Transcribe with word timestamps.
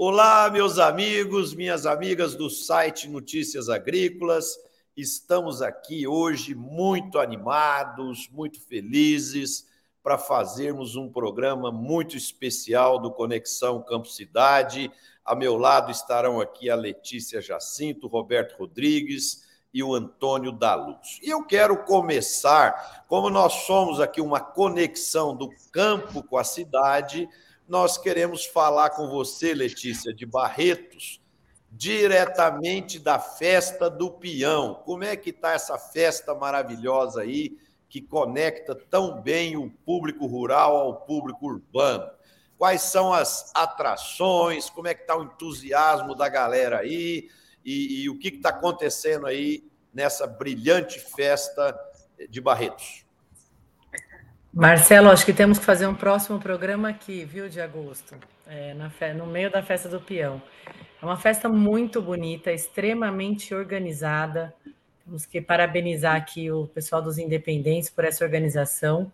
Olá, 0.00 0.48
meus 0.48 0.78
amigos, 0.78 1.52
minhas 1.52 1.84
amigas 1.84 2.36
do 2.36 2.48
site 2.48 3.08
Notícias 3.08 3.68
Agrícolas. 3.68 4.56
Estamos 4.96 5.60
aqui 5.60 6.06
hoje 6.06 6.54
muito 6.54 7.18
animados, 7.18 8.28
muito 8.30 8.60
felizes 8.60 9.66
para 10.00 10.16
fazermos 10.16 10.94
um 10.94 11.10
programa 11.10 11.72
muito 11.72 12.16
especial 12.16 13.00
do 13.00 13.10
Conexão 13.10 13.82
Campo 13.82 14.06
Cidade. 14.06 14.88
A 15.24 15.34
meu 15.34 15.56
lado 15.56 15.90
estarão 15.90 16.40
aqui 16.40 16.70
a 16.70 16.76
Letícia 16.76 17.40
Jacinto, 17.40 18.06
Roberto 18.06 18.56
Rodrigues 18.56 19.48
e 19.74 19.82
o 19.82 19.96
Antônio 19.96 20.52
da 20.52 20.76
Luz. 20.76 21.18
E 21.20 21.28
eu 21.28 21.44
quero 21.44 21.76
começar, 21.82 23.04
como 23.08 23.28
nós 23.30 23.52
somos 23.66 23.98
aqui 23.98 24.20
uma 24.20 24.38
conexão 24.38 25.34
do 25.34 25.50
campo 25.72 26.22
com 26.22 26.38
a 26.38 26.44
cidade, 26.44 27.28
nós 27.68 27.98
queremos 27.98 28.46
falar 28.46 28.90
com 28.90 29.08
você, 29.08 29.52
Letícia, 29.52 30.12
de 30.12 30.24
Barretos, 30.24 31.20
diretamente 31.70 32.98
da 32.98 33.18
festa 33.18 33.90
do 33.90 34.10
peão. 34.10 34.74
Como 34.86 35.04
é 35.04 35.14
que 35.14 35.30
está 35.30 35.52
essa 35.52 35.76
festa 35.76 36.34
maravilhosa 36.34 37.20
aí, 37.20 37.58
que 37.88 38.00
conecta 38.00 38.74
tão 38.74 39.20
bem 39.20 39.56
o 39.56 39.70
público 39.70 40.26
rural 40.26 40.76
ao 40.76 40.96
público 41.02 41.46
urbano? 41.46 42.10
Quais 42.56 42.82
são 42.82 43.12
as 43.12 43.52
atrações? 43.54 44.70
Como 44.70 44.88
é 44.88 44.94
que 44.94 45.02
está 45.02 45.16
o 45.16 45.24
entusiasmo 45.24 46.14
da 46.14 46.28
galera 46.28 46.78
aí? 46.78 47.28
E, 47.64 48.02
e 48.02 48.08
o 48.08 48.18
que 48.18 48.28
está 48.28 48.48
acontecendo 48.48 49.26
aí 49.26 49.62
nessa 49.92 50.26
brilhante 50.26 50.98
festa 50.98 51.78
de 52.30 52.40
Barretos? 52.40 53.07
Marcelo, 54.58 55.08
acho 55.08 55.24
que 55.24 55.32
temos 55.32 55.56
que 55.56 55.64
fazer 55.64 55.86
um 55.86 55.94
próximo 55.94 56.40
programa 56.40 56.88
aqui, 56.88 57.24
viu, 57.24 57.48
de 57.48 57.60
agosto, 57.60 58.16
é, 58.44 58.74
na, 58.74 58.90
no 59.14 59.24
meio 59.24 59.52
da 59.52 59.62
festa 59.62 59.88
do 59.88 60.00
peão. 60.00 60.42
É 61.00 61.06
uma 61.06 61.16
festa 61.16 61.48
muito 61.48 62.02
bonita, 62.02 62.50
extremamente 62.50 63.54
organizada. 63.54 64.52
Temos 65.04 65.24
que 65.24 65.40
parabenizar 65.40 66.16
aqui 66.16 66.50
o 66.50 66.66
pessoal 66.66 67.00
dos 67.00 67.18
Independentes 67.18 67.88
por 67.88 68.04
essa 68.04 68.24
organização. 68.24 69.12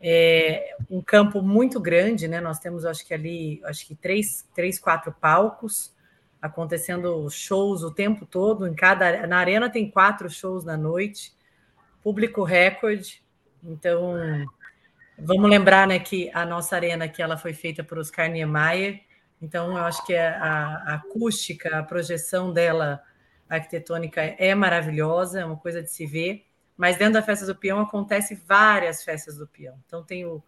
É 0.00 0.74
um 0.90 1.02
campo 1.02 1.42
muito 1.42 1.78
grande, 1.78 2.26
né? 2.26 2.40
Nós 2.40 2.58
temos, 2.58 2.86
acho 2.86 3.06
que 3.06 3.12
ali, 3.12 3.60
acho 3.64 3.86
que 3.86 3.94
três, 3.94 4.48
três 4.54 4.78
quatro 4.78 5.12
palcos 5.12 5.92
acontecendo 6.40 7.28
shows 7.28 7.82
o 7.82 7.90
tempo 7.90 8.24
todo. 8.24 8.66
Em 8.66 8.72
cada 8.74 9.26
na 9.26 9.36
arena 9.36 9.68
tem 9.68 9.90
quatro 9.90 10.30
shows 10.30 10.64
na 10.64 10.78
noite, 10.78 11.34
público 12.02 12.42
recorde. 12.42 13.22
Então 13.62 14.16
Vamos 15.20 15.50
lembrar 15.50 15.86
né, 15.88 15.98
que 15.98 16.30
a 16.32 16.46
nossa 16.46 16.76
arena 16.76 17.08
que 17.08 17.20
ela 17.20 17.36
foi 17.36 17.52
feita 17.52 17.82
por 17.82 17.98
Oscar 17.98 18.30
Niemeyer, 18.30 19.00
então 19.42 19.76
eu 19.76 19.84
acho 19.84 20.04
que 20.06 20.14
a, 20.14 20.36
a 20.38 20.94
acústica, 20.94 21.76
a 21.76 21.82
projeção 21.82 22.52
dela 22.52 23.02
arquitetônica 23.48 24.20
é 24.22 24.54
maravilhosa, 24.54 25.40
é 25.40 25.44
uma 25.44 25.56
coisa 25.56 25.82
de 25.82 25.90
se 25.90 26.06
ver. 26.06 26.44
Mas 26.76 26.96
dentro 26.96 27.14
da 27.14 27.22
festa 27.22 27.44
do 27.44 27.56
peão 27.56 27.80
acontece 27.80 28.40
várias 28.46 29.02
festas 29.02 29.36
do 29.36 29.48
peão. 29.48 29.74
Então 29.86 30.04
tem 30.04 30.24
o 30.24 30.40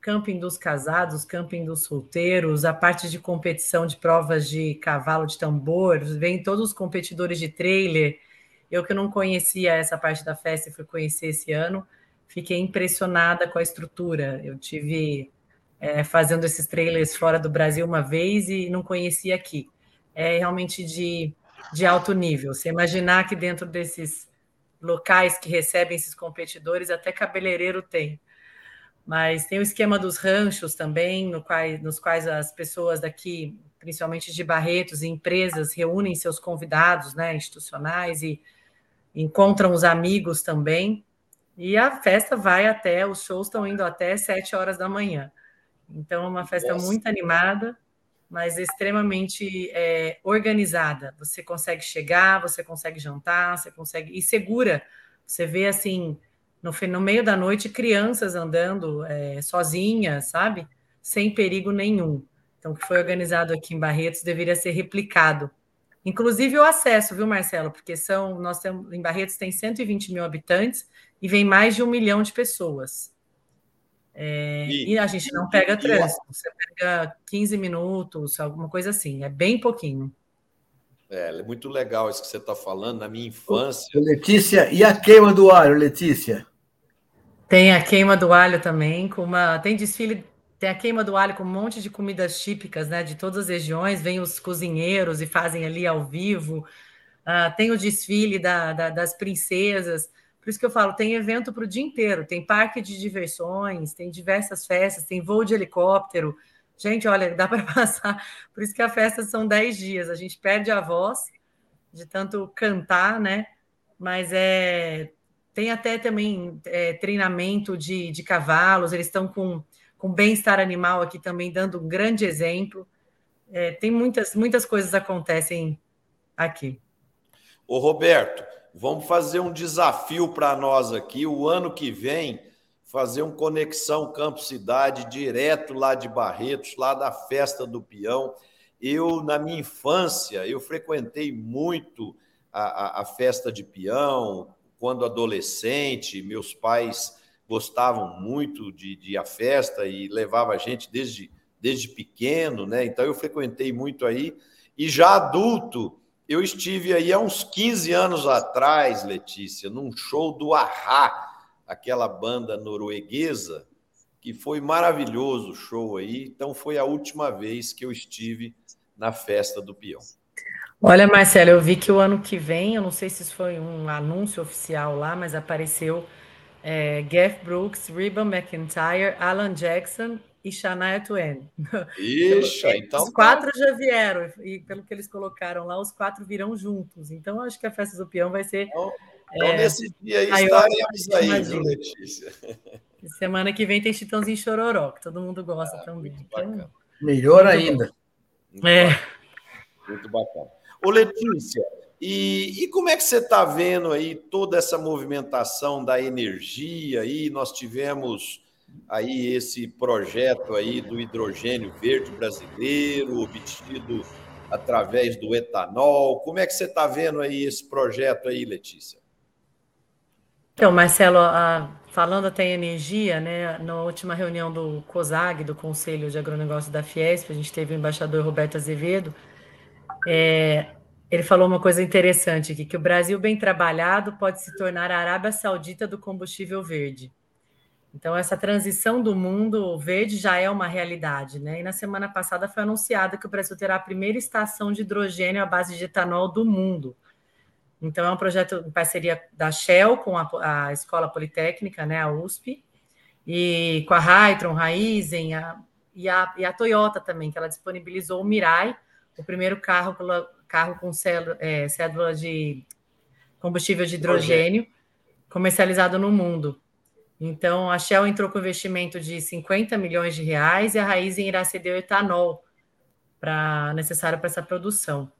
camping 0.00 0.38
dos 0.38 0.56
casados, 0.56 1.24
camping 1.24 1.64
dos 1.66 1.84
solteiros, 1.84 2.64
a 2.64 2.72
parte 2.72 3.10
de 3.10 3.18
competição 3.18 3.86
de 3.86 3.96
provas 3.98 4.48
de 4.48 4.74
cavalo 4.76 5.26
de 5.26 5.38
tambor, 5.38 5.98
vem 6.02 6.42
todos 6.42 6.70
os 6.70 6.72
competidores 6.72 7.38
de 7.38 7.50
trailer. 7.50 8.18
Eu 8.70 8.84
que 8.84 8.94
não 8.94 9.10
conhecia 9.10 9.74
essa 9.74 9.98
parte 9.98 10.24
da 10.24 10.34
festa 10.34 10.70
fui 10.70 10.84
conhecer 10.84 11.28
esse 11.28 11.52
ano 11.52 11.86
fiquei 12.28 12.58
impressionada 12.58 13.48
com 13.48 13.58
a 13.58 13.62
estrutura. 13.62 14.40
Eu 14.44 14.58
tive 14.58 15.32
é, 15.80 16.02
fazendo 16.02 16.44
esses 16.44 16.66
trailers 16.66 17.16
fora 17.16 17.38
do 17.38 17.50
Brasil 17.50 17.84
uma 17.86 18.00
vez 18.00 18.48
e 18.48 18.70
não 18.70 18.82
conhecia 18.82 19.34
aqui. 19.34 19.68
É 20.14 20.38
realmente 20.38 20.84
de, 20.84 21.34
de 21.72 21.84
alto 21.84 22.12
nível. 22.12 22.54
Você 22.54 22.68
imaginar 22.68 23.26
que 23.28 23.36
dentro 23.36 23.66
desses 23.66 24.28
locais 24.80 25.38
que 25.38 25.48
recebem 25.48 25.96
esses 25.96 26.14
competidores, 26.14 26.90
até 26.90 27.10
cabeleireiro 27.10 27.82
tem. 27.82 28.20
Mas 29.06 29.46
tem 29.46 29.58
o 29.58 29.62
esquema 29.62 29.98
dos 29.98 30.16
ranchos 30.16 30.74
também, 30.74 31.28
no 31.28 31.42
qual, 31.42 31.66
nos 31.82 31.98
quais 31.98 32.26
as 32.26 32.52
pessoas 32.52 33.00
daqui, 33.00 33.58
principalmente 33.78 34.32
de 34.32 34.42
Barretos 34.42 35.02
e 35.02 35.08
empresas, 35.08 35.74
reúnem 35.74 36.14
seus 36.14 36.38
convidados 36.38 37.14
né, 37.14 37.34
institucionais 37.34 38.22
e 38.22 38.40
encontram 39.14 39.72
os 39.72 39.84
amigos 39.84 40.42
também. 40.42 41.04
E 41.56 41.76
a 41.76 42.00
festa 42.00 42.36
vai 42.36 42.66
até, 42.66 43.06
os 43.06 43.22
shows 43.22 43.46
estão 43.46 43.66
indo 43.66 43.82
até 43.84 44.16
sete 44.16 44.56
horas 44.56 44.76
da 44.76 44.88
manhã. 44.88 45.30
Então, 45.88 46.24
é 46.24 46.28
uma 46.28 46.46
festa 46.46 46.72
Nossa. 46.72 46.86
muito 46.86 47.06
animada, 47.06 47.76
mas 48.28 48.58
extremamente 48.58 49.70
é, 49.72 50.18
organizada. 50.24 51.14
Você 51.18 51.42
consegue 51.42 51.82
chegar, 51.82 52.40
você 52.40 52.64
consegue 52.64 52.98
jantar, 52.98 53.56
você 53.56 53.70
consegue. 53.70 54.16
E 54.16 54.20
segura. 54.20 54.82
Você 55.26 55.46
vê 55.46 55.66
assim, 55.66 56.18
no, 56.62 56.72
no 56.88 57.00
meio 57.00 57.22
da 57.22 57.36
noite, 57.36 57.68
crianças 57.68 58.34
andando 58.34 59.04
é, 59.04 59.40
sozinhas, 59.40 60.30
sabe? 60.30 60.66
Sem 61.00 61.32
perigo 61.32 61.70
nenhum. 61.70 62.24
Então, 62.58 62.72
o 62.72 62.74
que 62.74 62.86
foi 62.86 62.98
organizado 62.98 63.52
aqui 63.52 63.74
em 63.74 63.78
Barretos 63.78 64.22
deveria 64.22 64.56
ser 64.56 64.70
replicado. 64.70 65.50
Inclusive 66.04 66.58
o 66.58 66.64
acesso, 66.64 67.14
viu, 67.14 67.26
Marcelo? 67.26 67.70
Porque 67.70 67.96
são, 67.96 68.38
nós 68.40 68.58
temos, 68.58 68.92
em 68.92 69.00
Barretos 69.00 69.36
tem 69.36 69.52
120 69.52 70.12
mil 70.12 70.24
habitantes 70.24 70.88
e 71.20 71.28
vem 71.28 71.44
mais 71.44 71.74
de 71.74 71.82
um 71.82 71.86
milhão 71.86 72.22
de 72.22 72.32
pessoas. 72.32 73.12
É, 74.14 74.66
e, 74.68 74.92
e, 74.92 74.98
a 74.98 75.06
gente 75.06 75.32
não 75.32 75.48
pega 75.48 75.76
trânsito, 75.76 76.22
você 76.30 76.48
pega 76.50 77.16
15 77.26 77.56
minutos, 77.58 78.38
alguma 78.38 78.68
coisa 78.68 78.90
assim, 78.90 79.24
é 79.24 79.28
bem 79.28 79.58
pouquinho. 79.58 80.12
É, 81.10 81.28
é 81.28 81.42
muito 81.42 81.68
legal 81.68 82.08
isso 82.08 82.22
que 82.22 82.28
você 82.28 82.38
está 82.38 82.54
falando. 82.54 83.00
Na 83.00 83.08
minha 83.08 83.28
infância. 83.28 83.88
Letícia, 84.00 84.72
e 84.72 84.82
a 84.82 84.94
queima 84.94 85.32
do 85.32 85.50
alho, 85.50 85.76
Letícia? 85.76 86.46
Tem 87.48 87.72
a 87.72 87.82
queima 87.82 88.16
do 88.16 88.32
alho 88.32 88.60
também, 88.60 89.08
com 89.08 89.22
uma. 89.22 89.58
Tem 89.58 89.76
desfile, 89.76 90.24
tem 90.58 90.68
a 90.68 90.74
queima 90.74 91.04
do 91.04 91.16
alho 91.16 91.34
com 91.34 91.42
um 91.42 91.46
monte 91.46 91.80
de 91.82 91.90
comidas 91.90 92.40
típicas, 92.40 92.88
né? 92.88 93.02
De 93.02 93.14
todas 93.14 93.38
as 93.38 93.48
regiões, 93.48 94.00
vem 94.00 94.18
os 94.18 94.40
cozinheiros 94.40 95.20
e 95.20 95.26
fazem 95.26 95.64
ali 95.64 95.86
ao 95.86 96.04
vivo. 96.04 96.66
Uh, 97.26 97.54
tem 97.56 97.70
o 97.70 97.78
desfile 97.78 98.38
da, 98.38 98.72
da, 98.72 98.90
das 98.90 99.16
princesas. 99.16 100.08
Por 100.44 100.50
isso 100.50 100.58
que 100.58 100.66
eu 100.66 100.70
falo, 100.70 100.92
tem 100.92 101.14
evento 101.14 101.54
para 101.54 101.64
o 101.64 101.66
dia 101.66 101.82
inteiro, 101.82 102.26
tem 102.26 102.44
parque 102.44 102.82
de 102.82 103.00
diversões, 103.00 103.94
tem 103.94 104.10
diversas 104.10 104.66
festas, 104.66 105.06
tem 105.06 105.22
voo 105.22 105.42
de 105.42 105.54
helicóptero. 105.54 106.36
Gente, 106.76 107.08
olha, 107.08 107.34
dá 107.34 107.48
para 107.48 107.62
passar. 107.72 108.22
Por 108.52 108.62
isso 108.62 108.74
que 108.74 108.82
a 108.82 108.90
festa 108.90 109.22
são 109.22 109.46
10 109.46 109.76
dias. 109.78 110.10
A 110.10 110.14
gente 110.14 110.38
perde 110.38 110.70
a 110.70 110.82
voz 110.82 111.32
de 111.90 112.04
tanto 112.04 112.46
cantar, 112.54 113.18
né? 113.18 113.46
Mas 113.98 114.30
é 114.34 115.10
tem 115.54 115.70
até 115.70 115.96
também 115.96 116.60
é, 116.66 116.92
treinamento 116.94 117.78
de, 117.78 118.10
de 118.10 118.22
cavalos, 118.24 118.92
eles 118.92 119.06
estão 119.06 119.28
com, 119.28 119.62
com 119.96 120.12
bem-estar 120.12 120.58
animal 120.58 121.00
aqui 121.00 121.18
também, 121.18 121.52
dando 121.52 121.80
um 121.80 121.88
grande 121.88 122.26
exemplo. 122.26 122.86
É, 123.52 123.70
tem 123.70 123.90
muitas, 123.90 124.34
muitas 124.34 124.66
coisas 124.66 124.92
acontecem 124.92 125.80
aqui. 126.36 126.80
Ô 127.68 127.78
Roberto, 127.78 128.44
Vamos 128.76 129.06
fazer 129.06 129.38
um 129.38 129.52
desafio 129.52 130.26
para 130.26 130.56
nós 130.56 130.92
aqui, 130.92 131.24
o 131.24 131.48
ano 131.48 131.72
que 131.72 131.92
vem, 131.92 132.40
fazer 132.82 133.22
um 133.22 133.30
Conexão 133.30 134.12
Campo 134.12 134.40
Cidade 134.40 135.08
direto 135.08 135.72
lá 135.72 135.94
de 135.94 136.08
Barretos, 136.08 136.74
lá 136.76 136.92
da 136.92 137.12
Festa 137.12 137.64
do 137.64 137.80
Peão. 137.80 138.34
Eu, 138.80 139.22
na 139.22 139.38
minha 139.38 139.60
infância, 139.60 140.44
eu 140.44 140.58
frequentei 140.58 141.30
muito 141.30 142.16
a, 142.52 142.62
a, 142.62 143.02
a 143.02 143.04
festa 143.04 143.52
de 143.52 143.62
peão, 143.62 144.52
quando 144.76 145.04
adolescente, 145.04 146.20
meus 146.20 146.52
pais 146.52 147.16
gostavam 147.48 148.20
muito 148.20 148.72
de, 148.72 148.96
de 148.96 149.16
a 149.16 149.24
festa 149.24 149.86
e 149.86 150.08
levava 150.08 150.52
a 150.52 150.58
gente 150.58 150.90
desde, 150.90 151.30
desde 151.60 151.88
pequeno, 151.88 152.66
né? 152.66 152.84
Então 152.84 153.04
eu 153.04 153.14
frequentei 153.14 153.72
muito 153.72 154.04
aí. 154.04 154.36
E 154.76 154.88
já 154.88 155.14
adulto, 155.14 155.96
eu 156.28 156.42
estive 156.42 156.94
aí 156.94 157.12
há 157.12 157.18
uns 157.18 157.44
15 157.44 157.92
anos 157.92 158.26
atrás, 158.26 159.04
Letícia, 159.04 159.68
num 159.68 159.94
show 159.94 160.36
do 160.36 160.54
Ahá, 160.54 161.32
aquela 161.66 162.08
banda 162.08 162.56
norueguesa, 162.56 163.66
que 164.20 164.32
foi 164.32 164.60
maravilhoso 164.60 165.50
o 165.50 165.54
show 165.54 165.96
aí. 165.98 166.24
Então, 166.24 166.54
foi 166.54 166.78
a 166.78 166.84
última 166.84 167.30
vez 167.30 167.72
que 167.72 167.84
eu 167.84 167.92
estive 167.92 168.54
na 168.96 169.12
festa 169.12 169.60
do 169.60 169.74
peão. 169.74 170.00
Olha, 170.80 171.06
Marcelo, 171.06 171.50
eu 171.50 171.60
vi 171.60 171.76
que 171.76 171.92
o 171.92 171.98
ano 171.98 172.20
que 172.20 172.38
vem, 172.38 172.74
eu 172.74 172.82
não 172.82 172.90
sei 172.90 173.08
se 173.10 173.22
isso 173.22 173.34
foi 173.34 173.58
um 173.58 173.88
anúncio 173.88 174.42
oficial 174.42 174.96
lá, 174.96 175.14
mas 175.14 175.34
apareceu 175.34 176.06
é, 176.62 177.02
Garth 177.02 177.44
Brooks, 177.44 177.88
Reba 177.88 178.22
McIntyre, 178.22 179.14
Alan 179.18 179.52
Jackson 179.52 180.18
e 180.44 180.52
Shania 180.52 181.00
Twain. 181.00 181.50
Ixi, 181.98 182.68
então. 182.76 183.02
Os 183.02 183.10
quatro 183.10 183.50
tá. 183.50 183.58
já 183.58 183.72
vieram, 183.72 184.30
e 184.42 184.60
pelo 184.60 184.82
que 184.82 184.92
eles 184.92 185.08
colocaram 185.08 185.64
lá, 185.64 185.80
os 185.80 185.90
quatro 185.90 186.24
virão 186.24 186.54
juntos. 186.54 187.10
Então, 187.10 187.40
acho 187.40 187.58
que 187.58 187.66
a 187.66 187.70
festa 187.70 187.96
do 187.96 188.06
peão 188.06 188.30
vai 188.30 188.44
ser. 188.44 188.66
Então, 188.66 188.92
então 189.32 189.48
é, 189.48 189.56
nesse 189.56 189.94
dia 190.02 190.20
aí 190.20 190.44
estaremos 190.44 191.10
aí, 191.14 191.42
viu, 191.42 191.60
Letícia? 191.60 192.32
Semana 193.18 193.52
que 193.52 193.64
vem 193.64 193.82
tem 193.82 193.92
Chitãozinho 193.92 194.36
Chororó, 194.36 194.92
que 194.92 195.02
todo 195.02 195.20
mundo 195.20 195.42
gosta 195.42 195.76
ah, 195.78 195.80
também. 195.80 196.14
Então, 196.20 196.70
Melhor 197.00 197.46
ainda. 197.46 197.90
É. 198.62 198.98
Muito 199.88 200.08
bacana. 200.10 200.46
Ô, 200.84 200.90
Letícia, 200.90 201.64
e, 202.00 202.64
e 202.64 202.68
como 202.68 202.90
é 202.90 202.96
que 202.96 203.02
você 203.02 203.16
está 203.16 203.44
vendo 203.46 203.90
aí 203.90 204.14
toda 204.14 204.58
essa 204.58 204.76
movimentação 204.76 205.82
da 205.82 206.00
energia 206.00 207.00
aí? 207.00 207.30
Nós 207.30 207.52
tivemos 207.52 208.43
aí 208.88 209.34
esse 209.34 209.66
projeto 209.66 210.54
aí 210.54 210.80
do 210.80 211.00
hidrogênio 211.00 211.72
verde 211.80 212.10
brasileiro, 212.12 213.20
obtido 213.20 214.04
através 214.50 215.16
do 215.16 215.34
etanol. 215.34 216.20
Como 216.20 216.38
é 216.38 216.46
que 216.46 216.52
você 216.52 216.64
está 216.64 216.86
vendo 216.86 217.20
aí 217.20 217.44
esse 217.44 217.68
projeto 217.68 218.28
aí, 218.28 218.44
Letícia? 218.44 218.98
Então, 220.54 220.70
Marcelo, 220.70 221.18
falando 221.88 222.26
até 222.26 222.44
em 222.44 222.52
energia, 222.52 223.20
né, 223.20 223.58
na 223.58 223.82
última 223.82 224.14
reunião 224.14 224.52
do 224.52 224.82
COSAG, 224.86 225.42
do 225.42 225.54
Conselho 225.54 226.10
de 226.10 226.18
Agronegócio 226.18 226.70
da 226.70 226.82
Fiesp, 226.82 227.30
a 227.30 227.34
gente 227.34 227.52
teve 227.52 227.74
o 227.74 227.76
embaixador 227.76 228.24
Roberto 228.24 228.56
Azevedo, 228.56 229.12
é, 230.06 230.66
ele 231.10 231.22
falou 231.22 231.46
uma 231.46 231.60
coisa 231.60 231.82
interessante 231.82 232.52
aqui, 232.52 232.64
que 232.64 232.76
o 232.76 232.80
Brasil 232.80 233.18
bem 233.18 233.38
trabalhado 233.38 234.12
pode 234.14 234.42
se 234.42 234.56
tornar 234.56 234.90
a 234.90 234.98
Arábia 234.98 235.32
Saudita 235.32 235.86
do 235.86 235.98
combustível 235.98 236.62
verde. 236.62 237.12
Então, 237.94 238.16
essa 238.16 238.36
transição 238.36 239.00
do 239.00 239.14
mundo 239.14 239.78
verde 239.78 240.16
já 240.16 240.36
é 240.36 240.50
uma 240.50 240.66
realidade, 240.66 241.38
né? 241.38 241.60
E 241.60 241.62
na 241.62 241.72
semana 241.72 242.08
passada 242.08 242.48
foi 242.48 242.64
anunciado 242.64 243.16
que 243.16 243.26
o 243.26 243.30
Brasil 243.30 243.56
terá 243.56 243.76
a 243.76 243.78
primeira 243.78 244.18
estação 244.18 244.72
de 244.72 244.80
hidrogênio 244.80 245.40
à 245.40 245.46
base 245.46 245.78
de 245.78 245.84
etanol 245.84 246.32
do 246.32 246.44
mundo. 246.44 246.96
Então, 247.80 248.04
é 248.04 248.10
um 248.10 248.16
projeto 248.16 248.64
em 248.66 248.70
parceria 248.72 249.22
da 249.32 249.52
Shell 249.52 249.98
com 249.98 250.18
a, 250.18 250.28
a 250.42 250.72
Escola 250.72 251.08
Politécnica, 251.08 251.86
né, 251.86 252.00
a 252.00 252.10
USP, 252.10 252.64
e 253.24 253.84
com 253.86 253.94
a 253.94 254.00
Hytron, 254.00 254.54
Raizen 254.54 255.34
a, 255.34 255.60
e, 255.94 256.08
a, 256.08 256.34
e 256.36 256.44
a 256.44 256.52
Toyota 256.52 257.00
também, 257.00 257.30
que 257.30 257.38
ela 257.38 257.48
disponibilizou 257.48 258.20
o 258.20 258.24
Mirai, 258.24 258.76
o 259.16 259.22
primeiro 259.22 259.60
carro, 259.60 259.96
carro 260.48 260.74
com 260.80 260.92
célula, 260.92 261.36
é, 261.38 261.68
cédula 261.68 262.12
de 262.12 262.66
combustível 263.38 263.86
de 263.86 263.94
hidrogênio 263.94 264.66
comercializado 265.28 265.96
no 265.96 266.10
mundo. 266.10 266.60
Então, 267.26 267.70
a 267.70 267.78
Shell 267.78 268.06
entrou 268.06 268.28
com 268.28 268.38
investimento 268.38 269.00
de 269.00 269.18
50 269.18 269.78
milhões 269.78 270.14
de 270.14 270.22
reais 270.22 270.74
e 270.74 270.78
a 270.78 270.84
Raizen 270.84 271.26
irá 271.26 271.42
ceder 271.42 271.74
o 271.74 271.78
etanol 271.78 272.44
para 273.18 273.72
necessário 273.72 274.18
para 274.18 274.26
essa 274.26 274.42
produção. 274.42 275.10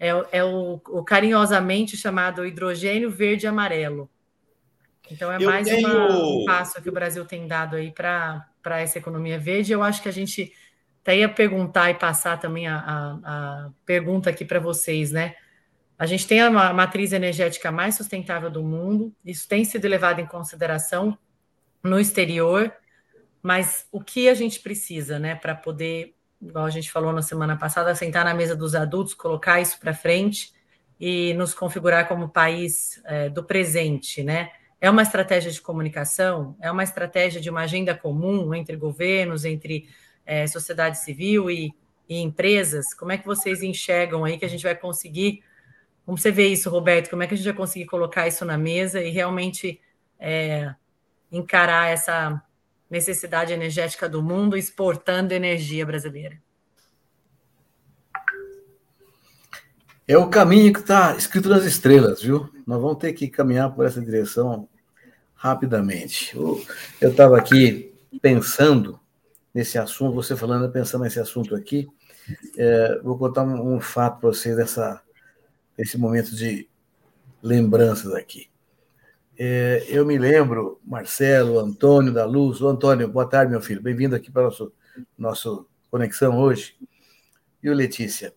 É, 0.00 0.08
é 0.32 0.42
o, 0.42 0.80
o, 0.88 1.04
carinhosamente 1.04 1.94
chamado 1.94 2.46
hidrogênio 2.46 3.10
verde 3.10 3.46
amarelo. 3.46 4.10
Então, 5.10 5.30
é 5.30 5.36
eu 5.36 5.50
mais 5.50 5.68
tenho... 5.68 5.86
uma, 5.86 6.08
um 6.08 6.44
passo 6.46 6.80
que 6.80 6.88
o 6.88 6.92
Brasil 6.92 7.22
tem 7.26 7.46
dado 7.46 7.76
aí 7.76 7.92
para 7.92 8.46
essa 8.80 8.96
economia 8.96 9.38
verde. 9.38 9.72
Eu 9.72 9.82
acho 9.82 10.00
que 10.02 10.08
a 10.08 10.12
gente 10.12 10.54
até 11.02 11.18
ia 11.18 11.28
perguntar 11.28 11.90
e 11.90 11.94
passar 11.94 12.40
também 12.40 12.66
a, 12.66 12.78
a, 12.78 13.18
a 13.24 13.70
pergunta 13.84 14.30
aqui 14.30 14.44
para 14.44 14.58
vocês, 14.58 15.12
né? 15.12 15.34
A 15.98 16.06
gente 16.06 16.26
tem 16.26 16.40
a 16.40 16.50
matriz 16.72 17.12
energética 17.12 17.70
mais 17.70 17.94
sustentável 17.94 18.50
do 18.50 18.62
mundo, 18.62 19.14
isso 19.22 19.46
tem 19.46 19.64
sido 19.66 19.86
levado 19.86 20.18
em 20.18 20.26
consideração 20.26 21.16
no 21.82 21.98
exterior, 21.98 22.72
mas 23.42 23.86
o 23.90 24.00
que 24.00 24.28
a 24.28 24.34
gente 24.34 24.60
precisa, 24.60 25.18
né, 25.18 25.34
para 25.34 25.54
poder, 25.54 26.14
igual 26.40 26.64
a 26.64 26.70
gente 26.70 26.90
falou 26.90 27.12
na 27.12 27.22
semana 27.22 27.56
passada, 27.56 27.94
sentar 27.94 28.24
na 28.24 28.34
mesa 28.34 28.54
dos 28.54 28.74
adultos, 28.74 29.14
colocar 29.14 29.60
isso 29.60 29.78
para 29.80 29.92
frente 29.92 30.52
e 31.00 31.34
nos 31.34 31.52
configurar 31.52 32.06
como 32.06 32.28
país 32.28 33.02
é, 33.04 33.28
do 33.28 33.42
presente, 33.42 34.22
né? 34.22 34.50
É 34.80 34.88
uma 34.90 35.02
estratégia 35.02 35.50
de 35.50 35.60
comunicação, 35.60 36.56
é 36.60 36.70
uma 36.70 36.82
estratégia 36.82 37.40
de 37.40 37.50
uma 37.50 37.62
agenda 37.62 37.94
comum 37.94 38.54
entre 38.54 38.76
governos, 38.76 39.44
entre 39.44 39.88
é, 40.24 40.46
sociedade 40.46 40.98
civil 40.98 41.50
e, 41.50 41.72
e 42.08 42.18
empresas. 42.18 42.94
Como 42.94 43.12
é 43.12 43.18
que 43.18 43.26
vocês 43.26 43.62
enxergam 43.62 44.24
aí 44.24 44.38
que 44.38 44.44
a 44.44 44.48
gente 44.48 44.62
vai 44.62 44.74
conseguir? 44.74 45.42
Como 46.04 46.18
você 46.18 46.30
vê 46.32 46.48
isso, 46.48 46.68
Roberto? 46.68 47.10
Como 47.10 47.22
é 47.22 47.26
que 47.26 47.34
a 47.34 47.36
gente 47.36 47.46
vai 47.46 47.54
conseguir 47.54 47.86
colocar 47.86 48.26
isso 48.26 48.44
na 48.44 48.58
mesa 48.58 49.00
e 49.00 49.10
realmente 49.10 49.80
é, 50.18 50.74
encarar 51.32 51.88
essa 51.88 52.40
necessidade 52.90 53.52
energética 53.52 54.06
do 54.08 54.22
mundo 54.22 54.56
exportando 54.56 55.32
energia 55.32 55.84
brasileira? 55.86 56.38
É 60.06 60.18
o 60.18 60.28
caminho 60.28 60.72
que 60.72 60.80
está 60.80 61.16
escrito 61.16 61.48
nas 61.48 61.64
estrelas, 61.64 62.22
viu? 62.22 62.50
Nós 62.66 62.80
vamos 62.80 62.98
ter 62.98 63.14
que 63.14 63.28
caminhar 63.28 63.74
por 63.74 63.86
essa 63.86 64.00
direção 64.00 64.68
rapidamente. 65.34 66.36
Eu 66.36 66.60
estava 67.00 67.38
aqui 67.38 67.94
pensando 68.20 69.00
nesse 69.54 69.78
assunto, 69.78 70.14
você 70.14 70.36
falando, 70.36 70.70
pensando 70.70 71.04
nesse 71.04 71.18
assunto 71.18 71.54
aqui. 71.54 71.88
É, 72.58 73.00
vou 73.02 73.16
contar 73.16 73.42
um, 73.42 73.76
um 73.76 73.80
fato 73.80 74.20
para 74.20 74.28
vocês 74.28 74.54
dessa, 74.54 75.00
desse 75.76 75.96
momento 75.96 76.34
de 76.34 76.68
lembranças 77.42 78.12
aqui. 78.14 78.51
É, 79.44 79.84
eu 79.88 80.06
me 80.06 80.16
lembro, 80.16 80.80
Marcelo, 80.84 81.58
Antônio 81.58 82.12
da 82.12 82.24
Luz. 82.24 82.62
Antônio, 82.62 83.08
boa 83.08 83.28
tarde, 83.28 83.50
meu 83.50 83.60
filho. 83.60 83.82
Bem-vindo 83.82 84.14
aqui 84.14 84.30
para 84.30 84.42
a 84.42 84.44
nossa 84.44 84.72
nosso 85.18 85.66
conexão 85.90 86.38
hoje. 86.38 86.76
E 87.60 87.68
o 87.68 87.74
Letícia, 87.74 88.32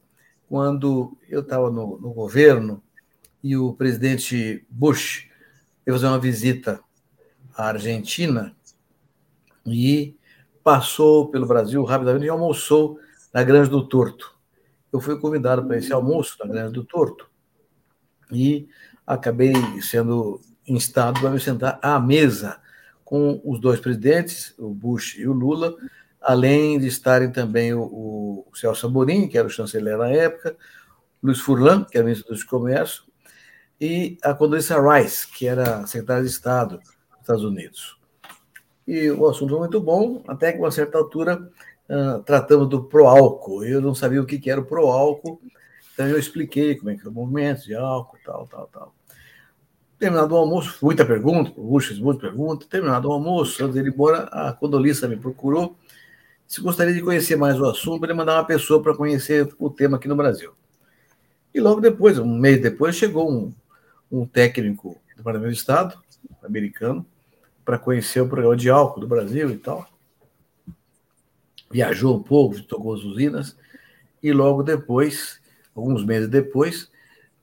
quando 0.50 1.16
eu 1.30 1.42
estava 1.42 1.70
no, 1.70 2.00
no, 2.00 2.12
governo 2.12 2.82
e 3.44 3.56
o 3.56 3.72
presidente 3.74 4.66
Bush 4.68 5.30
veio 5.86 5.96
fazer 5.96 6.08
uma 6.08 6.18
visita 6.18 6.82
à 7.56 7.68
Argentina 7.68 8.58
e 9.64 10.18
passou 10.64 11.30
pelo 11.30 11.46
Brasil 11.46 11.84
rapidamente 11.84 12.26
e 12.26 12.30
almoçou 12.30 13.00
na 13.32 13.44
Grande 13.44 13.70
do 13.70 13.88
Torto. 13.88 14.36
Eu 14.92 15.00
fui 15.00 15.20
convidado 15.20 15.68
para 15.68 15.78
esse 15.78 15.94
almoço 15.94 16.36
na 16.40 16.48
Grande 16.48 16.74
do 16.74 16.84
Torto 16.84 17.30
e 18.32 18.68
acabei 19.06 19.54
sendo 19.84 20.42
instado 20.68 21.20
para 21.20 21.30
me 21.30 21.40
sentar 21.40 21.80
à 21.82 22.00
mesa 22.00 22.60
com 23.04 23.40
os 23.44 23.60
dois 23.60 23.80
presidentes, 23.80 24.54
o 24.58 24.70
Bush 24.70 25.16
e 25.18 25.28
o 25.28 25.34
Lula, 25.34 25.76
além 26.22 26.80
de 26.80 26.88
estarem 26.88 27.32
também 27.32 27.74
o, 27.74 27.84
o 27.84 28.56
Celso 28.56 28.88
Amorim, 28.88 29.28
que 29.28 29.38
era 29.38 29.48
o 29.48 29.52
chanceler 29.52 29.98
na 29.98 30.10
época, 30.10 30.56
Luiz 31.22 31.40
Furlan, 31.40 31.84
que 31.84 31.98
era 31.98 32.06
ministro 32.06 32.36
do 32.36 32.46
Comércio, 32.46 33.04
e 33.80 34.18
a 34.24 34.34
Condoleezza 34.34 34.78
Rice, 34.80 35.28
que 35.28 35.48
era 35.48 35.86
secretária 35.86 36.24
de 36.24 36.30
Estado 36.30 36.78
dos 36.78 37.22
Estados 37.22 37.44
Unidos. 37.44 38.00
E 38.88 39.10
o 39.10 39.28
assunto 39.28 39.52
foi 39.52 39.60
muito 39.60 39.82
bom, 39.82 40.24
até 40.28 40.52
que, 40.52 40.60
a 40.60 40.62
uma 40.62 40.72
certa 40.72 40.98
altura, 40.98 41.50
uh, 41.90 42.22
tratamos 42.24 42.70
do 42.70 42.84
pró-álcool. 42.84 43.64
Eu 43.64 43.82
não 43.82 43.96
sabia 43.96 44.22
o 44.22 44.26
que, 44.26 44.40
que 44.40 44.50
era 44.50 44.62
o 44.62 44.66
pró-álcool, 44.66 45.42
então 45.94 46.08
eu 46.08 46.20
expliquei 46.20 46.76
como 46.76 46.92
é 46.92 46.96
que 46.96 47.02
era 47.02 47.10
o 47.10 47.14
movimento 47.14 47.64
de 47.64 47.76
álcool, 47.76 48.18
tal, 48.24 48.48
tal, 48.48 48.68
tal. 48.68 48.96
Terminado 49.98 50.36
o 50.36 50.38
almoço, 50.38 50.78
muita 50.82 51.06
pergunta, 51.06 51.54
Bush 51.56 51.98
muita 52.00 52.20
pergunta. 52.20 52.66
Terminado 52.70 53.08
o 53.08 53.14
almoço, 53.14 53.64
antes 53.64 53.76
dele 53.76 53.90
ir 53.90 53.94
embora, 53.94 54.24
a 54.24 54.52
Condolissa 54.52 55.08
me 55.08 55.16
procurou. 55.16 55.78
Se 56.46 56.60
gostaria 56.60 56.94
de 56.94 57.02
conhecer 57.02 57.38
mais 57.38 57.60
o 57.60 57.66
assunto, 57.66 58.04
ele 58.06 58.14
mandar 58.14 58.36
uma 58.36 58.44
pessoa 58.44 58.84
para 58.84 58.94
conhecer 58.94 59.56
o 59.58 59.70
tema 59.70 59.96
aqui 59.96 60.08
no 60.10 60.16
Brasil. 60.16 60.52
E 61.54 61.62
logo 61.62 61.80
depois, 61.80 62.20
um 62.20 62.38
mês 62.38 62.62
depois, 62.62 62.96
chegou 62.96 63.32
um, 63.32 63.54
um 64.12 64.26
técnico 64.26 65.00
do 65.12 65.18
Departamento 65.18 65.54
de 65.54 65.58
Estado, 65.58 65.98
americano, 66.44 67.06
para 67.64 67.80
conhecer 67.80 68.20
o 68.20 68.28
programa 68.28 68.58
de 68.58 68.70
álcool 68.70 69.00
do 69.00 69.08
Brasil 69.08 69.50
e 69.50 69.58
tal. 69.58 69.88
Viajou 71.72 72.18
um 72.18 72.22
pouco, 72.22 72.62
tocou 72.64 72.94
as 72.94 73.02
usinas, 73.02 73.58
e 74.22 74.34
logo 74.34 74.62
depois, 74.62 75.40
alguns 75.74 76.04
meses 76.04 76.28
depois, 76.28 76.92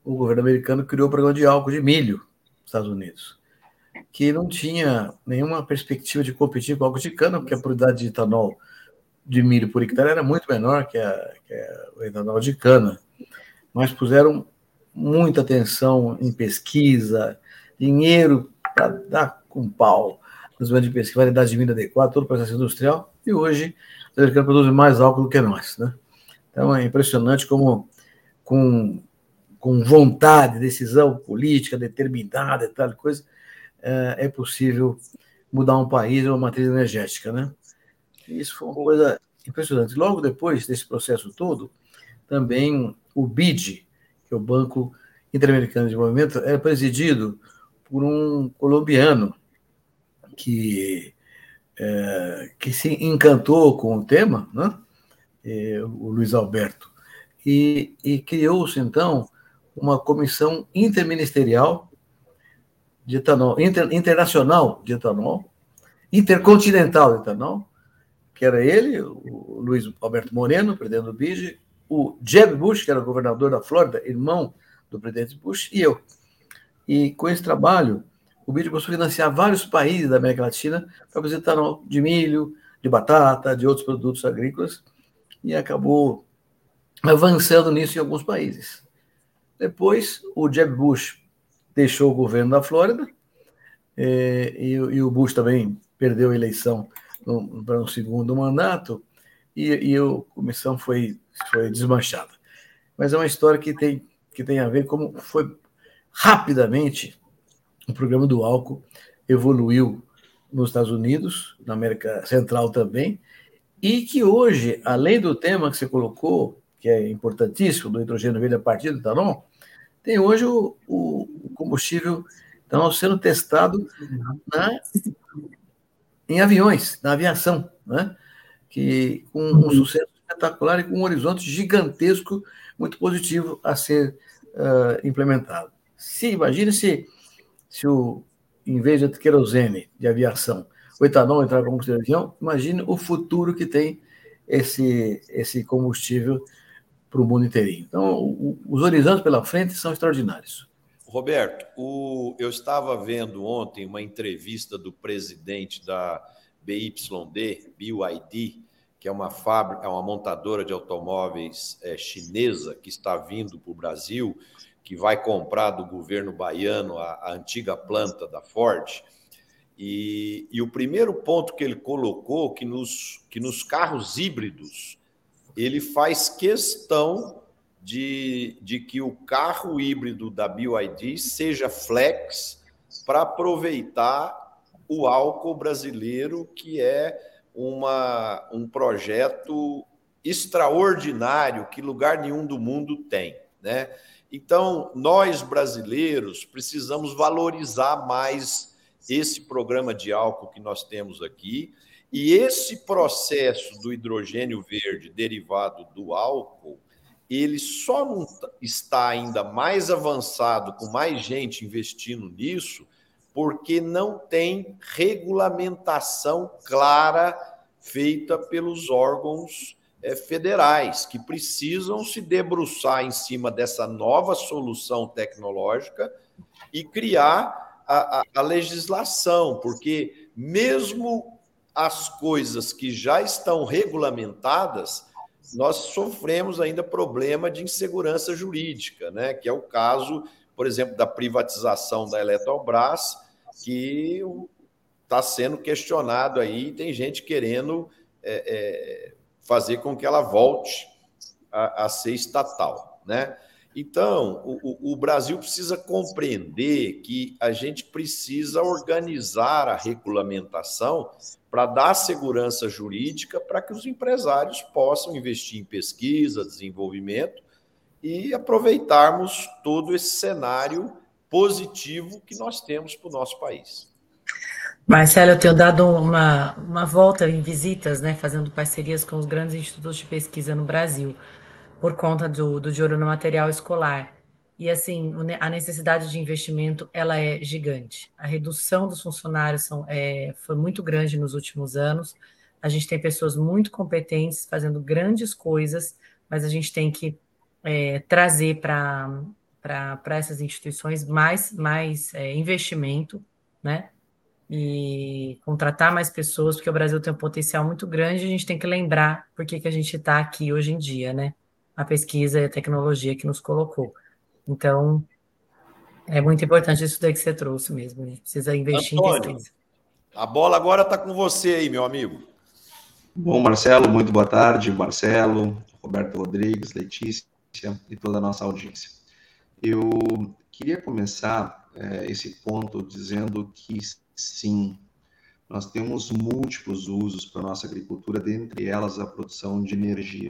o 0.05 0.15
governo 0.15 0.43
americano 0.43 0.85
criou 0.85 1.07
o 1.07 1.11
programa 1.11 1.33
de 1.33 1.45
álcool 1.47 1.71
de 1.71 1.81
milho 1.81 2.21
Estados 2.73 2.89
Unidos, 2.89 3.39
que 4.11 4.33
não 4.33 4.47
tinha 4.47 5.13
nenhuma 5.25 5.65
perspectiva 5.65 6.23
de 6.23 6.33
competir 6.33 6.77
com 6.77 6.85
álcool 6.85 6.99
de 6.99 7.11
cana, 7.11 7.39
porque 7.39 7.53
a 7.53 7.59
produtividade 7.59 7.99
de 7.99 8.07
etanol 8.07 8.57
de 9.25 9.43
milho 9.43 9.69
por 9.69 9.83
hectare 9.83 10.09
era 10.09 10.23
muito 10.23 10.45
menor 10.49 10.87
que, 10.87 10.97
a, 10.97 11.33
que 11.45 11.53
a, 11.53 11.89
o 11.95 12.03
etanol 12.03 12.39
de 12.39 12.55
cana. 12.55 12.99
Mas 13.73 13.91
puseram 13.93 14.45
muita 14.93 15.41
atenção 15.41 16.17
em 16.19 16.31
pesquisa, 16.31 17.39
dinheiro 17.79 18.51
para 18.75 18.87
dar 18.87 19.43
com 19.47 19.69
pau 19.69 20.19
nos 20.59 20.69
de 20.81 20.89
pesquisa, 20.89 21.19
variedade 21.19 21.51
de 21.51 21.57
milho 21.57 21.71
adequada, 21.71 22.11
todo 22.11 22.23
o 22.23 22.27
processo 22.27 22.53
industrial, 22.53 23.13
e 23.25 23.33
hoje 23.33 23.75
os 24.11 24.17
americanos 24.17 24.45
produzem 24.45 24.71
mais 24.71 25.01
álcool 25.01 25.23
do 25.23 25.29
que 25.29 25.41
nós. 25.41 25.77
Né? 25.77 25.93
Então 26.49 26.75
é 26.75 26.83
impressionante 26.83 27.45
como 27.45 27.89
com 28.43 29.01
com 29.63 29.81
vontade, 29.81 30.59
decisão 30.59 31.15
política 31.15 31.77
determinada 31.77 32.65
e 32.65 32.67
tal 32.67 32.91
coisa, 32.95 33.23
é, 33.81 34.25
é 34.25 34.27
possível 34.27 34.99
mudar 35.49 35.77
um 35.77 35.87
país 35.87 36.25
uma 36.25 36.37
matriz 36.37 36.67
energética, 36.67 37.31
né? 37.31 37.49
Isso 38.27 38.57
foi 38.57 38.67
uma 38.67 38.75
coisa 38.75 39.21
impressionante. 39.47 39.95
Logo 39.95 40.19
depois 40.19 40.67
desse 40.67 40.85
processo 40.85 41.31
todo, 41.33 41.71
também 42.27 42.93
o 43.15 43.25
BID, 43.25 43.87
que 44.27 44.33
é 44.33 44.35
o 44.35 44.39
Banco 44.41 44.93
Interamericano 45.33 45.85
de 45.85 45.91
Desenvolvimento, 45.91 46.39
era 46.39 46.59
presidido 46.59 47.39
por 47.85 48.03
um 48.03 48.49
colombiano 48.49 49.33
que, 50.35 51.13
é, 51.79 52.51
que 52.59 52.73
se 52.73 53.01
encantou 53.01 53.77
com 53.77 53.95
o 53.95 54.03
tema, 54.03 54.49
né? 54.53 54.77
É, 55.41 55.81
o 55.81 56.09
Luiz 56.09 56.33
Alberto 56.33 56.91
e, 57.45 57.95
e 58.03 58.19
criou-se, 58.19 58.77
então, 58.77 59.29
uma 59.75 59.99
comissão 59.99 60.67
interministerial 60.73 61.91
de 63.05 63.17
etanol, 63.17 63.59
inter, 63.59 63.91
internacional 63.91 64.81
de 64.83 64.93
etanol, 64.93 65.51
intercontinental 66.11 67.15
de 67.15 67.21
etanol, 67.21 67.67
que 68.33 68.45
era 68.45 68.63
ele, 68.63 69.01
o 69.01 69.59
Luiz 69.61 69.85
Alberto 70.01 70.33
Moreno, 70.33 70.77
presidente 70.77 71.05
do 71.05 71.13
BID, 71.13 71.59
o 71.89 72.17
Jeb 72.23 72.55
Bush, 72.55 72.83
que 72.83 72.91
era 72.91 72.99
governador 72.99 73.51
da 73.51 73.61
Flórida, 73.61 74.01
irmão 74.05 74.53
do 74.89 74.99
presidente 74.99 75.37
Bush, 75.37 75.69
e 75.71 75.81
eu. 75.81 75.99
E 76.87 77.11
com 77.11 77.29
esse 77.29 77.43
trabalho, 77.43 78.03
o 78.45 78.51
BID 78.51 78.75
a 78.75 78.81
financiar 78.81 79.33
vários 79.33 79.65
países 79.65 80.09
da 80.09 80.17
América 80.17 80.43
Latina 80.43 80.87
para 81.11 81.21
fazer 81.21 81.37
etanol 81.37 81.83
de 81.87 82.01
milho, 82.01 82.55
de 82.81 82.89
batata, 82.89 83.55
de 83.55 83.65
outros 83.65 83.85
produtos 83.85 84.25
agrícolas, 84.25 84.83
e 85.43 85.55
acabou 85.55 86.25
avançando 87.01 87.71
nisso 87.71 87.97
em 87.97 88.01
alguns 88.01 88.23
países. 88.23 88.82
Depois, 89.63 90.21
o 90.35 90.51
Jeb 90.51 90.75
Bush 90.75 91.23
deixou 91.73 92.11
o 92.11 92.13
governo 92.13 92.51
da 92.51 92.61
Flórida, 92.61 93.07
é, 93.95 94.53
e, 94.59 94.73
e, 94.73 95.01
o 95.01 95.09
Bush 95.09 95.33
também 95.33 95.79
perdeu 95.97 96.31
a 96.31 96.35
eleição 96.35 96.89
para 97.65 97.81
um 97.81 97.87
segundo 97.87 98.35
mandato, 98.35 99.01
e, 99.55 99.69
e 99.69 99.95
a 99.95 100.01
comissão 100.35 100.77
foi, 100.77 101.17
foi 101.49 101.71
desmanchada. 101.71 102.31
Mas 102.97 103.13
é 103.13 103.17
uma 103.17 103.25
história 103.25 103.57
que 103.57 103.73
tem, 103.73 104.05
que 104.33 104.43
tem 104.43 104.59
a 104.59 104.67
ver 104.67 104.85
como 104.85 105.17
foi 105.17 105.57
rapidamente 106.11 107.17
o 107.87 107.93
programa 107.93 108.27
do 108.27 108.43
álcool 108.43 108.83
evoluiu 109.29 110.03
nos 110.51 110.71
Estados 110.71 110.91
Unidos, 110.91 111.55
na 111.65 111.73
América 111.73 112.25
Central 112.25 112.69
também, 112.69 113.17
e 113.81 114.01
que 114.01 114.25
hoje, 114.25 114.81
além 114.83 115.21
do 115.21 115.33
tema 115.33 115.71
que 115.71 115.77
você 115.77 115.87
colocou, 115.87 116.61
que 116.81 116.89
é 116.89 117.09
importantíssimo, 117.09 117.89
do 117.89 118.01
hidrogênio 118.01 118.41
verde 118.41 118.55
a 118.55 118.59
partir 118.59 118.91
do 118.91 118.99
etanol, 118.99 119.47
tem 120.03 120.19
hoje 120.19 120.45
o, 120.45 120.75
o 120.87 121.27
combustível 121.55 122.25
etanol 122.67 122.91
sendo 122.91 123.17
testado 123.17 123.87
na, 124.53 124.69
em 126.27 126.41
aviões, 126.41 126.99
na 127.01 127.13
aviação, 127.13 127.69
né? 127.85 128.15
que 128.69 129.25
com 129.31 129.51
um 129.51 129.69
sucesso 129.69 130.11
espetacular 130.21 130.79
e 130.79 130.83
com 130.83 130.97
um 130.97 131.03
horizonte 131.03 131.49
gigantesco, 131.49 132.43
muito 132.77 132.97
positivo 132.97 133.59
a 133.63 133.75
ser 133.75 134.17
uh, 134.55 135.07
implementado. 135.07 135.71
Se 135.95 136.31
imagine 136.31 136.73
se, 136.73 137.07
se 137.69 137.87
o, 137.87 138.23
em 138.65 138.81
vez 138.81 138.99
de 138.99 139.09
querosene 139.09 139.89
de 139.99 140.07
aviação, 140.07 140.65
o 140.99 141.05
etanol 141.05 141.43
entrar 141.43 141.59
como 141.59 141.71
combustível 141.71 142.01
de 142.01 142.11
avião, 142.11 142.35
imagine 142.41 142.83
o 142.85 142.97
futuro 142.97 143.53
que 143.53 143.65
tem 143.65 144.01
esse, 144.47 145.21
esse 145.29 145.63
combustível 145.63 146.43
para 147.13 147.21
o 147.21 147.25
mundo 147.25 147.45
inteirinho. 147.45 147.85
Então, 147.87 148.23
o, 148.23 148.59
os 148.67 148.81
horizontes 148.81 149.21
pela 149.21 149.45
frente 149.45 149.75
são 149.75 149.93
extraordinários. 149.93 150.67
Roberto, 151.05 151.67
o, 151.77 152.35
eu 152.39 152.49
estava 152.49 152.97
vendo 152.97 153.45
ontem 153.45 153.85
uma 153.85 154.01
entrevista 154.01 154.79
do 154.79 154.91
presidente 154.91 155.85
da 155.85 156.19
BYD, 156.63 157.71
BYD, 157.77 158.63
que 158.99 159.07
é 159.07 159.11
uma 159.11 159.29
fábrica, 159.29 159.85
é 159.85 159.87
uma 159.87 160.01
montadora 160.01 160.65
de 160.65 160.73
automóveis 160.73 161.77
é, 161.83 161.95
chinesa 161.95 162.73
que 162.73 162.89
está 162.89 163.15
vindo 163.15 163.59
para 163.59 163.71
o 163.71 163.75
Brasil, 163.75 164.35
que 164.83 164.95
vai 164.95 165.21
comprar 165.21 165.69
do 165.71 165.85
governo 165.85 166.33
baiano 166.33 166.97
a, 166.97 167.11
a 167.21 167.33
antiga 167.33 167.77
planta 167.77 168.27
da 168.27 168.41
Ford. 168.41 169.03
E, 169.77 170.47
e, 170.51 170.63
o 170.63 170.67
primeiro 170.67 171.13
ponto 171.13 171.55
que 171.55 171.63
ele 171.63 171.75
colocou 171.75 172.53
que 172.55 172.65
nos, 172.65 173.23
que 173.29 173.39
nos 173.39 173.61
carros 173.61 174.17
híbridos 174.17 174.97
ele 175.55 175.79
faz 175.79 176.29
questão 176.29 177.41
de, 177.81 178.57
de 178.61 178.79
que 178.79 179.01
o 179.01 179.11
carro 179.11 179.79
híbrido 179.79 180.29
da 180.29 180.47
BYD 180.47 181.17
seja 181.17 181.69
flex 181.69 182.61
para 183.05 183.21
aproveitar 183.21 184.61
o 184.87 185.05
álcool 185.07 185.55
brasileiro, 185.55 186.45
que 186.55 186.79
é 186.79 187.19
uma, 187.53 188.47
um 188.51 188.67
projeto 188.67 189.85
extraordinário 190.23 191.67
que 191.67 191.81
lugar 191.81 192.19
nenhum 192.19 192.45
do 192.45 192.57
mundo 192.57 192.97
tem. 192.97 193.35
Né? 193.61 193.89
Então, 194.31 194.91
nós 194.95 195.41
brasileiros 195.41 196.45
precisamos 196.45 197.13
valorizar 197.13 198.07
mais 198.07 198.75
esse 199.09 199.41
programa 199.41 199.93
de 199.93 200.13
álcool 200.13 200.47
que 200.47 200.59
nós 200.59 200.83
temos 200.83 201.21
aqui 201.21 201.73
e 202.13 202.35
esse 202.35 202.85
processo 202.85 203.79
do 203.79 203.91
hidrogênio 203.91 204.61
verde 204.61 205.09
derivado 205.09 205.83
do 205.95 206.13
álcool, 206.13 206.79
ele 207.27 207.57
só 207.57 208.05
não 208.05 208.27
está 208.61 209.07
ainda 209.07 209.43
mais 209.43 209.89
avançado, 209.89 210.73
com 210.73 210.91
mais 210.91 211.21
gente 211.21 211.65
investindo 211.65 212.29
nisso, 212.29 212.85
porque 213.33 213.81
não 213.81 214.19
tem 214.19 214.77
regulamentação 214.79 216.51
clara 216.63 217.35
feita 217.81 218.37
pelos 218.37 218.91
órgãos 218.91 219.75
é, 220.03 220.15
federais, 220.15 221.07
que 221.07 221.17
precisam 221.17 222.05
se 222.05 222.21
debruçar 222.21 223.03
em 223.03 223.09
cima 223.09 223.49
dessa 223.49 223.87
nova 223.87 224.35
solução 224.35 225.07
tecnológica 225.07 226.13
e 226.71 226.83
criar 226.83 227.81
a, 227.87 228.19
a, 228.19 228.23
a 228.35 228.41
legislação, 228.43 229.59
porque 229.59 230.29
mesmo 230.35 231.32
as 231.73 232.09
coisas 232.19 232.71
que 232.71 232.91
já 232.91 233.21
estão 233.21 233.65
regulamentadas, 233.65 235.05
nós 235.53 235.75
sofremos 235.93 236.61
ainda 236.61 236.83
problema 236.83 237.49
de 237.49 237.63
insegurança 237.63 238.35
jurídica, 238.35 239.11
né? 239.11 239.33
que 239.33 239.49
é 239.49 239.51
o 239.51 239.61
caso, 239.61 240.23
por 240.55 240.67
exemplo, 240.67 240.95
da 240.95 241.07
privatização 241.07 242.09
da 242.09 242.19
Eletrobras, 242.19 243.17
que 243.63 244.21
está 245.03 245.21
sendo 245.21 245.57
questionado 245.57 246.39
aí, 246.39 246.71
tem 246.71 246.93
gente 246.93 247.23
querendo 247.23 247.89
é, 248.21 248.43
é, 248.45 249.13
fazer 249.41 249.77
com 249.77 249.95
que 249.95 250.05
ela 250.05 250.21
volte 250.21 250.87
a, 251.51 251.85
a 251.85 251.89
ser 251.89 252.13
estatal. 252.13 253.01
Né? 253.05 253.37
Então, 253.75 254.41
o, 254.45 254.93
o, 254.93 254.95
Brasil 254.95 255.37
precisa 255.37 255.75
compreender 255.75 257.01
que 257.01 257.35
a 257.39 257.51
gente 257.51 257.83
precisa 257.85 258.61
organizar 258.61 259.67
a 259.67 259.75
regulamentação 259.75 261.11
para 261.53 261.67
dar 261.67 261.93
segurança 261.93 262.67
jurídica 262.67 263.39
para 263.39 263.61
que 263.61 263.71
os 263.71 263.85
empresários 263.85 264.63
possam 264.73 265.15
investir 265.15 265.61
em 265.61 265.63
pesquisa, 265.63 266.43
desenvolvimento 266.43 267.43
e 268.01 268.33
aproveitarmos 268.33 269.47
todo 269.63 269.95
esse 269.95 270.15
cenário 270.15 270.91
positivo 271.29 272.19
que 272.25 272.35
nós 272.39 272.59
temos 272.59 272.95
para 272.95 273.07
o 273.07 273.11
nosso 273.11 273.39
país. 273.39 273.87
Marcelo, 274.87 275.33
eu 275.33 275.39
tenho 275.39 275.53
dado 275.53 275.87
uma, 275.87 276.55
uma 276.55 276.87
volta 276.87 277.29
em 277.29 277.43
visitas, 277.43 278.01
né, 278.01 278.15
fazendo 278.15 278.49
parcerias 278.49 279.05
com 279.05 279.17
os 279.17 279.27
grandes 279.27 279.53
institutos 279.53 279.97
de 279.97 280.05
pesquisa 280.05 280.55
no 280.55 280.65
Brasil 280.65 281.15
por 281.79 281.95
conta 281.95 282.27
do, 282.27 282.59
do 282.59 282.71
de 282.71 282.81
ouro 282.81 282.97
no 282.97 283.05
material 283.05 283.47
escolar. 283.47 284.11
E 284.57 284.69
assim, 284.69 285.13
a 285.39 285.49
necessidade 285.49 286.09
de 286.11 286.19
investimento 286.19 286.89
ela 286.93 287.17
é 287.17 287.41
gigante. 287.41 288.11
A 288.17 288.27
redução 288.27 288.87
dos 288.87 289.01
funcionários 289.01 289.65
são, 289.65 289.85
é, 289.87 290.33
foi 290.39 290.55
muito 290.55 290.83
grande 290.83 291.17
nos 291.19 291.33
últimos 291.33 291.75
anos. 291.75 292.15
A 292.61 292.69
gente 292.69 292.87
tem 292.87 292.99
pessoas 292.99 293.35
muito 293.35 293.71
competentes 293.71 294.47
fazendo 294.49 294.79
grandes 294.79 295.33
coisas, 295.33 295.97
mas 296.29 296.45
a 296.45 296.49
gente 296.49 296.71
tem 296.71 296.91
que 296.91 297.17
é, 297.63 297.99
trazer 298.07 298.59
para 298.59 299.99
essas 300.11 300.39
instituições 300.39 301.05
mais, 301.05 301.51
mais 301.51 302.13
é, 302.13 302.33
investimento, 302.33 303.23
né? 303.61 303.89
E 304.49 305.39
contratar 305.43 305.91
mais 305.91 306.09
pessoas, 306.09 306.57
porque 306.57 306.69
o 306.69 306.73
Brasil 306.73 306.99
tem 307.01 307.11
um 307.11 307.17
potencial 307.17 307.65
muito 307.65 307.87
grande, 307.87 308.23
a 308.23 308.27
gente 308.27 308.45
tem 308.45 308.59
que 308.59 308.67
lembrar 308.67 309.27
por 309.35 309.45
que, 309.45 309.59
que 309.59 309.67
a 309.67 309.71
gente 309.71 309.95
está 309.95 310.19
aqui 310.19 310.53
hoje 310.53 310.73
em 310.73 310.77
dia, 310.77 311.11
né? 311.11 311.33
a 311.75 311.83
pesquisa 311.83 312.39
e 312.39 312.45
a 312.45 312.49
tecnologia 312.49 313.15
que 313.15 313.27
nos 313.27 313.39
colocou. 313.39 313.93
Então, 314.47 315.03
é 316.07 316.19
muito 316.19 316.43
importante 316.43 316.83
isso 316.83 316.99
daí 317.01 317.13
que 317.13 317.19
você 317.19 317.33
trouxe 317.33 317.71
mesmo. 317.71 318.03
A 318.03 318.07
gente 318.07 318.21
precisa 318.21 318.55
investir 318.55 318.97
Antônio, 318.97 319.17
em 319.17 319.21
pesquisa. 319.21 319.51
A 320.15 320.25
bola 320.25 320.57
agora 320.57 320.81
está 320.81 320.97
com 320.97 321.13
você 321.13 321.55
aí, 321.55 321.69
meu 321.69 321.83
amigo. 321.83 322.21
Bom, 323.15 323.39
Marcelo, 323.39 323.87
muito 323.89 324.11
boa 324.11 324.25
tarde. 324.25 324.71
Marcelo, 324.71 325.63
Roberto 325.81 326.17
Rodrigues, 326.17 326.73
Letícia 326.73 327.25
e 327.89 327.95
toda 327.95 328.17
a 328.17 328.21
nossa 328.21 328.43
audiência. 328.43 328.89
Eu 329.61 329.89
queria 330.51 330.81
começar 330.81 331.69
é, 331.75 332.05
esse 332.09 332.41
ponto 332.41 332.83
dizendo 332.83 333.51
que 333.55 333.79
sim, 334.15 334.77
nós 335.49 335.71
temos 335.71 336.11
múltiplos 336.11 336.87
usos 336.87 337.25
para 337.25 337.41
a 337.41 337.45
nossa 337.45 337.67
agricultura, 337.67 338.19
dentre 338.19 338.67
elas 338.67 338.99
a 338.99 339.05
produção 339.05 339.63
de 339.63 339.73
energia. 339.73 340.29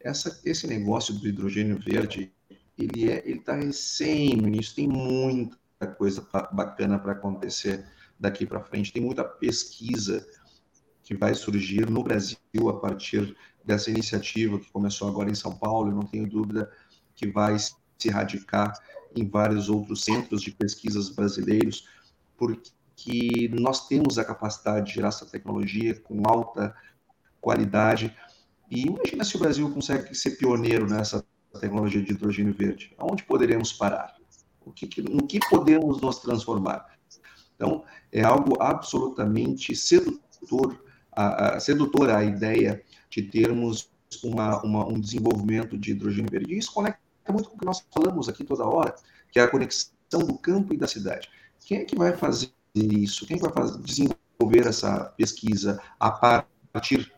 Essa, 0.00 0.40
esse 0.44 0.66
negócio 0.66 1.14
do 1.14 1.26
hidrogênio 1.26 1.78
verde, 1.78 2.32
ele 2.78 3.10
é, 3.10 3.22
ele 3.28 3.38
está 3.38 3.54
recém 3.54 4.36
no 4.36 4.48
início, 4.48 4.74
tem 4.74 4.88
muita 4.88 5.86
coisa 5.98 6.26
bacana 6.52 6.98
para 6.98 7.12
acontecer 7.12 7.86
daqui 8.18 8.46
para 8.46 8.62
frente, 8.62 8.92
tem 8.92 9.02
muita 9.02 9.24
pesquisa 9.24 10.26
que 11.02 11.14
vai 11.14 11.34
surgir 11.34 11.90
no 11.90 12.02
Brasil 12.02 12.38
a 12.68 12.78
partir 12.78 13.36
dessa 13.64 13.90
iniciativa 13.90 14.58
que 14.58 14.70
começou 14.70 15.08
agora 15.08 15.30
em 15.30 15.34
São 15.34 15.56
Paulo, 15.56 15.90
e 15.90 15.94
não 15.94 16.02
tenho 16.02 16.28
dúvida 16.28 16.70
que 17.14 17.26
vai 17.26 17.56
se 17.58 18.08
radicar 18.08 18.72
em 19.14 19.28
vários 19.28 19.68
outros 19.68 20.04
centros 20.04 20.42
de 20.42 20.52
pesquisas 20.52 21.10
brasileiros, 21.10 21.88
porque 22.36 23.48
nós 23.50 23.86
temos 23.88 24.18
a 24.18 24.24
capacidade 24.24 24.86
de 24.86 24.94
gerar 24.94 25.08
essa 25.08 25.26
tecnologia 25.26 25.94
com 26.00 26.22
alta 26.26 26.74
qualidade. 27.40 28.16
E 28.70 28.86
imagina 28.86 29.24
se 29.24 29.36
o 29.36 29.40
Brasil 29.40 29.70
consegue 29.70 30.14
ser 30.14 30.32
pioneiro 30.32 30.88
nessa 30.88 31.24
tecnologia 31.58 32.02
de 32.02 32.12
hidrogênio 32.12 32.54
verde. 32.54 32.94
Aonde 32.98 33.24
poderemos 33.24 33.72
parar? 33.72 34.14
O 34.64 34.72
que, 34.72 35.02
no 35.02 35.26
que 35.26 35.40
podemos 35.50 36.00
nos 36.00 36.18
transformar? 36.18 36.86
Então, 37.56 37.84
é 38.10 38.22
algo 38.22 38.56
absolutamente 38.60 39.74
sedutor, 39.74 40.82
a, 41.12 41.56
a, 41.56 41.60
sedutora 41.60 42.18
a 42.18 42.24
ideia 42.24 42.82
de 43.10 43.22
termos 43.22 43.90
uma, 44.22 44.62
uma, 44.62 44.86
um 44.86 45.00
desenvolvimento 45.00 45.78
de 45.78 45.92
hidrogênio 45.92 46.30
verde. 46.30 46.54
E 46.54 46.58
isso 46.58 46.72
conecta 46.72 47.00
muito 47.30 47.48
com 47.48 47.56
o 47.56 47.58
que 47.58 47.64
nós 47.64 47.84
falamos 47.92 48.28
aqui 48.28 48.44
toda 48.44 48.64
hora, 48.64 48.94
que 49.30 49.38
é 49.38 49.42
a 49.42 49.48
conexão 49.48 50.20
do 50.20 50.36
campo 50.38 50.74
e 50.74 50.76
da 50.76 50.86
cidade. 50.86 51.28
Quem 51.64 51.78
é 51.78 51.84
que 51.84 51.96
vai 51.96 52.16
fazer 52.16 52.50
isso? 52.74 53.26
Quem 53.26 53.36
é 53.36 53.40
vai 53.40 53.52
fazer, 53.52 53.78
desenvolver 53.78 54.66
essa 54.66 55.04
pesquisa 55.16 55.80
a 55.98 56.10
partir 56.72 57.12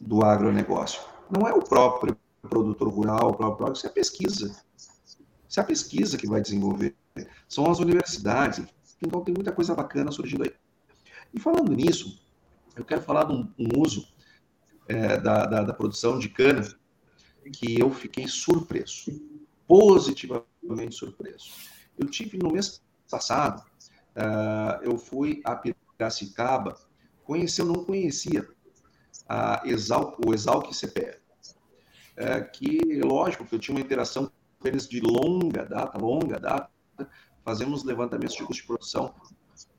do 0.00 0.22
agronegócio? 0.22 1.00
Não 1.30 1.48
é 1.48 1.52
o 1.52 1.62
próprio 1.62 2.16
produtor 2.46 2.88
rural, 2.88 3.30
o 3.30 3.34
próprio 3.34 3.72
isso 3.72 3.86
é 3.86 3.90
a 3.90 3.92
pesquisa. 3.92 4.56
Isso 5.48 5.60
é 5.60 5.62
a 5.62 5.66
pesquisa 5.66 6.16
que 6.16 6.26
vai 6.26 6.40
desenvolver. 6.40 6.94
São 7.48 7.70
as 7.70 7.78
universidades. 7.78 8.64
Então 9.00 9.22
tem 9.22 9.34
muita 9.34 9.52
coisa 9.52 9.74
bacana 9.74 10.10
surgindo 10.10 10.44
aí. 10.44 10.52
E 11.32 11.40
falando 11.40 11.72
nisso, 11.72 12.18
eu 12.74 12.84
quero 12.84 13.02
falar 13.02 13.24
de 13.24 13.32
um, 13.32 13.52
um 13.58 13.80
uso 13.80 14.06
é, 14.88 15.18
da, 15.18 15.46
da, 15.46 15.62
da, 15.62 15.72
produção 15.74 16.18
de 16.18 16.28
cana 16.28 16.62
que 17.52 17.80
eu 17.80 17.90
fiquei 17.90 18.26
surpreso, 18.28 19.10
positivamente 19.66 20.94
surpreso. 20.94 21.50
Eu 21.98 22.08
tive 22.08 22.38
no 22.38 22.52
mês 22.52 22.82
passado, 23.10 23.64
uh, 24.16 24.82
eu 24.82 24.98
fui 24.98 25.40
a 25.44 25.56
Piracicaba, 25.56 26.76
conheci, 27.24 27.60
eu 27.60 27.66
não 27.66 27.84
conhecia 27.84 28.48
a 29.28 29.62
o 30.24 30.34
Exalc 30.34 30.72
CPE, 30.72 31.18
é, 32.16 32.40
que, 32.40 33.00
lógico, 33.02 33.44
que 33.44 33.54
eu 33.54 33.58
tinha 33.58 33.76
uma 33.76 33.84
interação 33.84 34.30
com 34.58 34.68
eles 34.68 34.88
de 34.88 35.00
longa 35.00 35.64
data, 35.64 35.98
longa 35.98 36.38
data, 36.38 36.70
fazemos 37.44 37.84
levantamentos 37.84 38.34
de 38.34 38.42
custo 38.44 38.62
de 38.62 38.66
produção 38.66 39.14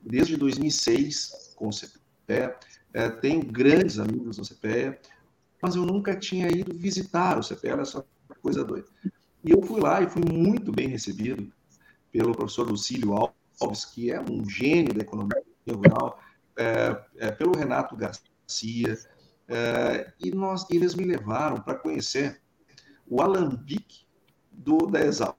desde 0.00 0.36
2006 0.36 1.54
com 1.56 1.68
o 1.68 1.72
CPE, 1.72 2.54
é, 2.92 3.10
tenho 3.10 3.44
grandes 3.44 3.98
amigos 3.98 4.38
no 4.38 4.44
CPE, 4.44 4.98
mas 5.60 5.74
eu 5.74 5.84
nunca 5.84 6.16
tinha 6.16 6.48
ido 6.48 6.76
visitar 6.76 7.38
o 7.38 7.42
CPE, 7.42 7.68
era 7.68 7.84
só 7.84 8.04
coisa 8.40 8.64
doida. 8.64 8.86
E 9.44 9.50
eu 9.50 9.62
fui 9.62 9.80
lá 9.80 10.00
e 10.00 10.08
fui 10.08 10.22
muito 10.24 10.72
bem 10.72 10.88
recebido 10.88 11.52
pelo 12.10 12.34
professor 12.34 12.68
Lucílio 12.68 13.14
Alves, 13.60 13.84
que 13.84 14.10
é 14.10 14.20
um 14.20 14.48
gênio 14.48 14.94
da 14.94 15.02
economia 15.02 15.42
rural, 15.68 16.20
é, 16.56 17.00
é, 17.16 17.30
pelo 17.30 17.56
Renato 17.56 17.96
Garcia, 17.96 18.98
é, 19.48 20.12
e 20.20 20.30
nós, 20.30 20.66
eles 20.70 20.94
me 20.94 21.04
levaram 21.04 21.60
para 21.60 21.74
conhecer 21.74 22.40
o 23.06 23.22
alambique 23.22 24.06
do, 24.52 24.86
da 24.86 25.00
Exalc. 25.00 25.36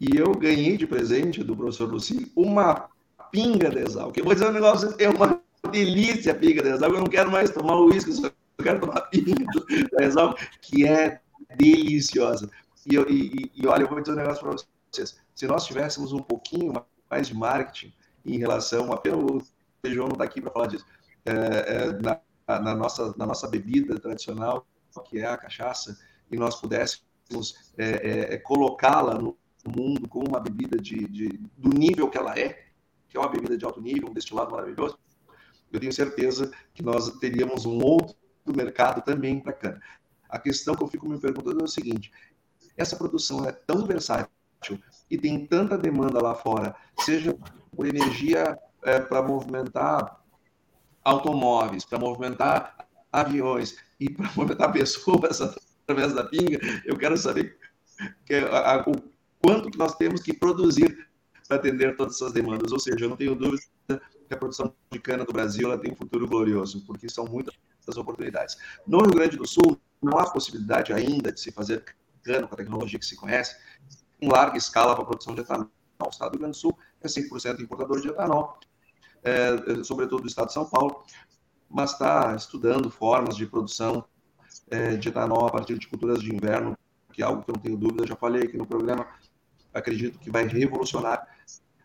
E 0.00 0.16
eu 0.16 0.32
ganhei 0.32 0.76
de 0.76 0.86
presente 0.86 1.44
do 1.44 1.56
professor 1.56 1.88
Lucílio 1.88 2.28
uma 2.34 2.88
pinga 3.30 3.70
da 3.70 3.80
Exalc. 3.80 4.16
Eu 4.16 4.24
vou 4.24 4.34
dizer 4.34 4.48
um 4.48 4.52
negócio, 4.52 4.94
é 4.98 5.08
uma 5.08 5.40
delícia 5.70 6.32
a 6.32 6.34
pinga 6.34 6.62
da 6.62 6.70
Exalc. 6.70 6.92
Eu 6.92 7.00
não 7.00 7.06
quero 7.06 7.30
mais 7.30 7.50
tomar 7.50 7.76
o 7.76 7.86
uísque, 7.86 8.10
eu 8.22 8.64
quero 8.64 8.80
tomar 8.80 9.00
pinga 9.02 9.46
da 9.92 10.04
Exalc, 10.04 10.38
que 10.60 10.86
é 10.86 11.20
deliciosa. 11.56 12.50
E, 12.84 12.96
e, 12.96 13.52
e 13.54 13.66
olha, 13.66 13.84
eu 13.84 13.88
vou 13.88 14.00
dizer 14.00 14.12
um 14.12 14.16
negócio 14.16 14.42
para 14.42 14.52
vocês. 14.52 15.16
Se 15.34 15.46
nós 15.46 15.66
tivéssemos 15.66 16.12
um 16.12 16.20
pouquinho 16.20 16.72
mais 17.10 17.28
de 17.28 17.34
marketing 17.34 17.92
em 18.26 18.38
relação 18.38 18.92
a 18.92 18.96
pelo 18.96 19.42
João 19.84 20.08
não 20.08 20.14
está 20.14 20.24
aqui 20.24 20.40
para 20.40 20.50
falar 20.50 20.66
disso. 20.66 20.86
É, 21.24 21.32
é, 21.32 21.92
na, 22.00 22.20
na, 22.46 22.74
nossa, 22.74 23.14
na 23.16 23.26
nossa 23.26 23.48
bebida 23.48 23.98
tradicional, 23.98 24.66
que 25.06 25.18
é 25.18 25.26
a 25.26 25.36
cachaça, 25.36 25.98
e 26.30 26.36
nós 26.36 26.56
pudéssemos 26.56 27.72
é, 27.76 27.84
é, 27.84 28.34
é, 28.34 28.38
colocá-la 28.38 29.14
no 29.14 29.36
mundo 29.66 30.08
como 30.08 30.28
uma 30.28 30.40
bebida 30.40 30.76
de, 30.76 31.08
de, 31.08 31.28
do 31.56 31.70
nível 31.70 32.08
que 32.08 32.18
ela 32.18 32.38
é, 32.38 32.64
que 33.08 33.16
é 33.16 33.20
uma 33.20 33.28
bebida 33.28 33.56
de 33.56 33.64
alto 33.64 33.80
nível, 33.80 34.08
um 34.08 34.14
destilado 34.14 34.50
maravilhoso, 34.50 34.98
eu 35.72 35.80
tenho 35.80 35.92
certeza 35.92 36.52
que 36.72 36.82
nós 36.82 37.10
teríamos 37.18 37.66
um 37.66 37.82
outro 37.82 38.16
mercado 38.46 39.02
também 39.02 39.40
para 39.40 39.52
cana. 39.52 39.82
A 40.28 40.38
questão 40.38 40.74
que 40.74 40.82
eu 40.82 40.88
fico 40.88 41.08
me 41.08 41.18
perguntando 41.18 41.60
é 41.60 41.64
o 41.64 41.68
seguinte: 41.68 42.12
essa 42.76 42.96
produção 42.96 43.44
é 43.44 43.52
tão 43.52 43.84
versátil 43.84 44.28
e 45.10 45.18
tem 45.18 45.46
tanta 45.46 45.76
demanda 45.76 46.22
lá 46.22 46.34
fora, 46.34 46.74
seja 47.00 47.36
por 47.74 47.86
energia 47.86 48.58
é, 48.82 49.00
para 49.00 49.22
movimentar 49.22 50.23
automóveis, 51.04 51.84
para 51.84 51.98
movimentar 51.98 52.86
aviões 53.12 53.76
e 54.00 54.10
para 54.10 54.30
movimentar 54.34 54.72
pessoas 54.72 55.40
através 55.82 56.14
da 56.14 56.24
pinga, 56.24 56.58
eu 56.84 56.96
quero 56.96 57.16
saber 57.16 57.58
que, 58.26 58.34
a, 58.34 58.76
a, 58.76 58.80
o 58.82 58.94
quanto 59.40 59.70
que 59.70 59.78
nós 59.78 59.94
temos 59.94 60.22
que 60.22 60.32
produzir 60.32 61.06
para 61.46 61.58
atender 61.58 61.96
todas 61.96 62.14
essas 62.14 62.32
demandas. 62.32 62.72
Ou 62.72 62.80
seja, 62.80 63.04
eu 63.04 63.10
não 63.10 63.16
tenho 63.16 63.34
dúvida 63.34 63.62
que 63.86 64.34
a 64.34 64.36
produção 64.36 64.74
de 64.90 64.98
cana 64.98 65.24
do 65.24 65.32
Brasil 65.32 65.70
ela 65.70 65.78
tem 65.78 65.92
um 65.92 65.96
futuro 65.96 66.26
glorioso, 66.26 66.84
porque 66.86 67.08
são 67.08 67.26
muitas 67.26 67.54
oportunidades. 67.96 68.56
No 68.86 68.98
Rio 69.02 69.12
Grande 69.12 69.36
do 69.36 69.46
Sul, 69.46 69.78
não 70.02 70.18
há 70.18 70.30
possibilidade 70.30 70.92
ainda 70.92 71.30
de 71.30 71.40
se 71.40 71.52
fazer 71.52 71.84
cana 72.22 72.46
com 72.46 72.54
a 72.54 72.56
tecnologia 72.56 72.98
que 72.98 73.04
se 73.04 73.16
conhece 73.16 73.56
em 74.20 74.28
larga 74.28 74.56
escala 74.56 74.94
para 74.94 75.04
a 75.04 75.06
produção 75.06 75.34
de 75.34 75.42
etanol. 75.42 75.68
O 76.00 76.08
estado 76.08 76.30
do 76.30 76.32
Rio 76.32 76.40
Grande 76.40 76.56
do 76.56 76.60
Sul 76.60 76.78
é 77.02 77.06
100% 77.06 77.60
importador 77.60 78.00
de 78.00 78.08
etanol 78.08 78.58
é, 79.24 79.82
sobretudo 79.82 80.22
do 80.22 80.28
estado 80.28 80.48
de 80.48 80.52
São 80.52 80.66
Paulo, 80.66 81.02
mas 81.68 81.92
está 81.92 82.34
estudando 82.36 82.90
formas 82.90 83.36
de 83.36 83.46
produção 83.46 84.04
é, 84.70 84.96
de 84.96 85.08
etanol 85.08 85.46
a 85.46 85.50
partir 85.50 85.78
de 85.78 85.88
culturas 85.88 86.20
de 86.20 86.34
inverno, 86.34 86.76
que 87.12 87.22
é 87.22 87.24
algo 87.24 87.42
que 87.42 87.50
eu 87.50 87.54
não 87.54 87.62
tenho 87.62 87.76
dúvida, 87.76 88.06
já 88.06 88.16
falei 88.16 88.42
aqui 88.42 88.56
no 88.56 88.66
programa, 88.66 89.06
acredito 89.72 90.18
que 90.18 90.30
vai 90.30 90.46
revolucionar 90.46 91.26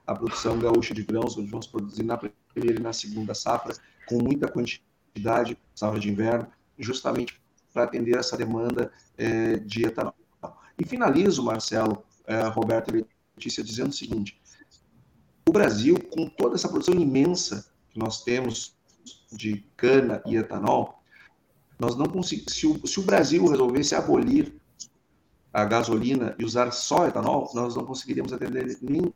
a 0.06 0.13
produção 0.13 0.60
gaúcha 0.60 0.93
de 0.93 1.04
grãos, 1.04 1.38
onde 1.38 1.49
vamos 1.49 1.67
produzir 1.67 2.04
na 2.04 2.17
primeira 2.17 2.80
e 2.80 2.84
na 2.84 2.93
segunda 2.93 3.34
safra, 3.34 3.75
com 4.08 4.21
muita 4.21 4.47
quantidade, 4.47 5.58
safra 5.75 5.99
de 5.99 6.10
inverno, 6.10 6.47
justamente 6.78 7.39
para 7.71 7.84
atender 7.84 8.17
essa 8.17 8.36
demanda 8.36 8.91
é, 9.17 9.58
de 9.58 9.86
etanol. 9.86 10.15
E 10.80 10.86
finalizo, 10.86 11.43
Marcelo, 11.43 12.04
é, 12.25 12.41
Roberto 12.43 12.95
e 12.95 13.06
Letícia, 13.36 13.63
dizendo 13.63 13.89
o 13.89 13.93
seguinte: 13.93 14.38
o 15.50 15.52
Brasil, 15.52 15.98
com 16.12 16.30
toda 16.30 16.56
essa 16.56 16.70
produção 16.70 16.94
imensa 16.94 17.72
que 17.90 17.98
nós 17.98 18.24
temos 18.24 18.78
de 19.32 19.66
cana 19.76 20.22
e 20.26 20.36
etanol, 20.36 21.02
nós 21.80 21.96
não 21.96 22.06
conseguimos. 22.06 22.54
Se 22.54 22.68
o, 22.68 22.88
se 22.88 23.00
o 23.00 23.04
Brasil 23.04 23.48
resolvesse 23.48 23.96
abolir 23.96 24.54
a 25.52 25.66
gasolina 25.66 26.36
e 26.38 26.46
usar 26.46 26.72
só 26.72 27.08
etanol, 27.08 27.50
nós 27.56 27.76
não 27.76 27.84
conseguiríamos 27.84 28.32
atender 28.32 28.78
nem, 28.80 29.12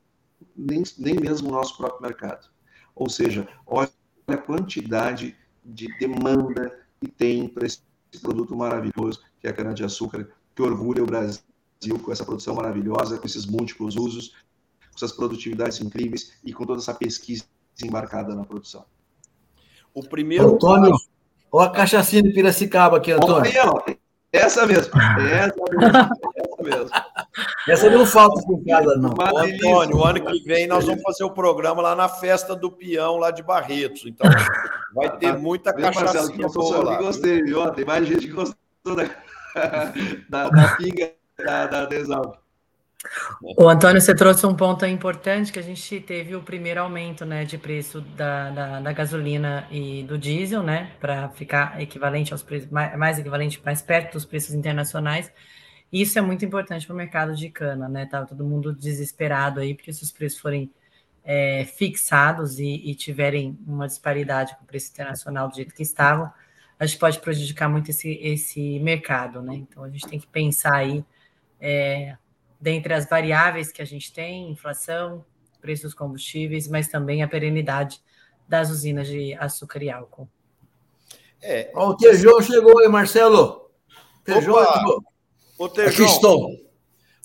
nem, 0.55 0.83
nem 0.97 1.19
mesmo 1.19 1.49
o 1.49 1.51
nosso 1.51 1.77
próprio 1.77 2.01
mercado. 2.01 2.47
Ou 2.95 3.09
seja, 3.09 3.47
olha 3.67 3.91
a 4.27 4.37
quantidade 4.37 5.35
de 5.63 5.87
demanda 5.99 6.79
que 6.99 7.11
tem 7.11 7.47
para 7.47 7.67
esse 7.67 7.79
produto 8.21 8.55
maravilhoso 8.55 9.21
que 9.39 9.47
é 9.47 9.51
a 9.51 9.53
cana-de-açúcar, 9.53 10.29
que 10.55 10.61
orgulha 10.61 11.03
o 11.03 11.07
Brasil 11.07 11.99
com 12.01 12.11
essa 12.11 12.25
produção 12.25 12.55
maravilhosa, 12.55 13.19
com 13.19 13.27
esses 13.27 13.45
múltiplos 13.45 13.95
usos, 13.95 14.35
com 14.93 14.97
essas 14.97 15.11
produtividades 15.11 15.81
incríveis 15.81 16.33
e 16.43 16.53
com 16.53 16.65
toda 16.65 16.79
essa 16.79 16.93
pesquisa 16.93 17.45
embarcada 17.83 18.35
na 18.35 18.43
produção. 18.43 18.85
O 19.93 20.03
primeiro. 20.03 20.53
Antônio, 20.53 20.95
olha 21.51 21.67
a 21.67 21.71
cachaçinha 21.71 22.21
de 22.21 22.31
Piracicaba 22.31 22.97
aqui, 22.97 23.11
Antônio. 23.11 23.51
essa 23.51 23.73
mesmo. 23.73 23.97
Essa 24.31 24.65
mesmo. 24.65 24.93
Essa 26.35 26.63
mesmo. 26.63 26.89
Essa 27.67 27.89
não 27.89 28.05
falta 28.05 28.41
em 28.51 28.63
casa, 28.63 28.95
não. 28.97 29.11
Antônio, 29.11 29.97
o 29.97 30.03
ano 30.03 30.25
que 30.25 30.43
vem 30.43 30.67
nós 30.67 30.85
vamos 30.85 31.01
fazer 31.01 31.23
o 31.23 31.31
programa 31.31 31.81
lá 31.81 31.95
na 31.95 32.07
festa 32.09 32.55
do 32.55 32.71
peão, 32.71 33.17
lá 33.17 33.31
de 33.31 33.43
Barretos. 33.43 34.05
Então, 34.05 34.29
vai 34.93 35.17
ter 35.17 35.37
muita 35.37 35.73
cachaça 35.73 36.31
boa 36.31 36.83
lá. 36.83 36.97
Gostei, 36.97 37.43
viu? 37.43 37.69
Tem 37.71 37.85
mais 37.85 38.07
gente 38.07 38.27
que 38.27 38.33
gostou 38.33 38.95
da, 38.95 39.09
da, 40.29 40.49
da 40.49 40.75
pinga 40.75 41.11
da, 41.37 41.67
da. 41.67 42.42
O 43.41 43.67
Antônio, 43.67 44.01
você 44.01 44.15
trouxe 44.15 44.45
um 44.45 44.55
ponto 44.55 44.85
importante 44.85 45.51
que 45.51 45.59
a 45.59 45.63
gente 45.63 45.99
teve 45.99 46.35
o 46.35 46.41
primeiro 46.41 46.81
aumento 46.81 47.25
né, 47.25 47.43
de 47.43 47.57
preço 47.57 47.99
da, 47.99 48.49
da, 48.49 48.79
da 48.79 48.93
gasolina 48.93 49.67
e 49.69 50.03
do 50.03 50.17
diesel, 50.17 50.63
né? 50.63 50.91
Para 50.99 51.29
ficar 51.29 51.81
equivalente 51.81 52.31
aos 52.31 52.41
preços, 52.41 52.69
mais, 52.69 53.19
equivalente, 53.19 53.61
mais 53.63 53.81
perto 53.81 54.13
dos 54.13 54.25
preços 54.25 54.53
internacionais. 54.53 55.31
Isso 55.91 56.17
é 56.17 56.21
muito 56.21 56.45
importante 56.45 56.87
para 56.87 56.93
o 56.93 56.97
mercado 56.97 57.35
de 57.35 57.49
cana, 57.49 57.89
né? 57.89 58.05
Tá 58.05 58.25
todo 58.25 58.43
mundo 58.45 58.73
desesperado 58.73 59.59
aí, 59.59 59.75
porque 59.75 59.91
se 59.91 60.03
os 60.03 60.11
preços 60.11 60.39
forem 60.39 60.71
é, 61.23 61.65
fixados 61.65 62.57
e, 62.59 62.81
e, 62.89 62.95
tiverem 62.95 63.57
uma 63.67 63.87
disparidade 63.87 64.55
com 64.55 64.63
o 64.63 64.67
preço 64.67 64.91
internacional 64.91 65.47
do 65.49 65.55
jeito 65.55 65.73
que 65.73 65.83
estavam, 65.83 66.31
acho 66.79 66.93
que 66.93 66.99
pode 66.99 67.19
prejudicar 67.19 67.69
muito 67.69 67.91
esse, 67.91 68.11
esse 68.21 68.79
mercado, 68.79 69.41
né? 69.41 69.55
Então 69.55 69.83
a 69.83 69.89
gente 69.89 70.07
tem 70.07 70.19
que 70.19 70.27
pensar 70.27 70.75
aí 70.75 71.05
é, 71.61 72.17
dentre 72.63 72.93
as 72.93 73.09
variáveis 73.09 73.73
que 73.73 73.81
a 73.81 73.85
gente 73.85 74.13
tem, 74.13 74.49
inflação, 74.49 75.25
preços 75.59 75.83
dos 75.83 75.93
combustíveis, 75.93 76.65
mas 76.65 76.87
também 76.87 77.21
a 77.21 77.27
perenidade 77.27 78.01
das 78.47 78.69
usinas 78.69 79.05
de 79.05 79.33
açúcar 79.33 79.83
e 79.83 79.89
álcool. 79.89 80.29
É, 81.41 81.69
o 81.75 81.93
Tejão 81.93 82.41
chegou 82.41 82.79
aí, 82.79 82.87
Marcelo. 82.87 83.69
Tejão. 84.23 84.55
Ô, 85.57 85.67
Tejão, 85.67 86.05
Aqui 86.05 86.15
estou. 86.15 86.49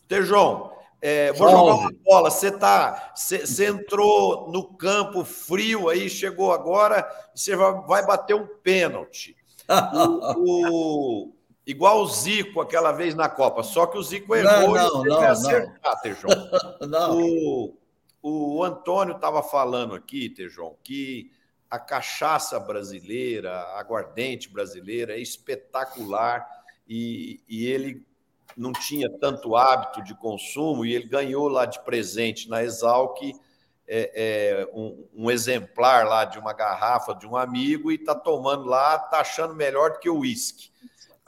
Tejão, 0.09 0.73
é, 1.01 1.33
vou 1.33 1.49
jogar 1.49 1.75
uma 1.75 1.93
bola. 2.05 2.31
Você 2.33 2.51
tá, 2.51 3.13
você 3.15 3.67
entrou 3.67 4.51
no 4.51 4.65
campo 4.75 5.25
frio 5.25 5.89
aí, 5.89 6.11
chegou 6.11 6.53
agora, 6.53 7.09
você 7.33 7.55
vai, 7.55 7.75
vai 7.87 8.05
bater 8.05 8.35
um 8.35 8.49
pênalti. 8.61 9.37
o, 10.37 11.29
o, 11.29 11.33
igual 11.69 12.01
o 12.01 12.07
Zico 12.09 12.63
aquela 12.63 12.93
vez 12.93 13.15
na 13.15 13.29
Copa, 13.29 13.63
só 13.63 13.87
que 13.87 13.99
o 13.99 14.03
Zico 14.03 14.35
errou 14.35 14.75
não, 14.75 14.93
não, 14.95 15.07
e 15.07 15.09
não, 15.11 15.21
acertar, 15.21 16.01
Tejão. 16.01 16.31
não. 16.89 17.21
O, 17.21 17.77
o 18.23 18.65
Antônio 18.65 19.15
estava 19.15 19.43
falando 19.43 19.95
aqui, 19.95 20.31
Tejão, 20.31 20.77
que 20.83 21.31
a 21.71 21.79
cachaça 21.79 22.59
brasileira, 22.59 23.53
a 23.53 23.81
aguardente 23.81 24.49
brasileira 24.49 25.15
é 25.15 25.21
espetacular 25.21 26.49
e, 26.89 27.43
e 27.47 27.67
ele 27.67 28.03
não 28.57 28.73
tinha 28.73 29.11
tanto 29.21 29.55
hábito 29.55 30.03
de 30.03 30.15
consumo 30.15 30.87
e 30.87 30.95
ele 30.95 31.07
ganhou 31.07 31.49
lá 31.49 31.67
de 31.67 31.79
presente 31.85 32.49
na 32.49 32.65
Exalc 32.65 33.21
é, 33.87 34.13
é, 34.15 34.71
um, 34.75 35.07
um, 35.15 35.31
exemplar 35.31 36.07
lá 36.07 36.25
de 36.25 36.39
uma 36.39 36.53
garrafa 36.53 37.15
de 37.15 37.27
um 37.27 37.37
amigo 37.37 37.91
e 37.91 37.95
está 37.95 38.15
tomando 38.15 38.65
lá, 38.65 38.97
está 38.97 39.21
achando 39.21 39.55
melhor 39.55 39.93
do 39.93 39.99
que 39.99 40.11
o 40.11 40.19
uísque. 40.19 40.71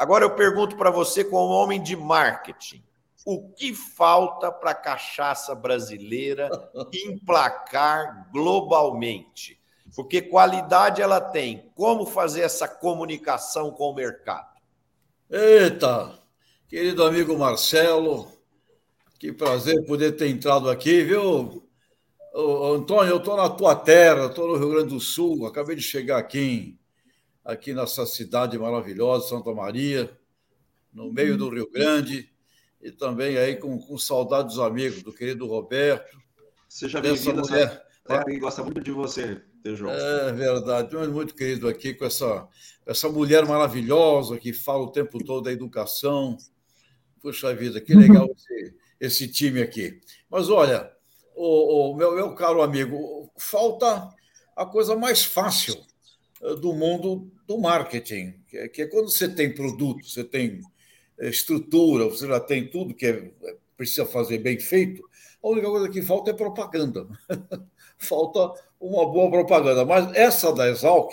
Agora 0.00 0.24
eu 0.24 0.30
pergunto 0.30 0.76
para 0.76 0.90
você, 0.90 1.22
como 1.22 1.52
homem 1.52 1.82
de 1.82 1.94
marketing, 1.94 2.82
o 3.22 3.50
que 3.52 3.74
falta 3.74 4.50
para 4.50 4.70
a 4.70 4.74
cachaça 4.74 5.54
brasileira 5.54 6.48
emplacar 7.04 8.26
globalmente? 8.32 9.60
Porque 9.94 10.22
qualidade 10.22 11.02
ela 11.02 11.20
tem. 11.20 11.70
Como 11.74 12.06
fazer 12.06 12.40
essa 12.40 12.66
comunicação 12.66 13.72
com 13.72 13.90
o 13.90 13.94
mercado? 13.94 14.48
Eita, 15.28 16.18
querido 16.66 17.04
amigo 17.04 17.36
Marcelo, 17.36 18.26
que 19.18 19.30
prazer 19.30 19.84
poder 19.84 20.12
ter 20.12 20.30
entrado 20.30 20.70
aqui, 20.70 21.02
viu? 21.02 21.62
Ô, 22.32 22.72
Antônio, 22.72 23.10
eu 23.10 23.18
estou 23.18 23.36
na 23.36 23.50
tua 23.50 23.76
terra, 23.76 24.28
estou 24.28 24.48
no 24.48 24.56
Rio 24.56 24.70
Grande 24.70 24.94
do 24.94 25.00
Sul, 25.00 25.46
acabei 25.46 25.76
de 25.76 25.82
chegar 25.82 26.16
aqui, 26.16 26.80
aqui 27.44 27.72
nessa 27.72 28.06
cidade 28.06 28.58
maravilhosa, 28.58 29.28
Santa 29.28 29.52
Maria, 29.52 30.10
no 30.92 31.12
meio 31.12 31.36
do 31.36 31.48
Rio 31.48 31.70
Grande 31.70 32.30
e 32.80 32.90
também 32.90 33.36
aí 33.36 33.56
com, 33.56 33.78
com 33.78 33.98
saudade 33.98 34.48
dos 34.48 34.58
amigos, 34.58 35.02
do 35.02 35.12
querido 35.12 35.46
Roberto. 35.46 36.18
Seja 36.68 37.00
bem-vindo, 37.00 37.42
mulher. 37.42 37.84
Terra 38.06 38.24
gosta 38.38 38.62
muito 38.62 38.80
de 38.80 38.90
você, 38.90 39.42
Tejão. 39.62 39.90
É 39.90 40.32
verdade, 40.32 40.96
muito 41.08 41.34
querido 41.34 41.68
aqui 41.68 41.94
com 41.94 42.04
essa, 42.04 42.48
essa 42.86 43.08
mulher 43.08 43.44
maravilhosa 43.46 44.38
que 44.38 44.52
fala 44.52 44.84
o 44.84 44.90
tempo 44.90 45.22
todo 45.22 45.44
da 45.44 45.52
educação. 45.52 46.36
Puxa 47.20 47.54
vida, 47.54 47.80
que 47.80 47.94
legal 47.94 48.26
esse, 48.34 48.74
esse 48.98 49.28
time 49.28 49.60
aqui. 49.60 50.00
Mas 50.30 50.48
olha, 50.48 50.90
o, 51.34 51.90
o 51.90 51.96
meu, 51.96 52.14
meu 52.14 52.34
caro 52.34 52.62
amigo, 52.62 53.30
falta 53.38 54.08
a 54.56 54.64
coisa 54.64 54.96
mais 54.96 55.22
fácil 55.22 55.76
do 56.60 56.72
mundo 56.72 57.30
do 57.46 57.58
marketing, 57.58 58.34
que 58.48 58.56
é, 58.56 58.68
que 58.68 58.82
é 58.82 58.86
quando 58.86 59.10
você 59.10 59.28
tem 59.28 59.54
produto, 59.54 60.04
você 60.04 60.24
tem 60.24 60.60
estrutura, 61.18 62.04
você 62.04 62.26
já 62.26 62.40
tem 62.40 62.68
tudo 62.68 62.94
que 62.94 63.06
é, 63.06 63.30
precisa 63.76 64.06
fazer 64.06 64.38
bem 64.38 64.58
feito, 64.58 65.02
a 65.42 65.48
única 65.48 65.68
coisa 65.68 65.88
que 65.88 66.02
falta 66.02 66.30
é 66.30 66.34
propaganda. 66.34 67.06
falta 67.96 68.52
uma 68.80 69.10
boa 69.10 69.30
propaganda. 69.30 69.84
Mas 69.84 70.14
essa 70.14 70.52
da 70.52 70.68
Exalc, 70.68 71.12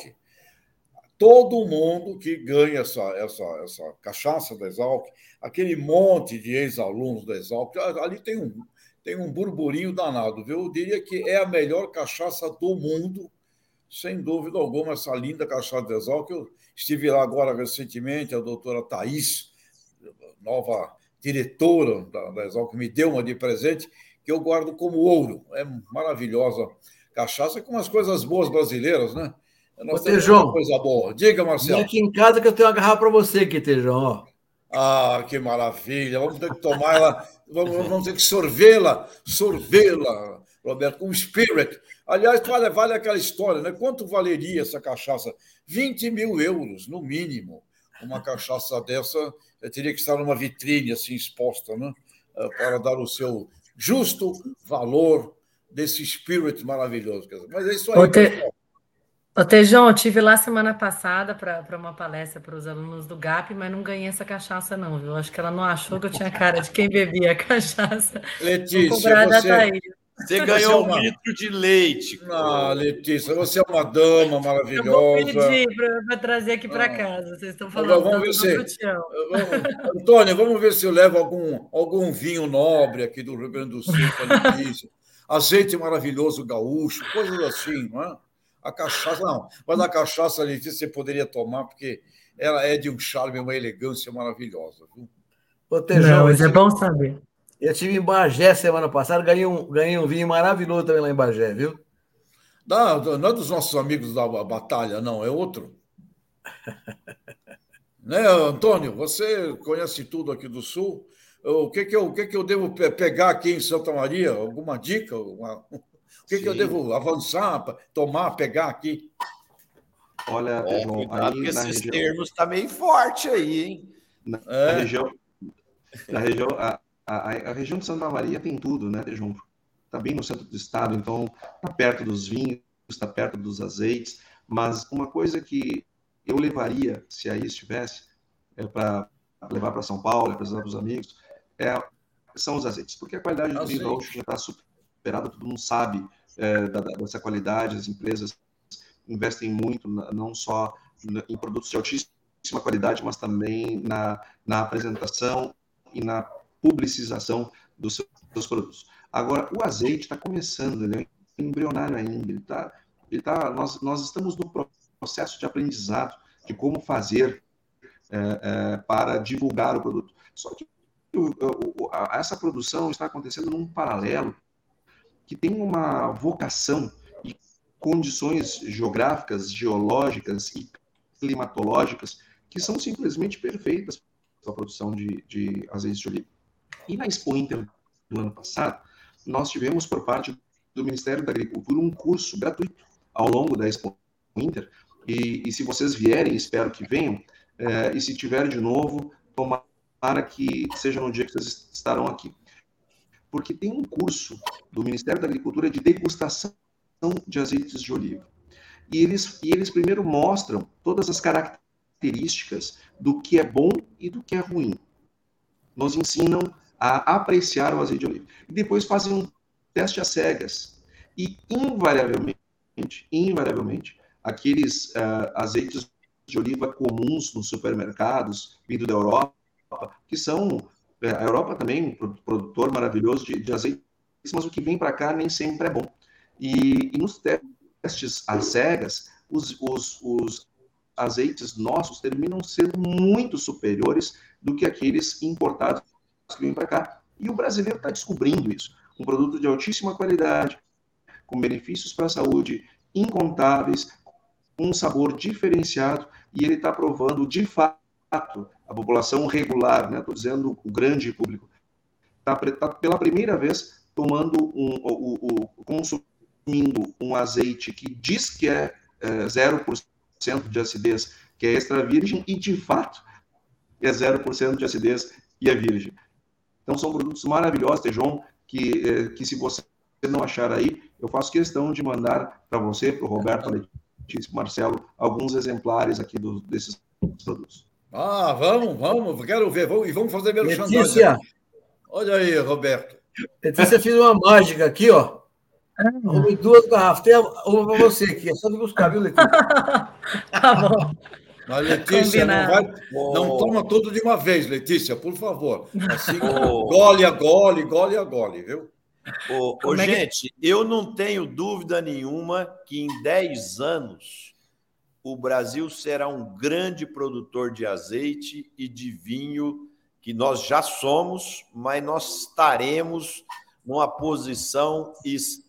todo 1.18 1.66
mundo 1.66 2.18
que 2.20 2.38
ganha 2.38 2.82
essa, 2.82 3.02
essa, 3.18 3.44
essa 3.64 3.84
cachaça 4.02 4.58
da 4.58 4.68
Exalc, 4.68 5.08
aquele 5.42 5.76
monte 5.76 6.40
de 6.40 6.56
ex-alunos 6.56 7.26
da 7.26 7.36
Exalc, 7.36 7.76
ali 7.78 8.20
tem 8.20 8.38
um, 8.38 8.54
tem 9.04 9.16
um 9.16 9.32
burburinho 9.32 9.94
danado, 9.94 10.44
viu? 10.44 10.66
Eu 10.66 10.72
diria 10.72 11.02
que 11.02 11.28
é 11.30 11.38
a 11.38 11.48
melhor 11.48 11.88
cachaça 11.88 12.50
do 12.50 12.76
mundo, 12.76 13.32
sem 13.90 14.22
dúvida 14.22 14.58
alguma, 14.58 14.94
essa 14.94 15.14
linda 15.16 15.46
cachaça 15.46 15.88
da 15.88 15.96
Exalc. 15.96 16.30
Eu 16.30 16.48
estive 16.76 17.10
lá 17.10 17.24
agora 17.24 17.56
recentemente, 17.56 18.36
a 18.36 18.40
doutora 18.40 18.82
Thais, 18.82 19.52
nova 20.42 20.96
diretora 21.22 22.06
da, 22.06 22.32
da 22.32 22.46
Exalc, 22.46 22.74
me 22.74 22.88
deu 22.90 23.12
uma 23.12 23.24
de 23.24 23.36
presente, 23.36 23.90
que 24.24 24.32
eu 24.32 24.40
guardo 24.40 24.76
como 24.76 24.98
ouro. 24.98 25.46
É 25.54 25.66
maravilhosa 25.92 26.68
cachaça 27.14 27.62
com 27.62 27.72
umas 27.72 27.90
coisas 27.90 28.24
boas 28.24 28.50
brasileiras, 28.50 29.16
né? 29.16 29.34
Nós 29.84 30.02
Tejão, 30.02 30.52
coisa 30.52 30.78
boa. 30.80 31.14
Diga, 31.14 31.46
Marcelo. 31.46 31.78
Vem 31.78 31.86
aqui 31.86 32.00
em 32.00 32.12
casa 32.12 32.42
que 32.42 32.48
eu 32.48 32.52
tenho 32.52 32.68
uma 32.68 32.76
garrafa 32.76 32.98
para 32.98 33.10
você 33.10 33.40
aqui, 33.40 33.62
Tejão. 33.62 34.26
Ah, 34.72 35.24
que 35.28 35.38
maravilha. 35.40 36.20
Vamos 36.20 36.40
ter 36.40 36.50
que 36.50 36.60
tomar 36.60 36.96
ela, 36.96 37.28
vamos, 37.50 37.76
vamos 37.88 38.04
ter 38.06 38.14
que 38.14 38.22
sorvê-la, 38.22 39.08
sorvê-la, 39.26 40.42
Roberto, 40.68 41.00
com 41.00 41.14
spirit. 41.14 41.80
Aliás, 42.06 42.42
vale, 42.46 42.70
vale 42.70 42.94
aquela 42.94 43.18
história, 43.18 43.62
né? 43.62 43.72
Quanto 43.72 44.06
valeria 44.06 44.62
essa 44.62 44.80
cachaça? 44.82 45.34
20 45.66 46.12
mil 46.12 46.40
euros, 46.40 46.88
no 46.88 47.02
mínimo. 47.02 47.64
Uma 48.02 48.22
cachaça 48.22 48.80
dessa 48.82 49.34
teria 49.74 49.94
que 49.94 50.00
estar 50.00 50.18
numa 50.18 50.36
vitrine 50.36 50.92
assim 50.92 51.16
exposta, 51.16 51.76
né? 51.76 51.92
Eh, 52.36 52.50
para 52.58 52.78
dar 52.78 52.98
o 52.98 53.08
seu 53.08 53.50
justo 53.76 54.34
valor 54.64 55.36
desse 55.70 56.06
spirit 56.06 56.64
maravilhoso. 56.66 57.28
Mas 57.50 57.68
é 57.68 57.74
isso 57.74 57.92
aí. 57.92 58.52
Ô, 59.36 59.46
Tejão, 59.46 59.88
eu 59.88 59.94
tive 59.94 60.20
lá 60.20 60.36
semana 60.36 60.74
passada 60.74 61.36
para 61.36 61.78
uma 61.78 61.94
palestra 61.94 62.42
para 62.42 62.56
os 62.56 62.66
alunos 62.66 63.06
do 63.06 63.16
GAP, 63.16 63.54
mas 63.54 63.72
não 63.72 63.84
ganhei 63.84 64.08
essa 64.08 64.26
cachaça, 64.26 64.76
não, 64.76 64.98
viu? 64.98 65.16
Acho 65.16 65.32
que 65.32 65.40
ela 65.40 65.52
não 65.52 65.64
achou 65.64 66.00
que 66.00 66.08
eu 66.08 66.10
tinha 66.10 66.32
cara 66.32 66.60
de 66.60 66.72
quem 66.72 66.90
bebia 66.90 67.36
cachaça. 67.36 68.20
Letícia, 68.42 68.90
você, 68.90 69.80
você 70.18 70.44
ganhou 70.46 70.84
uma... 70.84 70.98
um 70.98 71.00
litro 71.00 71.34
de 71.36 71.50
leite. 71.50 72.20
Ah, 72.30 72.74
Letícia, 72.74 73.36
você 73.36 73.60
é 73.60 73.64
uma 73.68 73.84
dama 73.84 74.40
maravilhosa. 74.40 75.30
Eu 75.30 75.34
vou 75.34 75.48
pedir 75.48 75.68
para 76.06 76.18
trazer 76.18 76.54
aqui 76.54 76.68
para 76.68 76.86
ah. 76.86 76.98
casa. 76.98 77.38
Vocês 77.38 77.52
estão 77.52 77.70
falando 77.70 78.04
vamos 78.04 78.42
ver 78.42 78.68
se... 78.68 78.78
Vamos... 79.30 80.02
Antônio, 80.02 80.36
vamos 80.36 80.60
ver 80.60 80.74
se 80.74 80.86
eu 80.86 80.92
levo 80.92 81.18
algum, 81.18 81.68
algum 81.72 82.12
vinho 82.12 82.48
nobre 82.48 83.04
aqui 83.04 83.22
do 83.22 83.36
Rio 83.36 83.50
Grande 83.50 83.72
do 83.72 83.84
Sul 83.84 83.94
para 84.18 84.58
Letícia. 84.58 84.90
Azeite 85.30 85.78
maravilhoso 85.78 86.44
gaúcho, 86.46 87.04
coisas 87.12 87.40
assim, 87.42 87.88
não 87.90 88.02
é? 88.04 88.18
A 88.64 88.72
cachaça, 88.72 89.22
não. 89.22 89.48
Mas 89.68 89.80
a 89.80 89.88
cachaça, 89.88 90.44
Letícia, 90.44 90.72
você 90.72 90.88
poderia 90.88 91.26
tomar, 91.26 91.66
porque 91.66 92.02
ela 92.38 92.64
é 92.64 92.76
de 92.76 92.90
um 92.90 92.98
charme, 92.98 93.40
uma 93.40 93.56
elegância 93.56 94.12
maravilhosa. 94.12 94.86
Viu? 94.96 95.08
Não, 96.02 96.24
mas 96.24 96.42
é 96.42 96.48
bom 96.48 96.70
saber. 96.72 97.22
Eu 97.60 97.72
estive 97.72 97.96
em 97.96 98.02
Bagé 98.02 98.54
semana 98.54 98.88
passada, 98.88 99.24
ganhei 99.24 99.46
um, 99.46 99.66
ganhei 99.68 99.98
um 99.98 100.06
vinho 100.06 100.28
maravilhoso 100.28 100.86
também 100.86 101.02
lá 101.02 101.10
em 101.10 101.16
Bagé, 101.16 101.54
viu? 101.54 101.80
Não, 102.66 103.18
não 103.18 103.30
é 103.30 103.34
dos 103.34 103.50
nossos 103.50 103.76
amigos 103.76 104.14
da 104.14 104.28
batalha, 104.44 105.02
não, 105.02 105.24
é 105.24 105.30
outro. 105.30 105.76
né, 108.04 108.28
Antônio? 108.28 108.96
Você 108.96 109.56
conhece 109.58 110.04
tudo 110.04 110.32
aqui 110.32 110.48
do 110.48 110.62
Sul. 110.62 111.08
O 111.44 111.72
que, 111.72 111.86
que, 111.86 111.96
eu, 111.96 112.08
o 112.08 112.14
que, 112.14 112.28
que 112.28 112.36
eu 112.36 112.44
devo 112.44 112.74
pegar 112.74 113.30
aqui 113.30 113.54
em 113.54 113.60
Santa 113.60 113.94
Maria? 113.94 114.32
Alguma 114.32 114.78
dica? 114.78 115.18
Uma... 115.18 115.66
O 115.72 115.82
que, 116.28 116.40
que 116.40 116.50
eu 116.50 116.54
devo 116.54 116.94
avançar, 116.94 117.64
tomar, 117.94 118.32
pegar 118.32 118.68
aqui? 118.68 119.10
Olha, 120.28 120.64
é, 120.68 120.82
João, 120.82 121.08
aí 121.10 121.48
esses 121.48 121.64
região... 121.64 121.92
termos 121.92 122.32
tá 122.32 122.46
meio 122.46 122.68
forte 122.68 123.30
aí, 123.30 123.64
hein? 123.64 123.90
Na, 124.26 124.42
é. 124.46 124.66
na 124.66 124.80
região, 124.80 125.12
na 126.10 126.20
região 126.20 126.48
a, 126.58 126.80
a, 127.08 127.32
a, 127.50 127.54
região 127.54 127.80
de 127.80 127.86
Santa 127.86 128.10
Maria 128.10 128.40
tem 128.40 128.58
tudo, 128.58 128.90
né, 128.90 129.04
João? 129.08 129.36
Está 129.86 129.98
bem 129.98 130.14
no 130.14 130.24
centro 130.24 130.44
do 130.44 130.56
estado, 130.56 130.94
então 130.94 131.34
está 131.56 131.74
perto 131.74 132.04
dos 132.04 132.28
vinhos, 132.28 132.60
está 132.90 133.08
perto 133.08 133.38
dos 133.38 133.62
azeites. 133.62 134.20
Mas 134.46 134.86
uma 134.92 135.08
coisa 135.08 135.40
que 135.40 135.86
eu 136.26 136.36
levaria, 136.36 137.06
se 137.10 137.30
aí 137.30 137.46
estivesse, 137.46 138.04
é 138.58 138.68
para 138.68 139.10
levar 139.50 139.72
para 139.72 139.82
São 139.82 140.02
Paulo, 140.02 140.34
apresentar 140.34 140.60
para 140.60 140.68
os 140.68 140.76
amigos, 140.76 141.16
é, 141.58 141.82
são 142.36 142.58
os 142.58 142.66
azeites, 142.66 142.96
porque 142.96 143.16
a 143.16 143.20
qualidade 143.22 143.54
do 143.54 143.66
vinho 143.66 143.84
gaúcho 143.84 144.14
já 144.14 144.20
está 144.20 144.38
superada, 144.38 145.30
todo 145.30 145.48
mundo 145.48 145.60
sabe 145.60 146.06
é, 146.38 146.68
da, 146.68 146.82
dessa 146.82 147.20
qualidade, 147.20 147.78
as 147.78 147.88
empresas 147.88 148.38
investem 149.08 149.50
muito, 149.50 149.88
não 149.88 150.36
só 150.36 150.74
em 151.30 151.38
produtos 151.38 151.70
de 151.70 151.78
altíssima 151.78 152.62
qualidade, 152.62 153.04
mas 153.04 153.16
também 153.16 153.82
na, 153.82 154.22
na 154.46 154.62
apresentação 154.62 155.56
e 155.94 156.04
na 156.04 156.28
publicização 156.68 157.52
dos 157.78 157.96
seus 158.34 158.48
produtos. 158.48 158.86
Agora, 159.12 159.50
o 159.56 159.64
azeite 159.64 160.02
está 160.02 160.18
começando, 160.18 160.84
ele 160.84 161.04
é 161.04 161.42
embrionário 161.42 161.96
ainda, 161.96 162.32
ele 162.32 162.42
tá, 162.42 162.72
ele 163.10 163.22
tá, 163.22 163.50
nós, 163.52 163.82
nós 163.82 164.02
estamos 164.04 164.36
no 164.36 164.52
processo 165.00 165.40
de 165.40 165.46
aprendizado 165.46 166.14
de 166.46 166.54
como 166.54 166.82
fazer 166.82 167.44
é, 168.10 168.18
é, 168.18 168.78
para 168.78 169.18
divulgar 169.18 169.78
o 169.78 169.82
produto. 169.82 170.14
Só 170.34 170.54
que 170.54 170.68
o, 171.16 171.30
o, 171.84 171.90
a, 171.92 172.18
essa 172.18 172.36
produção 172.36 172.92
está 172.92 173.06
acontecendo 173.06 173.50
num 173.50 173.66
paralelo 173.66 174.36
que 175.26 175.36
tem 175.36 175.54
uma 175.54 176.12
vocação 176.12 176.92
e 177.24 177.36
condições 177.80 178.60
geográficas, 178.60 179.52
geológicas 179.52 180.54
e 180.56 180.70
climatológicas 181.20 182.20
que 182.50 182.60
são 182.60 182.80
simplesmente 182.80 183.40
perfeitas 183.40 184.02
para 184.42 184.52
a 184.52 184.56
produção 184.56 184.92
de, 184.92 185.24
de 185.28 185.68
azeite 185.72 186.02
de 186.02 186.08
oliva. 186.08 186.37
E 186.88 186.96
na 186.96 187.06
Expo 187.06 187.36
Inter 187.36 187.68
do 188.10 188.20
ano 188.20 188.32
passado, 188.32 188.82
nós 189.26 189.50
tivemos 189.50 189.86
por 189.86 190.06
parte 190.06 190.38
do 190.74 190.84
Ministério 190.84 191.26
da 191.26 191.32
Agricultura 191.32 191.80
um 191.80 191.92
curso 191.92 192.40
gratuito 192.40 192.86
ao 193.14 193.28
longo 193.30 193.58
da 193.58 193.68
Expo 193.68 193.98
Inter. 194.36 194.70
E, 195.08 195.44
e 195.46 195.52
se 195.52 195.64
vocês 195.64 195.96
vierem, 195.96 196.36
espero 196.36 196.72
que 196.72 196.88
venham, 196.88 197.22
é, 197.58 197.96
e 197.96 198.00
se 198.00 198.16
tiver 198.16 198.48
de 198.48 198.60
novo, 198.60 199.12
tomara 199.36 200.22
que 200.24 200.68
seja 200.76 201.02
no 201.02 201.12
dia 201.12 201.26
que 201.26 201.34
vocês 201.34 201.70
estarão 201.74 202.06
aqui. 202.08 202.34
Porque 203.32 203.54
tem 203.54 203.72
um 203.72 203.84
curso 203.84 204.40
do 204.72 204.84
Ministério 204.84 205.22
da 205.22 205.28
Agricultura 205.28 205.70
de 205.70 205.80
degustação 205.80 206.54
de 207.28 207.40
azeites 207.40 207.82
de 207.82 207.94
oliva. 207.94 208.28
E 208.92 209.04
eles, 209.04 209.40
e 209.44 209.52
eles 209.52 209.70
primeiro 209.70 210.04
mostram 210.04 210.68
todas 210.84 211.10
as 211.10 211.20
características 211.20 212.78
do 213.00 213.22
que 213.22 213.40
é 213.40 213.44
bom 213.44 213.70
e 214.00 214.10
do 214.10 214.24
que 214.24 214.36
é 214.36 214.40
ruim. 214.40 214.74
Nos 215.78 215.96
ensinam 215.96 216.42
a 216.80 217.16
apreciar 217.16 217.74
o 217.74 217.82
azeite 217.82 218.00
de 218.00 218.06
oliva. 218.08 218.26
E 218.50 218.54
depois 218.54 218.84
fazem 218.84 219.14
um 219.14 219.28
teste 219.74 220.02
às 220.02 220.10
cegas. 220.10 220.84
E, 221.18 221.38
invariavelmente, 221.50 222.38
invariavelmente, 223.12 223.98
aqueles 224.24 224.90
uh, 224.90 225.32
azeites 225.36 225.90
de 226.28 226.38
oliva 226.38 226.74
comuns 226.74 227.34
nos 227.34 227.48
supermercados, 227.48 228.60
vindo 228.68 228.86
da 228.86 228.94
Europa, 228.94 229.34
que 230.08 230.18
são. 230.18 230.68
É, 231.00 231.12
a 231.12 231.24
Europa 231.24 231.54
também, 231.54 231.94
produtor 232.26 232.74
maravilhoso 232.74 233.24
de, 233.24 233.40
de 233.40 233.54
azeites, 233.54 233.84
mas 234.34 234.46
o 234.46 234.50
que 234.50 234.60
vem 234.60 234.80
para 234.80 234.92
cá 234.92 235.14
nem 235.14 235.30
sempre 235.30 235.68
é 235.68 235.70
bom. 235.70 235.88
E, 236.40 236.92
e 236.92 236.98
nos 236.98 237.20
testes 237.20 238.24
às 238.28 238.46
cegas, 238.46 239.12
os, 239.30 239.62
os, 239.62 240.00
os 240.02 240.47
azeites 240.98 241.56
nossos 241.56 242.02
terminam 242.02 242.44
sendo 242.44 242.78
muito 242.80 243.38
superiores 243.38 244.18
do 244.42 244.56
que 244.56 244.66
aqueles 244.66 245.22
importados 245.22 245.82
que 246.28 246.42
vêm 246.42 246.54
para 246.54 246.68
cá. 246.68 247.02
E 247.20 247.30
o 247.30 247.34
brasileiro 247.34 247.78
está 247.78 247.90
descobrindo 247.90 248.54
isso. 248.54 248.76
Um 249.00 249.06
produto 249.06 249.40
de 249.40 249.48
altíssima 249.48 249.96
qualidade, 249.96 250.58
com 251.26 251.40
benefícios 251.40 251.94
para 251.94 252.08
a 252.08 252.10
saúde 252.10 252.68
incontáveis, 252.94 253.92
um 254.58 254.74
sabor 254.74 255.16
diferenciado 255.16 256.08
e 256.34 256.44
ele 256.44 256.56
está 256.56 256.72
provando 256.72 257.28
de 257.28 257.46
fato 257.46 257.78
a 258.12 258.74
população 258.74 259.28
regular, 259.28 259.90
né? 259.92 260.00
Estou 260.00 260.14
dizendo 260.14 260.58
o 260.64 260.72
grande 260.72 261.14
público, 261.14 261.48
está 262.20 262.36
tá 262.36 262.70
pela 262.70 262.98
primeira 262.98 263.38
vez 263.38 263.86
tomando 263.94 264.52
um, 264.56 264.76
o, 264.84 265.14
o, 265.14 265.64
consumindo 265.64 266.94
um 267.00 267.16
azeite 267.16 267.72
que 267.72 267.94
diz 267.94 268.30
que 268.30 268.50
é, 268.50 268.74
é 269.00 269.26
0% 269.26 269.84
de 270.50 270.60
acidez, 270.60 271.16
que 271.38 271.46
é 271.46 271.54
extra 271.54 271.86
virgem 271.86 272.24
e 272.28 272.36
de 272.36 272.58
fato 272.58 273.02
é 273.82 273.90
0% 273.90 274.58
de 274.58 274.66
acidez 274.66 275.14
e 275.40 275.50
é 275.50 275.56
virgem. 275.56 275.94
Então 276.64 276.78
são 276.78 276.92
produtos 276.92 277.24
maravilhosos, 277.24 277.82
Tejon, 277.82 278.22
que, 278.46 278.88
é, 278.88 279.10
que 279.10 279.26
se 279.26 279.36
você 279.36 279.64
não 280.10 280.24
achar 280.24 280.52
aí, 280.52 280.82
eu 281.00 281.08
faço 281.08 281.32
questão 281.32 281.72
de 281.72 281.84
mandar 281.84 282.44
para 282.50 282.60
você, 282.60 282.92
para 282.92 283.06
o 283.06 283.08
Roberto 283.08 283.50
Marcelo, 284.34 284.86
alguns 284.98 285.36
exemplares 285.36 286.00
aqui 286.00 286.18
do, 286.18 286.42
desses 286.42 286.82
produtos. 287.24 287.68
Ah, 287.92 288.34
vamos, 288.34 288.78
vamos, 288.78 289.26
quero 289.26 289.50
ver, 289.50 289.68
vamos, 289.68 289.88
e 289.88 289.92
vamos 289.92 290.12
fazer 290.12 290.34
meu 290.34 290.44
Letícia. 290.44 291.18
Olha 291.90 292.16
aí, 292.16 292.38
Roberto. 292.40 292.98
Letícia 293.44 293.80
fez 293.80 293.96
uma 293.96 294.14
mágica 294.14 294.66
aqui, 294.66 294.90
ó. 294.90 295.17
Arrumei 295.78 296.36
duas 296.36 296.66
garrafas. 296.68 297.04
Tem 297.04 297.16
uma 297.16 297.68
para 297.68 297.78
você 297.78 298.06
aqui, 298.06 298.30
é 298.30 298.36
só 298.36 298.50
de 298.50 298.58
buscar, 298.58 298.90
viu, 298.90 299.02
Letícia? 299.02 299.28
tá 300.32 300.56
bom. 300.56 300.92
Mas, 301.48 301.68
Letícia, 301.68 302.26
não, 302.26 302.48
vai, 302.48 302.74
não 302.92 303.38
toma 303.38 303.64
tudo 303.66 303.92
de 303.92 304.02
uma 304.02 304.18
vez, 304.18 304.48
Letícia, 304.48 304.96
por 304.96 305.14
favor. 305.16 305.70
Assim, 305.90 306.20
gole 306.20 307.06
a 307.06 307.12
gole, 307.12 307.64
gole 307.64 307.96
a 307.96 308.04
gole, 308.04 308.42
viu? 308.42 308.70
Ô, 309.30 309.74
é 309.76 309.86
gente, 309.86 310.34
eu 310.42 310.66
não 310.66 310.94
tenho 310.94 311.26
dúvida 311.26 311.82
nenhuma 311.82 312.46
que 312.66 312.82
em 312.82 313.02
10 313.02 313.62
anos 313.62 314.34
o 315.02 315.16
Brasil 315.16 315.70
será 315.70 316.10
um 316.10 316.36
grande 316.36 316.86
produtor 316.86 317.52
de 317.54 317.66
azeite 317.66 318.52
e 318.58 318.68
de 318.68 318.92
vinho, 318.92 319.70
que 320.02 320.14
nós 320.14 320.46
já 320.46 320.62
somos, 320.62 321.46
mas 321.54 321.82
nós 321.82 322.24
estaremos 322.24 323.24
numa 323.66 323.88
posição 323.88 324.94
extremamente 325.06 325.47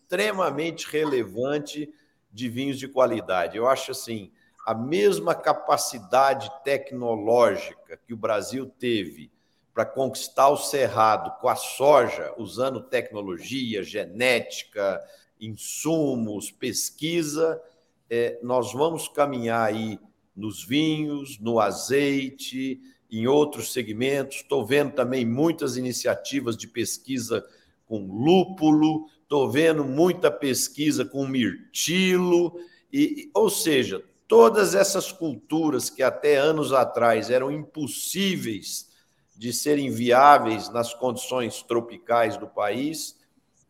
relevante 0.85 1.93
de 2.31 2.49
vinhos 2.49 2.77
de 2.77 2.87
qualidade. 2.87 3.57
Eu 3.57 3.67
acho 3.67 3.91
assim, 3.91 4.31
a 4.65 4.73
mesma 4.73 5.33
capacidade 5.33 6.51
tecnológica 6.63 7.99
que 8.05 8.13
o 8.13 8.17
Brasil 8.17 8.65
teve 8.79 9.31
para 9.73 9.85
conquistar 9.85 10.49
o 10.49 10.57
cerrado 10.57 11.39
com 11.39 11.47
a 11.47 11.55
soja, 11.55 12.33
usando 12.37 12.81
tecnologia, 12.81 13.81
genética, 13.81 14.99
insumos, 15.39 16.51
pesquisa, 16.51 17.61
é, 18.09 18.39
nós 18.41 18.73
vamos 18.73 19.07
caminhar 19.07 19.67
aí 19.67 19.99
nos 20.35 20.63
vinhos, 20.63 21.39
no 21.39 21.59
azeite, 21.59 22.81
em 23.09 23.27
outros 23.27 23.71
segmentos. 23.71 24.37
Estou 24.37 24.65
vendo 24.65 24.93
também 24.93 25.25
muitas 25.25 25.77
iniciativas 25.77 26.57
de 26.57 26.67
pesquisa 26.67 27.45
com 27.85 28.05
lúpulo, 28.05 29.07
estou 29.29 29.47
vendo 29.47 29.85
muita 29.85 30.31
pesquisa 30.31 31.05
com 31.05 31.27
mirtilo, 31.27 32.59
e, 32.91 33.29
ou 33.31 33.47
seja, 33.47 34.03
todas 34.27 34.73
essas 34.73 35.11
culturas 35.11 35.87
que 35.87 36.01
até 36.01 36.37
anos 36.37 36.73
atrás 36.73 37.29
eram 37.29 37.51
impossíveis 37.51 38.89
de 39.37 39.53
serem 39.53 39.91
viáveis 39.91 40.67
nas 40.69 40.95
condições 40.95 41.61
tropicais 41.61 42.37
do 42.37 42.47
país, 42.47 43.19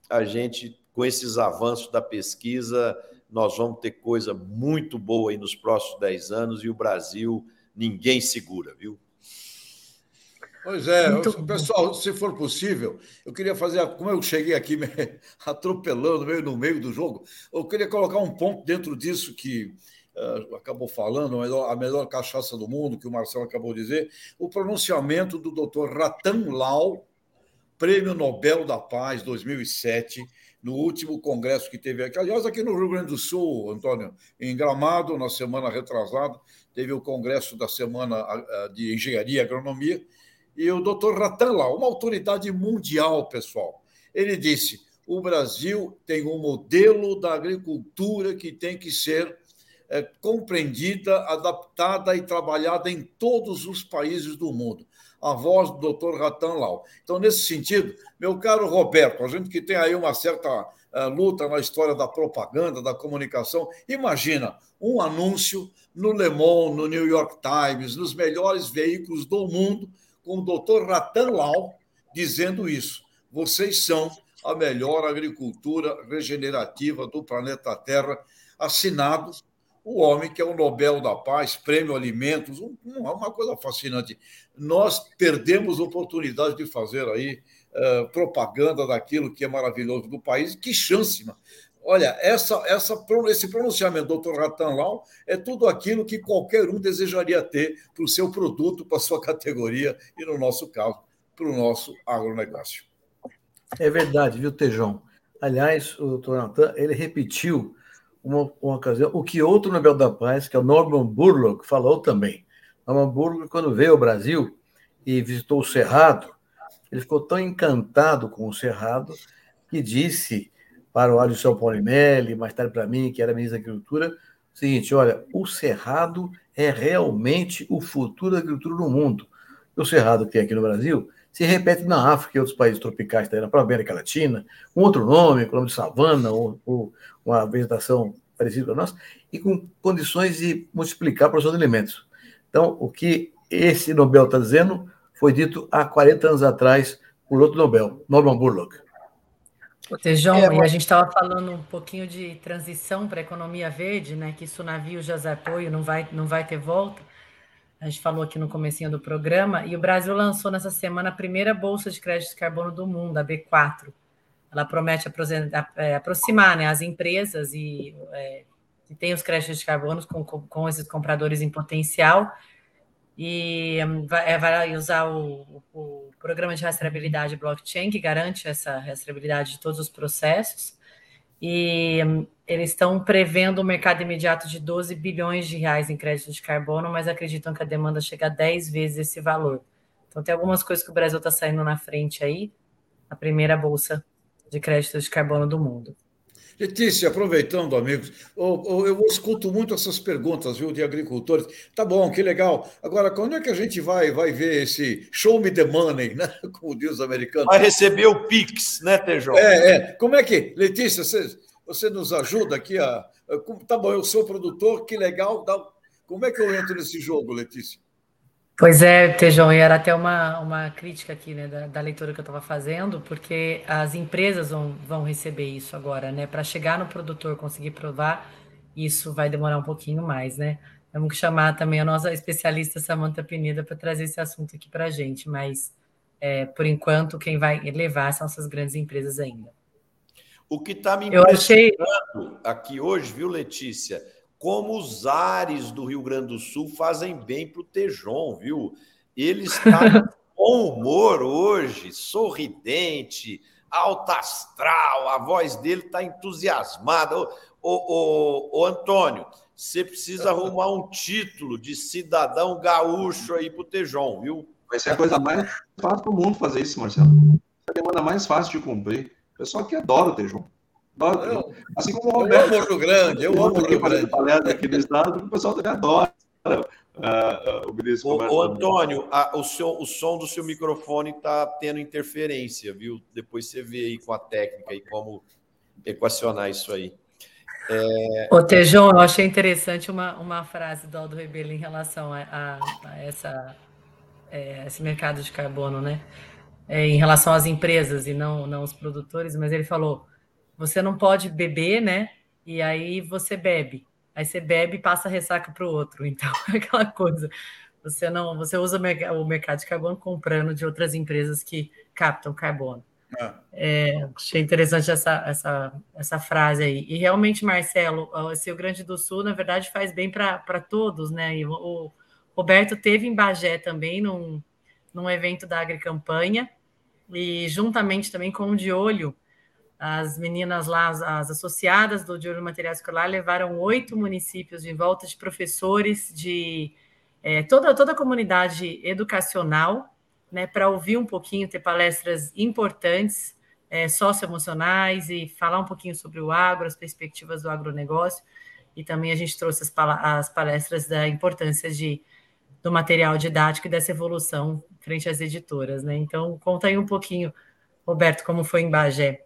a 0.10 0.24
gente, 0.24 0.80
com 0.93 1.04
esses 1.04 1.38
avanços 1.38 1.91
da 1.91 2.02
pesquisa, 2.02 2.98
nós 3.30 3.58
vamos 3.58 3.82
ter 3.82 3.91
coisa 3.91 4.34
muito 4.34 4.98
boa 4.98 5.32
aí 5.32 5.38
nos 5.38 5.56
próximos 5.56 6.00
10 6.00 6.32
anos 6.32 6.63
e 6.63 6.69
o 6.69 6.74
Brasil 6.74 7.45
ninguém 7.76 8.22
segura, 8.22 8.74
viu? 8.76 8.98
Pois 10.63 10.88
é, 10.88 11.10
muito 11.10 11.43
pessoal, 11.45 11.93
se 11.93 12.12
for 12.12 12.36
possível, 12.36 13.00
eu 13.26 13.32
queria 13.32 13.56
fazer, 13.56 13.86
como 13.95 14.10
eu 14.10 14.22
cheguei 14.22 14.54
aqui 14.54 14.76
me 14.76 14.88
atropelando 15.45 16.26
meio 16.26 16.41
no 16.41 16.58
meio 16.58 16.82
do 16.82 16.91
jogo, 16.91 17.24
eu 17.52 17.65
queria 17.65 17.88
colocar 17.88 18.17
um 18.19 18.36
ponto 18.36 18.65
dentro 18.65 18.95
disso 18.95 19.34
que 19.34 19.74
uh, 20.15 20.56
acabou 20.56 20.88
falando, 20.88 21.39
a 21.39 21.41
melhor, 21.43 21.72
a 21.72 21.76
melhor 21.78 22.06
cachaça 22.08 22.58
do 22.58 22.67
mundo, 22.67 23.00
que 23.00 23.08
o 23.08 23.12
Marcelo 23.12 23.45
acabou 23.45 23.74
de 23.74 23.82
dizer, 23.82 24.10
o 24.38 24.50
pronunciamento 24.50 25.38
do 25.38 25.50
doutor 25.50 25.98
Ratan 25.98 26.45
Lau, 26.50 27.08
Prêmio 27.78 28.13
Nobel 28.13 28.65
da 28.65 28.78
Paz 28.78 29.24
2007, 29.24 30.22
no 30.62 30.74
último 30.74 31.22
congresso 31.22 31.72
que 31.72 31.78
teve 31.78 32.04
aqui, 32.04 32.19
aliás, 32.19 32.45
aqui 32.45 32.62
no 32.62 32.78
Rio 32.78 32.89
Grande 32.89 33.08
do 33.08 33.17
Sul, 33.17 33.72
Antônio, 33.72 34.13
em 34.38 34.56
Gramado, 34.58 35.17
na 35.17 35.30
semana 35.30 35.69
retrasada, 35.69 36.38
teve 36.74 36.91
o 36.91 37.00
congresso 37.00 37.56
da 37.56 37.69
semana 37.69 38.26
de 38.74 38.93
Engenharia 38.93 39.38
e 39.38 39.39
Agronomia, 39.39 40.06
e 40.60 40.69
o 40.69 40.82
doutor 40.82 41.17
Ratan 41.17 41.54
Lau, 41.54 41.78
uma 41.78 41.88
autoridade 41.88 42.52
mundial, 42.52 43.30
pessoal, 43.30 43.82
ele 44.13 44.36
disse: 44.36 44.82
o 45.08 45.22
Brasil 45.22 45.98
tem 46.06 46.28
um 46.28 46.38
modelo 46.38 47.17
da 47.17 47.34
agricultura 47.34 48.36
que 48.36 48.52
tem 48.52 48.78
que 48.78 48.91
ser 48.91 49.38
é, 49.88 50.02
compreendida, 50.19 51.17
adaptada 51.30 52.13
e 52.13 52.22
trabalhada 52.24 52.91
em 52.91 53.04
todos 53.17 53.65
os 53.65 53.84
países 53.84 54.36
do 54.36 54.52
mundo. 54.52 54.86
A 55.22 55.32
voz 55.34 55.72
do 55.72 55.93
Dr. 55.93 56.17
Ratan 56.17 56.54
Lau. 56.56 56.84
Então, 57.06 57.19
nesse 57.19 57.45
sentido, 57.45 57.95
meu 58.19 58.38
caro 58.38 58.67
Roberto, 58.67 59.24
a 59.24 59.30
gente 59.30 59.50
que 59.50 59.62
tem 59.62 59.78
aí 59.78 59.95
uma 59.95 60.13
certa 60.13 60.50
uh, 60.62 61.08
luta 61.10 61.48
na 61.48 61.60
história 61.60 61.95
da 61.95 62.08
propaganda, 62.08 62.82
da 62.82 62.93
comunicação, 62.93 63.69
imagina 63.88 64.58
um 64.80 65.02
anúncio 65.02 65.72
no 65.95 66.12
Le 66.12 66.30
Monde, 66.30 66.76
no 66.76 66.88
New 66.88 67.08
York 67.08 67.38
Times, 67.41 67.95
nos 67.95 68.13
melhores 68.13 68.69
veículos 68.69 69.26
do 69.26 69.48
mundo, 69.48 69.89
com 70.30 70.38
o 70.38 70.42
Dr. 70.46 70.86
Ratan 70.86 71.32
Lau 71.32 71.74
dizendo 72.13 72.70
isso. 72.70 73.04
Vocês 73.32 73.84
são 73.84 74.12
a 74.46 74.54
melhor 74.54 75.08
agricultura 75.08 76.06
regenerativa 76.08 77.08
do 77.08 77.24
planeta 77.24 77.76
Terra, 77.76 78.15
assinado 78.60 79.32
o 79.84 80.02
homem 80.02 80.32
que 80.32 80.39
é 80.39 80.46
o 80.46 80.56
Nobel 80.56 81.02
da 81.02 81.15
Paz, 81.15 81.56
Prêmio 81.56 81.96
Alimentos, 81.96 82.60
uma 82.86 83.32
coisa 83.32 83.58
fascinante. 83.58 84.20
Nós 84.56 85.00
perdemos 85.18 85.80
oportunidade 85.80 86.58
de 86.58 86.68
fazer 86.68 87.08
aí 87.08 87.42
uh, 87.74 88.08
propaganda 88.10 88.86
daquilo 88.86 89.34
que 89.34 89.44
é 89.44 89.48
maravilhoso 89.48 90.08
do 90.08 90.20
país. 90.20 90.54
Que 90.54 90.76
chance, 90.76 91.26
mano. 91.26 91.39
Olha, 91.91 92.15
essa, 92.21 92.62
essa, 92.67 93.04
esse 93.30 93.47
pronunciamento 93.47 94.06
do 94.06 94.21
Dr. 94.21 94.39
Ratan 94.39 94.75
Lau 94.75 95.04
é 95.25 95.36
tudo 95.36 95.67
aquilo 95.67 96.06
que 96.06 96.19
qualquer 96.19 96.69
um 96.69 96.80
desejaria 96.80 97.41
ter 97.41 97.78
para 97.95 98.06
o 98.06 98.08
seu 98.08 98.30
produto, 98.30 98.86
para 98.86 98.99
a 98.99 99.02
sua 99.02 99.19
categoria 99.19 99.97
e, 100.15 100.23
no 100.23 100.38
nosso 100.38 100.67
caso, 100.67 100.99
para 101.36 101.47
o 101.47 101.58
nosso 101.58 101.95
agronegócio. 102.06 102.84
É 103.80 103.89
verdade, 103.89 104.38
viu, 104.38 104.52
Tejão? 104.52 105.02
Aliás, 105.41 105.97
o 105.97 106.19
Dr. 106.19 106.36
Ratan, 106.36 106.73
ele 106.75 106.93
repetiu 106.93 107.75
uma, 108.23 108.54
uma 108.62 108.75
ocasião 108.75 109.10
o 109.12 109.23
que 109.23 109.41
outro 109.41 109.71
Nobel 109.71 109.95
da 109.97 110.12
Paz, 110.12 110.47
que 110.47 110.56
é 110.56 110.60
o 110.60 110.63
Norman 110.63 111.08
Burlock, 111.08 111.65
falou 111.65 112.04
também. 112.04 112.45
Norman 112.86 113.10
Burlock, 113.10 113.49
quando 113.49 113.73
veio 113.73 113.93
ao 113.93 113.97
Brasil 113.97 114.56
e 115.04 115.23
visitou 115.23 115.62
o 115.62 115.65
Cerrado, 115.65 116.32
ele 116.91 117.02
ficou 117.02 117.21
tão 117.21 117.39
encantado 117.39 118.30
com 118.30 118.47
o 118.47 118.54
Cerrado 118.54 119.15
que 119.71 119.82
disse 119.82 120.52
para 121.00 121.16
o 121.16 121.20
Alisson 121.22 121.56
Paulinelli, 121.56 122.36
mais 122.36 122.54
tarde 122.54 122.74
para 122.74 122.86
mim, 122.86 123.10
que 123.10 123.22
era 123.22 123.34
ministro 123.34 123.58
da 123.58 123.64
Agricultura, 123.64 124.18
o 124.54 124.58
seguinte: 124.58 124.94
olha, 124.94 125.24
o 125.34 125.48
Cerrado 125.48 126.30
é 126.54 126.70
realmente 126.72 127.66
o 127.70 127.80
futuro 127.80 128.34
da 128.34 128.40
agricultura 128.40 128.76
no 128.76 128.90
mundo. 128.90 129.26
O 129.78 129.86
Cerrado 129.86 130.26
que 130.26 130.34
tem 130.34 130.42
aqui 130.42 130.54
no 130.54 130.62
Brasil 130.62 131.10
se 131.32 131.46
repete 131.46 131.86
na 131.86 132.12
África 132.12 132.38
e 132.38 132.40
outros 132.42 132.58
países 132.58 132.82
tropicais, 132.82 133.30
tá, 133.30 133.38
América 133.54 133.94
Latina, 133.94 134.46
com 134.76 134.82
outro 134.82 135.06
nome, 135.06 135.46
com 135.46 135.54
o 135.54 135.56
nome 135.60 135.70
de 135.70 135.74
savana, 135.74 136.32
ou, 136.32 136.60
ou 136.66 136.94
uma 137.26 137.46
vegetação 137.46 138.14
parecida 138.38 138.66
com 138.66 138.72
a 138.74 138.76
nossa, 138.76 138.96
e 139.32 139.40
com 139.40 139.70
condições 139.82 140.40
de 140.40 140.68
multiplicar 140.74 141.30
a 141.30 141.32
produção 141.32 141.54
de 141.54 141.64
alimentos. 141.64 142.06
Então, 142.50 142.76
o 142.78 142.90
que 142.90 143.32
esse 143.50 143.94
Nobel 143.94 144.26
está 144.26 144.38
dizendo 144.38 144.92
foi 145.14 145.32
dito 145.32 145.66
há 145.72 145.86
40 145.86 146.28
anos 146.28 146.44
atrás 146.44 147.00
por 147.30 147.42
outro 147.42 147.58
Nobel, 147.58 148.04
Norman 148.10 148.38
Burlock. 148.38 148.88
O 149.89 149.97
Tejão, 149.97 150.36
é, 150.36 150.56
e 150.56 150.62
a 150.62 150.67
gente 150.67 150.82
estava 150.82 151.12
falando 151.12 151.52
um 151.52 151.63
pouquinho 151.63 152.06
de 152.06 152.36
transição 152.36 153.08
para 153.08 153.19
a 153.19 153.23
economia 153.23 153.69
verde, 153.69 154.15
né? 154.15 154.34
Que 154.38 154.45
isso 154.45 154.63
navio 154.63 155.02
já 155.02 155.15
apoio 155.32 155.71
não 155.71 155.82
vai, 155.82 156.08
não 156.12 156.28
vai 156.28 156.45
ter 156.45 156.58
volta. 156.58 157.02
A 157.82 157.86
gente 157.86 158.02
falou 158.02 158.23
aqui 158.23 158.38
no 158.38 158.47
comecinho 158.47 158.91
do 158.91 158.99
programa, 158.99 159.65
e 159.65 159.75
o 159.75 159.80
Brasil 159.80 160.13
lançou 160.13 160.52
nessa 160.52 160.69
semana 160.69 161.10
a 161.10 161.13
primeira 161.13 161.54
bolsa 161.54 161.89
de 161.89 161.99
crédito 161.99 162.32
de 162.32 162.36
carbono 162.36 162.71
do 162.71 162.86
mundo, 162.86 163.17
a 163.17 163.23
B4. 163.23 163.91
Ela 164.52 164.65
promete 164.65 165.10
é, 165.75 165.95
aproximar 165.95 166.58
né, 166.58 166.67
as 166.67 166.82
empresas 166.82 167.54
e 167.54 167.95
é, 168.12 168.43
que 168.86 168.95
têm 168.95 169.13
os 169.13 169.21
créditos 169.21 169.60
de 169.60 169.65
carbono 169.65 170.06
com, 170.06 170.23
com 170.23 170.67
esses 170.67 170.88
compradores 170.88 171.41
em 171.41 171.49
potencial 171.49 172.32
e 173.22 173.84
hum, 173.84 174.08
vai, 174.08 174.32
é, 174.32 174.38
vai 174.38 174.74
usar 174.78 175.10
o, 175.10 175.62
o, 175.74 176.10
programa 176.18 176.56
de 176.56 176.64
rastreabilidade 176.64 177.36
blockchain, 177.36 177.90
que 177.90 178.00
garante 178.00 178.48
essa 178.48 178.80
rastreabilidade 178.80 179.52
de 179.52 179.60
todos 179.60 179.78
os 179.78 179.90
processos. 179.90 180.80
E 181.42 182.02
hum, 182.02 182.26
eles 182.48 182.70
estão 182.70 183.04
prevendo 183.04 183.60
um 183.60 183.66
mercado 183.66 184.02
imediato 184.02 184.48
de 184.48 184.58
12 184.58 184.96
bilhões 184.96 185.50
de 185.50 185.58
reais 185.58 185.90
em 185.90 185.98
crédito 185.98 186.32
de 186.32 186.42
carbono, 186.42 186.90
mas 186.90 187.10
acreditam 187.10 187.54
que 187.54 187.62
a 187.62 187.66
demanda 187.66 188.00
chega 188.00 188.28
a 188.28 188.30
10 188.30 188.72
vezes 188.72 189.10
esse 189.10 189.20
valor. 189.20 189.66
Então, 190.08 190.24
tem 190.24 190.34
algumas 190.34 190.64
coisas 190.64 190.84
que 190.84 190.90
o 190.90 190.94
Brasil 190.94 191.18
está 191.18 191.30
saindo 191.30 191.62
na 191.62 191.76
frente 191.78 192.24
aí, 192.24 192.54
a 193.10 193.18
primeira 193.18 193.58
bolsa 193.58 194.04
de 194.50 194.62
crédito 194.62 194.98
de 194.98 195.10
carbono 195.10 195.46
do 195.46 195.60
mundo. 195.60 195.94
Letícia, 196.60 197.08
aproveitando, 197.08 197.78
amigos, 197.78 198.12
eu, 198.36 199.06
escuto 199.08 199.50
muito 199.50 199.74
essas 199.74 199.98
perguntas, 199.98 200.58
viu, 200.58 200.74
de 200.74 200.84
agricultores. 200.84 201.48
Tá 201.74 201.86
bom, 201.86 202.12
que 202.12 202.22
legal. 202.22 202.69
Agora, 202.84 203.10
quando 203.10 203.38
é 203.38 203.39
que 203.39 203.50
a 203.50 203.54
gente 203.54 203.80
vai, 203.80 204.12
vai 204.12 204.34
ver 204.34 204.63
esse 204.63 205.08
show 205.10 205.39
me 205.39 205.50
the 205.50 205.63
money, 205.63 206.15
né? 206.15 206.28
Como 206.60 206.78
diz 206.78 206.91
os 206.91 207.02
americanos. 207.02 207.48
Vai 207.48 207.60
receber 207.60 208.08
o 208.08 208.28
Pix, 208.28 208.82
né, 208.82 208.98
Tejão? 208.98 209.38
É, 209.38 209.72
é. 209.72 209.80
Como 209.93 210.15
é 210.15 210.24
que, 210.24 210.54
Letícia, 210.58 211.06
você, 211.06 211.38
você 211.65 211.89
nos 211.89 212.12
ajuda 212.12 212.58
aqui 212.58 212.78
a. 212.78 213.06
Tá 213.65 213.78
bom, 213.78 213.93
eu 213.93 214.04
sou 214.04 214.26
produtor, 214.26 214.86
que 214.86 214.98
legal. 214.98 215.45
Como 216.06 216.26
é 216.26 216.32
que 216.32 216.41
eu 216.41 216.54
entro 216.54 216.76
nesse 216.76 217.00
jogo, 217.00 217.32
Letícia? 217.32 217.80
Pois 218.60 218.82
é, 218.82 219.08
Tejão, 219.13 219.54
e 219.54 219.58
era 219.58 219.76
até 219.76 219.95
uma, 219.95 220.38
uma 220.41 220.69
crítica 220.69 221.13
aqui, 221.13 221.34
né, 221.34 221.48
da, 221.48 221.67
da 221.67 221.80
leitura 221.80 222.13
que 222.13 222.19
eu 222.19 222.24
estava 222.24 222.41
fazendo, 222.41 223.00
porque 223.00 223.63
as 223.65 223.95
empresas 223.95 224.50
vão, 224.50 224.76
vão 224.86 225.04
receber 225.04 225.45
isso 225.45 225.78
agora, 225.78 226.12
né? 226.12 226.28
Para 226.28 226.43
chegar 226.43 226.78
no 226.78 226.86
produtor, 226.86 227.38
conseguir 227.38 227.72
provar, 227.72 228.30
isso 228.76 229.13
vai 229.13 229.30
demorar 229.30 229.58
um 229.58 229.63
pouquinho 229.63 230.04
mais, 230.04 230.38
né? 230.38 230.60
Temos 230.91 231.08
que 231.08 231.15
chamar 231.15 231.56
também 231.56 231.80
a 231.80 231.86
nossa 231.86 232.12
especialista 232.12 232.82
Samanta 232.82 233.24
Pineda 233.24 233.63
para 233.63 233.78
trazer 233.78 234.04
esse 234.04 234.19
assunto 234.19 234.58
aqui 234.58 234.67
para 234.67 234.86
a 234.86 234.89
gente, 234.89 235.30
mas 235.30 235.74
é, 236.19 236.45
por 236.45 236.65
enquanto 236.65 237.17
quem 237.17 237.38
vai 237.38 237.62
levar 237.62 238.12
são 238.12 238.28
essas 238.28 238.45
grandes 238.45 238.76
empresas 238.76 239.19
ainda. 239.19 239.50
O 240.50 240.60
que 240.60 240.74
está 240.74 240.98
me 240.98 241.08
impressionando 241.08 241.32
achei... 241.32 241.72
aqui 242.43 242.82
hoje, 242.82 243.13
viu, 243.13 243.30
Letícia? 243.30 244.04
Como 244.39 244.80
os 244.80 245.06
ares 245.06 245.69
do 245.69 245.84
Rio 245.84 246.02
Grande 246.02 246.28
do 246.28 246.39
Sul 246.39 246.69
fazem 246.69 247.13
bem 247.13 247.45
para 247.45 247.60
o 247.60 247.65
Tejon, 247.65 248.38
viu? 248.39 248.73
Ele 249.15 249.43
está 249.43 250.02
com 250.02 250.08
bom 250.36 250.73
humor 250.73 251.21
hoje, 251.21 251.91
sorridente, 251.91 253.41
alta 253.69 254.13
astral, 254.13 255.10
a 255.10 255.17
voz 255.17 255.58
dele 255.58 255.82
está 255.86 256.02
entusiasmada. 256.02 257.19
Ô, 257.19 257.28
ô, 257.62 258.62
ô, 258.62 258.65
Antônio, 258.65 259.25
você 259.54 259.84
precisa 259.84 260.30
arrumar 260.32 260.71
um 260.71 260.89
título 260.89 261.60
de 261.60 261.75
cidadão 261.75 262.62
gaúcho 262.62 263.36
aí 263.36 263.49
para 263.49 263.62
o 263.62 263.65
Tejon, 263.65 264.21
viu? 264.21 264.49
Vai 264.69 264.80
ser 264.80 264.91
a 264.91 264.95
coisa 264.95 265.19
mais 265.19 265.52
fácil 265.82 266.06
do 266.06 266.13
mundo 266.13 266.38
fazer 266.38 266.62
isso, 266.62 266.80
Marcelo. 266.80 267.12
É 267.67 267.71
a 267.71 267.73
demanda 267.73 268.02
mais 268.02 268.25
fácil 268.25 268.58
de 268.58 268.65
cumprir. 268.65 269.12
O 269.34 269.38
pessoal 269.39 269.65
que 269.65 269.75
adora 269.75 270.12
o 270.12 270.15
Tejon. 270.15 270.47
Assim 271.76 271.94
como 271.94 272.10
o 272.10 272.22
Roberto. 272.22 272.54
Eu 272.54 272.60
amo 272.60 272.68
Rio 272.68 272.78
Grande, 272.78 273.24
eu 273.24 273.44
amo 273.44 273.66
Rio 273.66 273.80
Grande. 273.80 274.08
palestra 274.08 274.52
aqui 274.52 274.68
no 274.68 274.78
estado, 274.78 275.26
o 275.26 275.30
pessoal 275.30 275.54
também 275.54 275.72
adora. 275.72 276.14
Uh, 276.46 277.68
uh, 277.68 277.70
o 277.70 277.74
ministro 277.74 278.10
ô, 278.10 278.34
ô, 278.34 278.42
Antônio, 278.42 279.08
a, 279.12 279.38
o, 279.38 279.44
seu, 279.44 279.70
o 279.70 279.86
som 279.86 280.18
do 280.18 280.28
seu 280.28 280.44
microfone 280.44 281.12
está 281.12 281.46
tendo 281.46 281.80
interferência, 281.80 282.74
viu? 282.74 283.02
Depois 283.14 283.48
você 283.48 283.62
vê 283.64 283.86
aí 283.86 283.98
com 283.98 284.12
a 284.12 284.20
técnica 284.20 284.74
e 284.74 284.82
como 284.82 285.24
equacionar 285.86 286.50
isso 286.50 286.74
aí. 286.74 286.94
É... 287.70 288.28
Ô, 288.32 288.44
Tejão, 288.44 288.90
eu 288.90 289.00
achei 289.00 289.26
interessante 289.26 289.92
uma, 289.92 290.18
uma 290.18 290.44
frase 290.44 290.88
do 290.88 290.98
Aldo 290.98 291.16
Rebelo 291.16 291.52
em 291.52 291.58
relação 291.58 292.12
a, 292.12 292.22
a, 292.24 292.60
a 292.86 293.00
essa, 293.00 293.56
é, 294.32 294.66
esse 294.66 294.82
mercado 294.82 295.22
de 295.22 295.32
carbono, 295.32 295.80
né? 295.80 296.02
É, 296.68 296.86
em 296.86 296.98
relação 296.98 297.32
às 297.34 297.46
empresas 297.46 298.08
e 298.08 298.14
não, 298.14 298.46
não 298.46 298.64
os 298.64 298.74
produtores, 298.74 299.36
mas 299.36 299.52
ele 299.52 299.64
falou: 299.64 300.06
você 300.60 300.82
não 300.82 300.98
pode 300.98 301.30
beber, 301.30 301.82
né? 301.82 302.10
E 302.45 302.62
aí 302.62 303.00
você 303.00 303.38
bebe. 303.38 303.88
Aí 304.13 304.26
você 304.26 304.41
bebe 304.41 304.76
e 304.76 304.82
passa 304.82 305.08
a 305.08 305.12
ressaca 305.12 305.54
para 305.54 305.65
o 305.65 305.72
outro. 305.72 306.06
Então, 306.06 306.30
é 306.54 306.58
aquela 306.60 306.86
coisa. 306.86 307.30
Você 307.82 308.10
não, 308.10 308.36
você 308.36 308.58
usa 308.58 308.78
o 308.78 309.26
mercado 309.26 309.60
de 309.60 309.65
carbono 309.65 309.95
comprando 309.95 310.54
de 310.54 310.65
outras 310.65 310.93
empresas 310.93 311.41
que 311.41 311.72
captam 311.95 312.34
carbono. 312.34 312.84
Ah. 313.17 313.39
É, 313.54 314.10
achei 314.13 314.41
interessante 314.41 314.91
essa, 314.91 315.24
essa, 315.26 315.74
essa 315.95 316.19
frase 316.19 316.62
aí. 316.62 316.86
E 316.89 316.98
realmente, 316.98 317.45
Marcelo, 317.45 318.12
esse 318.34 318.50
Rio 318.50 318.58
Grande 318.58 318.84
do 318.84 318.98
Sul, 318.98 319.24
na 319.24 319.32
verdade, 319.32 319.72
faz 319.72 319.93
bem 319.93 320.12
para 320.12 320.60
todos, 320.60 321.10
né? 321.10 321.38
E 321.38 321.45
o, 321.45 321.54
o 321.54 321.91
Roberto 322.36 322.76
teve 322.76 323.08
em 323.08 323.15
Bagé 323.15 323.58
também, 323.58 324.02
num, 324.02 324.43
num 324.93 325.10
evento 325.10 325.48
da 325.48 325.62
Agricampanha, 325.62 326.50
e 327.10 327.48
juntamente 327.48 328.12
também 328.12 328.30
com 328.30 328.52
o 328.52 328.58
De 328.58 328.74
Olho, 328.74 329.15
as 329.80 330.18
meninas 330.18 330.68
lá, 330.68 330.89
as 330.89 331.32
associadas 331.32 332.04
do 332.04 332.20
De 332.20 332.28
Olho 332.28 332.39
no 332.39 332.44
Material 332.44 332.74
Escolar, 332.74 333.08
levaram 333.08 333.58
oito 333.60 333.96
municípios 333.96 334.65
em 334.65 334.76
volta 334.76 335.08
de 335.08 335.15
professores 335.15 336.12
de 336.13 336.76
é, 337.24 337.44
toda, 337.44 337.74
toda 337.74 337.94
a 337.94 337.96
comunidade 337.96 338.82
educacional, 338.84 339.96
né, 340.30 340.46
para 340.46 340.70
ouvir 340.70 340.98
um 340.98 341.06
pouquinho, 341.06 341.48
ter 341.48 341.60
palestras 341.60 342.34
importantes, 342.36 343.38
é, 343.70 343.88
socioemocionais 343.88 345.10
e 345.10 345.30
falar 345.30 345.60
um 345.60 345.65
pouquinho 345.65 345.96
sobre 345.96 346.19
o 346.19 346.30
agro, 346.30 346.67
as 346.67 346.75
perspectivas 346.75 347.44
do 347.44 347.50
agronegócio. 347.50 348.21
E 348.75 348.84
também 348.84 349.13
a 349.13 349.15
gente 349.15 349.38
trouxe 349.38 349.63
as, 349.63 349.73
as 349.77 350.30
palestras 350.30 350.88
da 350.90 351.08
importância 351.08 351.71
de, 351.71 352.02
do 352.62 352.69
material 352.71 353.17
didático 353.17 353.67
e 353.67 353.69
dessa 353.69 353.92
evolução 353.92 354.62
frente 354.82 355.08
às 355.08 355.21
editoras. 355.21 355.84
Né? 355.84 355.96
Então, 355.96 356.38
conta 356.40 356.67
aí 356.67 356.77
um 356.77 356.86
pouquinho, 356.86 357.34
Roberto, 357.88 358.25
como 358.25 358.44
foi 358.44 358.62
em 358.62 358.69
Bagé. 358.69 359.25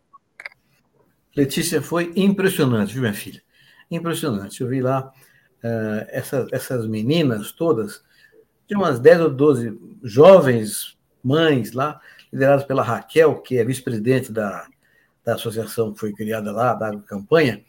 Letícia, 1.35 1.81
foi 1.81 2.11
impressionante, 2.15 2.93
viu, 2.93 3.01
minha 3.01 3.13
filha? 3.13 3.41
Impressionante. 3.89 4.61
Eu 4.61 4.67
vi 4.67 4.81
lá 4.81 5.11
uh, 5.63 6.07
essa, 6.09 6.47
essas 6.51 6.87
meninas 6.87 7.51
todas, 7.51 8.03
de 8.67 8.75
umas 8.75 8.99
10 8.99 9.21
ou 9.21 9.29
12 9.29 9.79
jovens 10.03 10.97
mães 11.23 11.71
lá, 11.71 11.99
lideradas 12.31 12.65
pela 12.65 12.83
Raquel, 12.83 13.35
que 13.41 13.57
é 13.57 13.65
vice-presidente 13.65 14.31
da, 14.31 14.67
da 15.23 15.35
associação 15.35 15.93
que 15.93 15.99
foi 15.99 16.13
criada 16.13 16.51
lá, 16.51 16.73
da 16.73 16.95
campanha, 16.99 17.63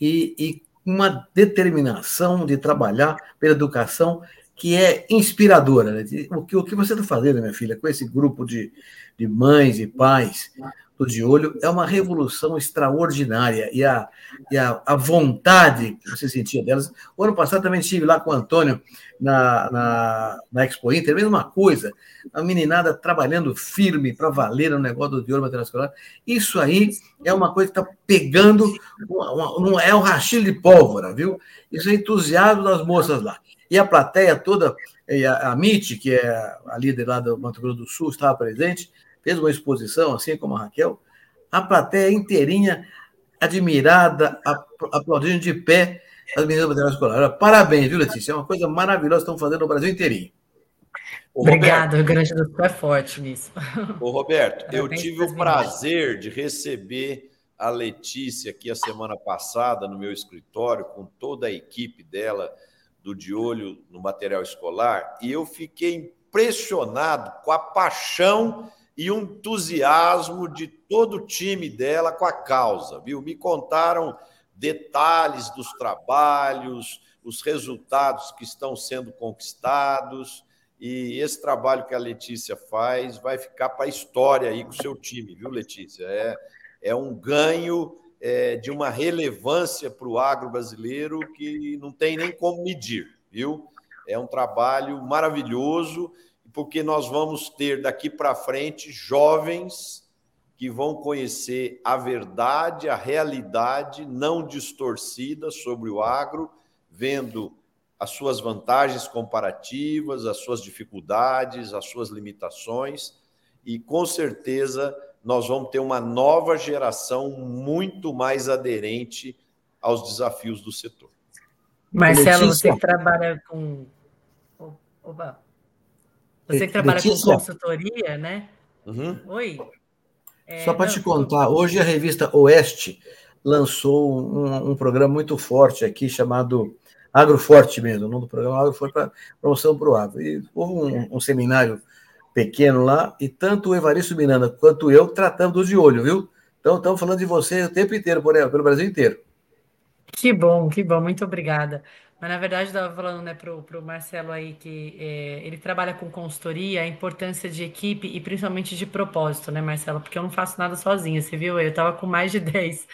e, 0.00 0.34
e 0.38 0.62
uma 0.84 1.26
determinação 1.34 2.44
de 2.44 2.56
trabalhar 2.56 3.16
pela 3.38 3.54
educação 3.54 4.22
que 4.54 4.76
é 4.76 5.06
inspiradora. 5.10 5.90
Né? 5.90 6.04
O, 6.30 6.42
que, 6.42 6.56
o 6.56 6.62
que 6.62 6.74
você 6.74 6.92
está 6.92 7.04
fazendo, 7.04 7.40
minha 7.40 7.54
filha, 7.54 7.76
com 7.76 7.88
esse 7.88 8.06
grupo 8.06 8.44
de, 8.44 8.72
de 9.18 9.26
mães 9.26 9.78
e 9.78 9.86
pais, 9.86 10.52
do 10.98 11.06
De 11.06 11.24
Olho 11.24 11.58
é 11.62 11.68
uma 11.68 11.86
revolução 11.86 12.56
extraordinária 12.56 13.68
e 13.72 13.84
a, 13.84 14.08
e 14.50 14.56
a, 14.56 14.80
a 14.86 14.94
vontade 14.94 15.98
que 16.00 16.10
você 16.10 16.28
sentia 16.28 16.64
delas. 16.64 16.92
O 17.16 17.24
ano 17.24 17.34
passado 17.34 17.62
também 17.62 17.80
estive 17.80 18.06
lá 18.06 18.20
com 18.20 18.30
o 18.30 18.32
Antônio 18.32 18.80
na, 19.20 19.70
na, 19.70 20.40
na 20.52 20.64
Expo 20.64 20.92
Inter, 20.92 21.14
mesma 21.14 21.44
coisa. 21.44 21.92
A 22.32 22.42
meninada 22.42 22.94
trabalhando 22.94 23.54
firme 23.56 24.12
para 24.12 24.30
valer 24.30 24.70
no 24.70 24.78
negócio 24.78 25.20
do 25.20 25.40
Material 25.40 25.62
Escolar. 25.62 25.92
Isso 26.26 26.60
aí 26.60 26.90
é 27.24 27.34
uma 27.34 27.52
coisa 27.52 27.72
que 27.72 27.80
está 27.80 27.92
pegando, 28.06 28.72
não 29.08 29.80
é 29.80 29.94
um 29.94 30.00
rachilho 30.00 30.44
de 30.44 30.60
pólvora, 30.60 31.12
viu? 31.12 31.40
Isso 31.72 31.88
é 31.88 31.94
entusiasmo 31.94 32.62
das 32.62 32.86
moças 32.86 33.20
lá. 33.20 33.38
E 33.68 33.76
a 33.76 33.84
plateia 33.84 34.36
toda, 34.36 34.76
a, 35.08 35.50
a 35.50 35.52
MIT, 35.54 35.96
que 35.96 36.14
é 36.14 36.56
a 36.66 36.78
líder 36.78 37.08
lá 37.08 37.18
do 37.18 37.36
Mato 37.36 37.60
Grosso 37.60 37.78
do 37.78 37.86
Sul, 37.86 38.10
estava 38.10 38.36
presente 38.38 38.92
fez 39.24 39.38
uma 39.38 39.50
exposição, 39.50 40.14
assim 40.14 40.36
como 40.36 40.54
a 40.54 40.60
Raquel, 40.60 41.00
a 41.50 41.62
plateia 41.62 42.12
inteirinha, 42.12 42.86
admirada, 43.40 44.40
aplaudindo 44.92 45.40
de 45.40 45.54
pé 45.54 46.02
as 46.36 46.44
meninas 46.46 46.64
do 46.64 46.68
material 46.68 46.92
escolar. 46.92 47.30
Parabéns, 47.38 47.88
viu, 47.88 47.98
Letícia? 47.98 48.32
É 48.32 48.34
uma 48.34 48.46
coisa 48.46 48.68
maravilhosa 48.68 49.24
que 49.24 49.30
estão 49.30 49.38
fazendo 49.38 49.60
no 49.60 49.68
Brasil 49.68 49.88
inteirinho. 49.88 50.30
Obrigado, 51.34 51.94
o 51.94 51.96
Rio 51.96 52.04
Grande 52.04 52.32
do 52.34 52.44
Sul 52.46 52.64
é 52.64 52.68
forte 52.68 53.20
nisso. 53.20 53.50
Ô, 54.00 54.10
Roberto, 54.10 54.72
eu 54.72 54.88
tive 54.88 55.24
o 55.24 55.34
prazer 55.34 56.18
de 56.18 56.30
receber 56.30 57.30
a 57.58 57.70
Letícia 57.70 58.50
aqui 58.50 58.70
a 58.70 58.74
semana 58.74 59.16
passada 59.16 59.88
no 59.88 59.98
meu 59.98 60.12
escritório, 60.12 60.84
com 60.84 61.06
toda 61.18 61.48
a 61.48 61.52
equipe 61.52 62.02
dela 62.02 62.52
do 63.02 63.14
De 63.14 63.34
Olho 63.34 63.82
no 63.90 64.00
Material 64.00 64.42
Escolar, 64.42 65.18
e 65.20 65.30
eu 65.30 65.44
fiquei 65.44 65.94
impressionado 65.94 67.32
com 67.44 67.52
a 67.52 67.58
paixão 67.58 68.70
e 68.96 69.10
um 69.10 69.22
entusiasmo 69.22 70.48
de 70.48 70.68
todo 70.68 71.16
o 71.16 71.26
time 71.26 71.68
dela 71.68 72.12
com 72.12 72.24
a 72.24 72.32
causa, 72.32 73.00
viu? 73.00 73.20
Me 73.20 73.34
contaram 73.34 74.16
detalhes 74.54 75.50
dos 75.50 75.72
trabalhos, 75.72 77.00
os 77.24 77.42
resultados 77.42 78.30
que 78.32 78.44
estão 78.44 78.76
sendo 78.76 79.12
conquistados, 79.12 80.44
e 80.78 81.18
esse 81.20 81.40
trabalho 81.40 81.86
que 81.86 81.94
a 81.94 81.98
Letícia 81.98 82.56
faz 82.56 83.18
vai 83.18 83.38
ficar 83.38 83.70
para 83.70 83.86
a 83.86 83.88
história 83.88 84.50
aí 84.50 84.62
com 84.64 84.70
o 84.70 84.82
seu 84.82 84.94
time, 84.94 85.34
viu, 85.34 85.48
Letícia? 85.48 86.04
É, 86.04 86.36
é 86.82 86.94
um 86.94 87.14
ganho 87.14 87.96
é, 88.20 88.56
de 88.56 88.70
uma 88.70 88.90
relevância 88.90 89.90
para 89.90 90.08
o 90.08 90.18
agro 90.18 90.50
brasileiro 90.50 91.20
que 91.34 91.78
não 91.78 91.90
tem 91.90 92.16
nem 92.16 92.32
como 92.32 92.62
medir, 92.62 93.06
viu? 93.30 93.68
É 94.06 94.18
um 94.18 94.26
trabalho 94.26 95.02
maravilhoso 95.02 96.12
porque 96.54 96.84
nós 96.84 97.08
vamos 97.08 97.50
ter 97.50 97.82
daqui 97.82 98.08
para 98.08 98.32
frente 98.32 98.92
jovens 98.92 100.08
que 100.56 100.70
vão 100.70 100.94
conhecer 100.94 101.80
a 101.84 101.96
verdade, 101.96 102.88
a 102.88 102.94
realidade 102.94 104.06
não 104.06 104.46
distorcida 104.46 105.50
sobre 105.50 105.90
o 105.90 106.00
agro, 106.00 106.48
vendo 106.88 107.52
as 107.98 108.10
suas 108.10 108.40
vantagens 108.40 109.08
comparativas, 109.08 110.26
as 110.26 110.36
suas 110.38 110.62
dificuldades, 110.62 111.74
as 111.74 111.86
suas 111.86 112.08
limitações, 112.08 113.20
e 113.66 113.78
com 113.80 114.06
certeza 114.06 114.96
nós 115.24 115.48
vamos 115.48 115.70
ter 115.70 115.80
uma 115.80 116.00
nova 116.00 116.56
geração 116.56 117.30
muito 117.30 118.14
mais 118.14 118.48
aderente 118.48 119.36
aos 119.80 120.04
desafios 120.04 120.60
do 120.60 120.70
setor. 120.70 121.10
Marcelo, 121.92 122.46
você 122.46 122.72
que 122.72 122.78
trabalha 122.78 123.42
com. 123.48 123.86
Oba. 125.02 125.43
Você 126.48 126.66
que 126.66 126.72
trabalha 126.72 126.96
Letícia. 126.96 127.24
com 127.24 127.32
consultoria, 127.32 128.18
né? 128.18 128.48
Uhum. 128.86 129.18
Oi. 129.26 129.60
É, 130.46 130.64
Só 130.64 130.74
para 130.74 130.90
te 130.90 131.00
contar, 131.00 131.48
hoje 131.48 131.78
a 131.78 131.82
revista 131.82 132.34
Oeste 132.36 133.00
lançou 133.42 134.12
um, 134.12 134.70
um, 134.70 134.76
programa 134.76 135.12
muito 135.12 135.38
forte 135.38 135.84
aqui 135.84 136.08
chamado 136.08 136.76
Agroforte 137.12 137.80
mesmo, 137.80 138.06
o 138.06 138.08
nome 138.08 138.24
do 138.24 138.28
programa 138.28 138.60
Agroforte 138.60 138.92
para 138.92 139.10
promoção 139.40 139.76
para 139.76 139.88
o 139.88 139.96
agro. 139.96 140.20
E 140.20 140.42
houve 140.54 140.96
um, 140.96 141.16
um, 141.16 141.20
seminário 141.20 141.80
pequeno 142.34 142.84
lá, 142.84 143.16
e 143.20 143.28
tanto 143.28 143.70
o 143.70 143.74
Evaristo 143.74 144.16
Miranda 144.16 144.50
quanto 144.50 144.90
eu 144.90 145.08
tratamos 145.08 145.68
de 145.68 145.76
olho, 145.76 146.02
viu? 146.02 146.28
Então 146.60 146.76
estamos 146.76 146.98
falando 146.98 147.18
de 147.18 147.26
você 147.26 147.62
o 147.62 147.70
tempo 147.70 147.94
inteiro, 147.94 148.20
por 148.20 148.36
aí, 148.36 148.46
pelo 148.48 148.64
Brasil 148.64 148.86
inteiro. 148.86 149.18
Que 150.06 150.32
bom, 150.32 150.68
que 150.68 150.82
bom, 150.82 151.00
muito 151.00 151.24
obrigada. 151.24 151.82
Mas, 152.24 152.30
na 152.30 152.38
verdade, 152.38 152.62
eu 152.62 152.68
estava 152.68 152.94
falando 152.94 153.22
né, 153.22 153.34
para 153.34 153.52
o 153.52 153.82
Marcelo 153.82 154.32
aí 154.32 154.54
que 154.54 154.96
é, 154.98 155.42
ele 155.44 155.58
trabalha 155.58 155.92
com 155.92 156.10
consultoria, 156.10 156.80
a 156.80 156.86
importância 156.86 157.50
de 157.50 157.62
equipe 157.62 158.06
e 158.06 158.18
principalmente 158.18 158.74
de 158.74 158.86
propósito, 158.86 159.52
né, 159.52 159.60
Marcelo? 159.60 160.00
Porque 160.00 160.16
eu 160.16 160.22
não 160.22 160.30
faço 160.30 160.58
nada 160.58 160.74
sozinha, 160.74 161.20
você 161.20 161.36
viu? 161.36 161.60
Eu 161.60 161.68
estava 161.68 161.92
com 161.92 162.06
mais 162.06 162.32
de 162.32 162.40
10, 162.40 162.88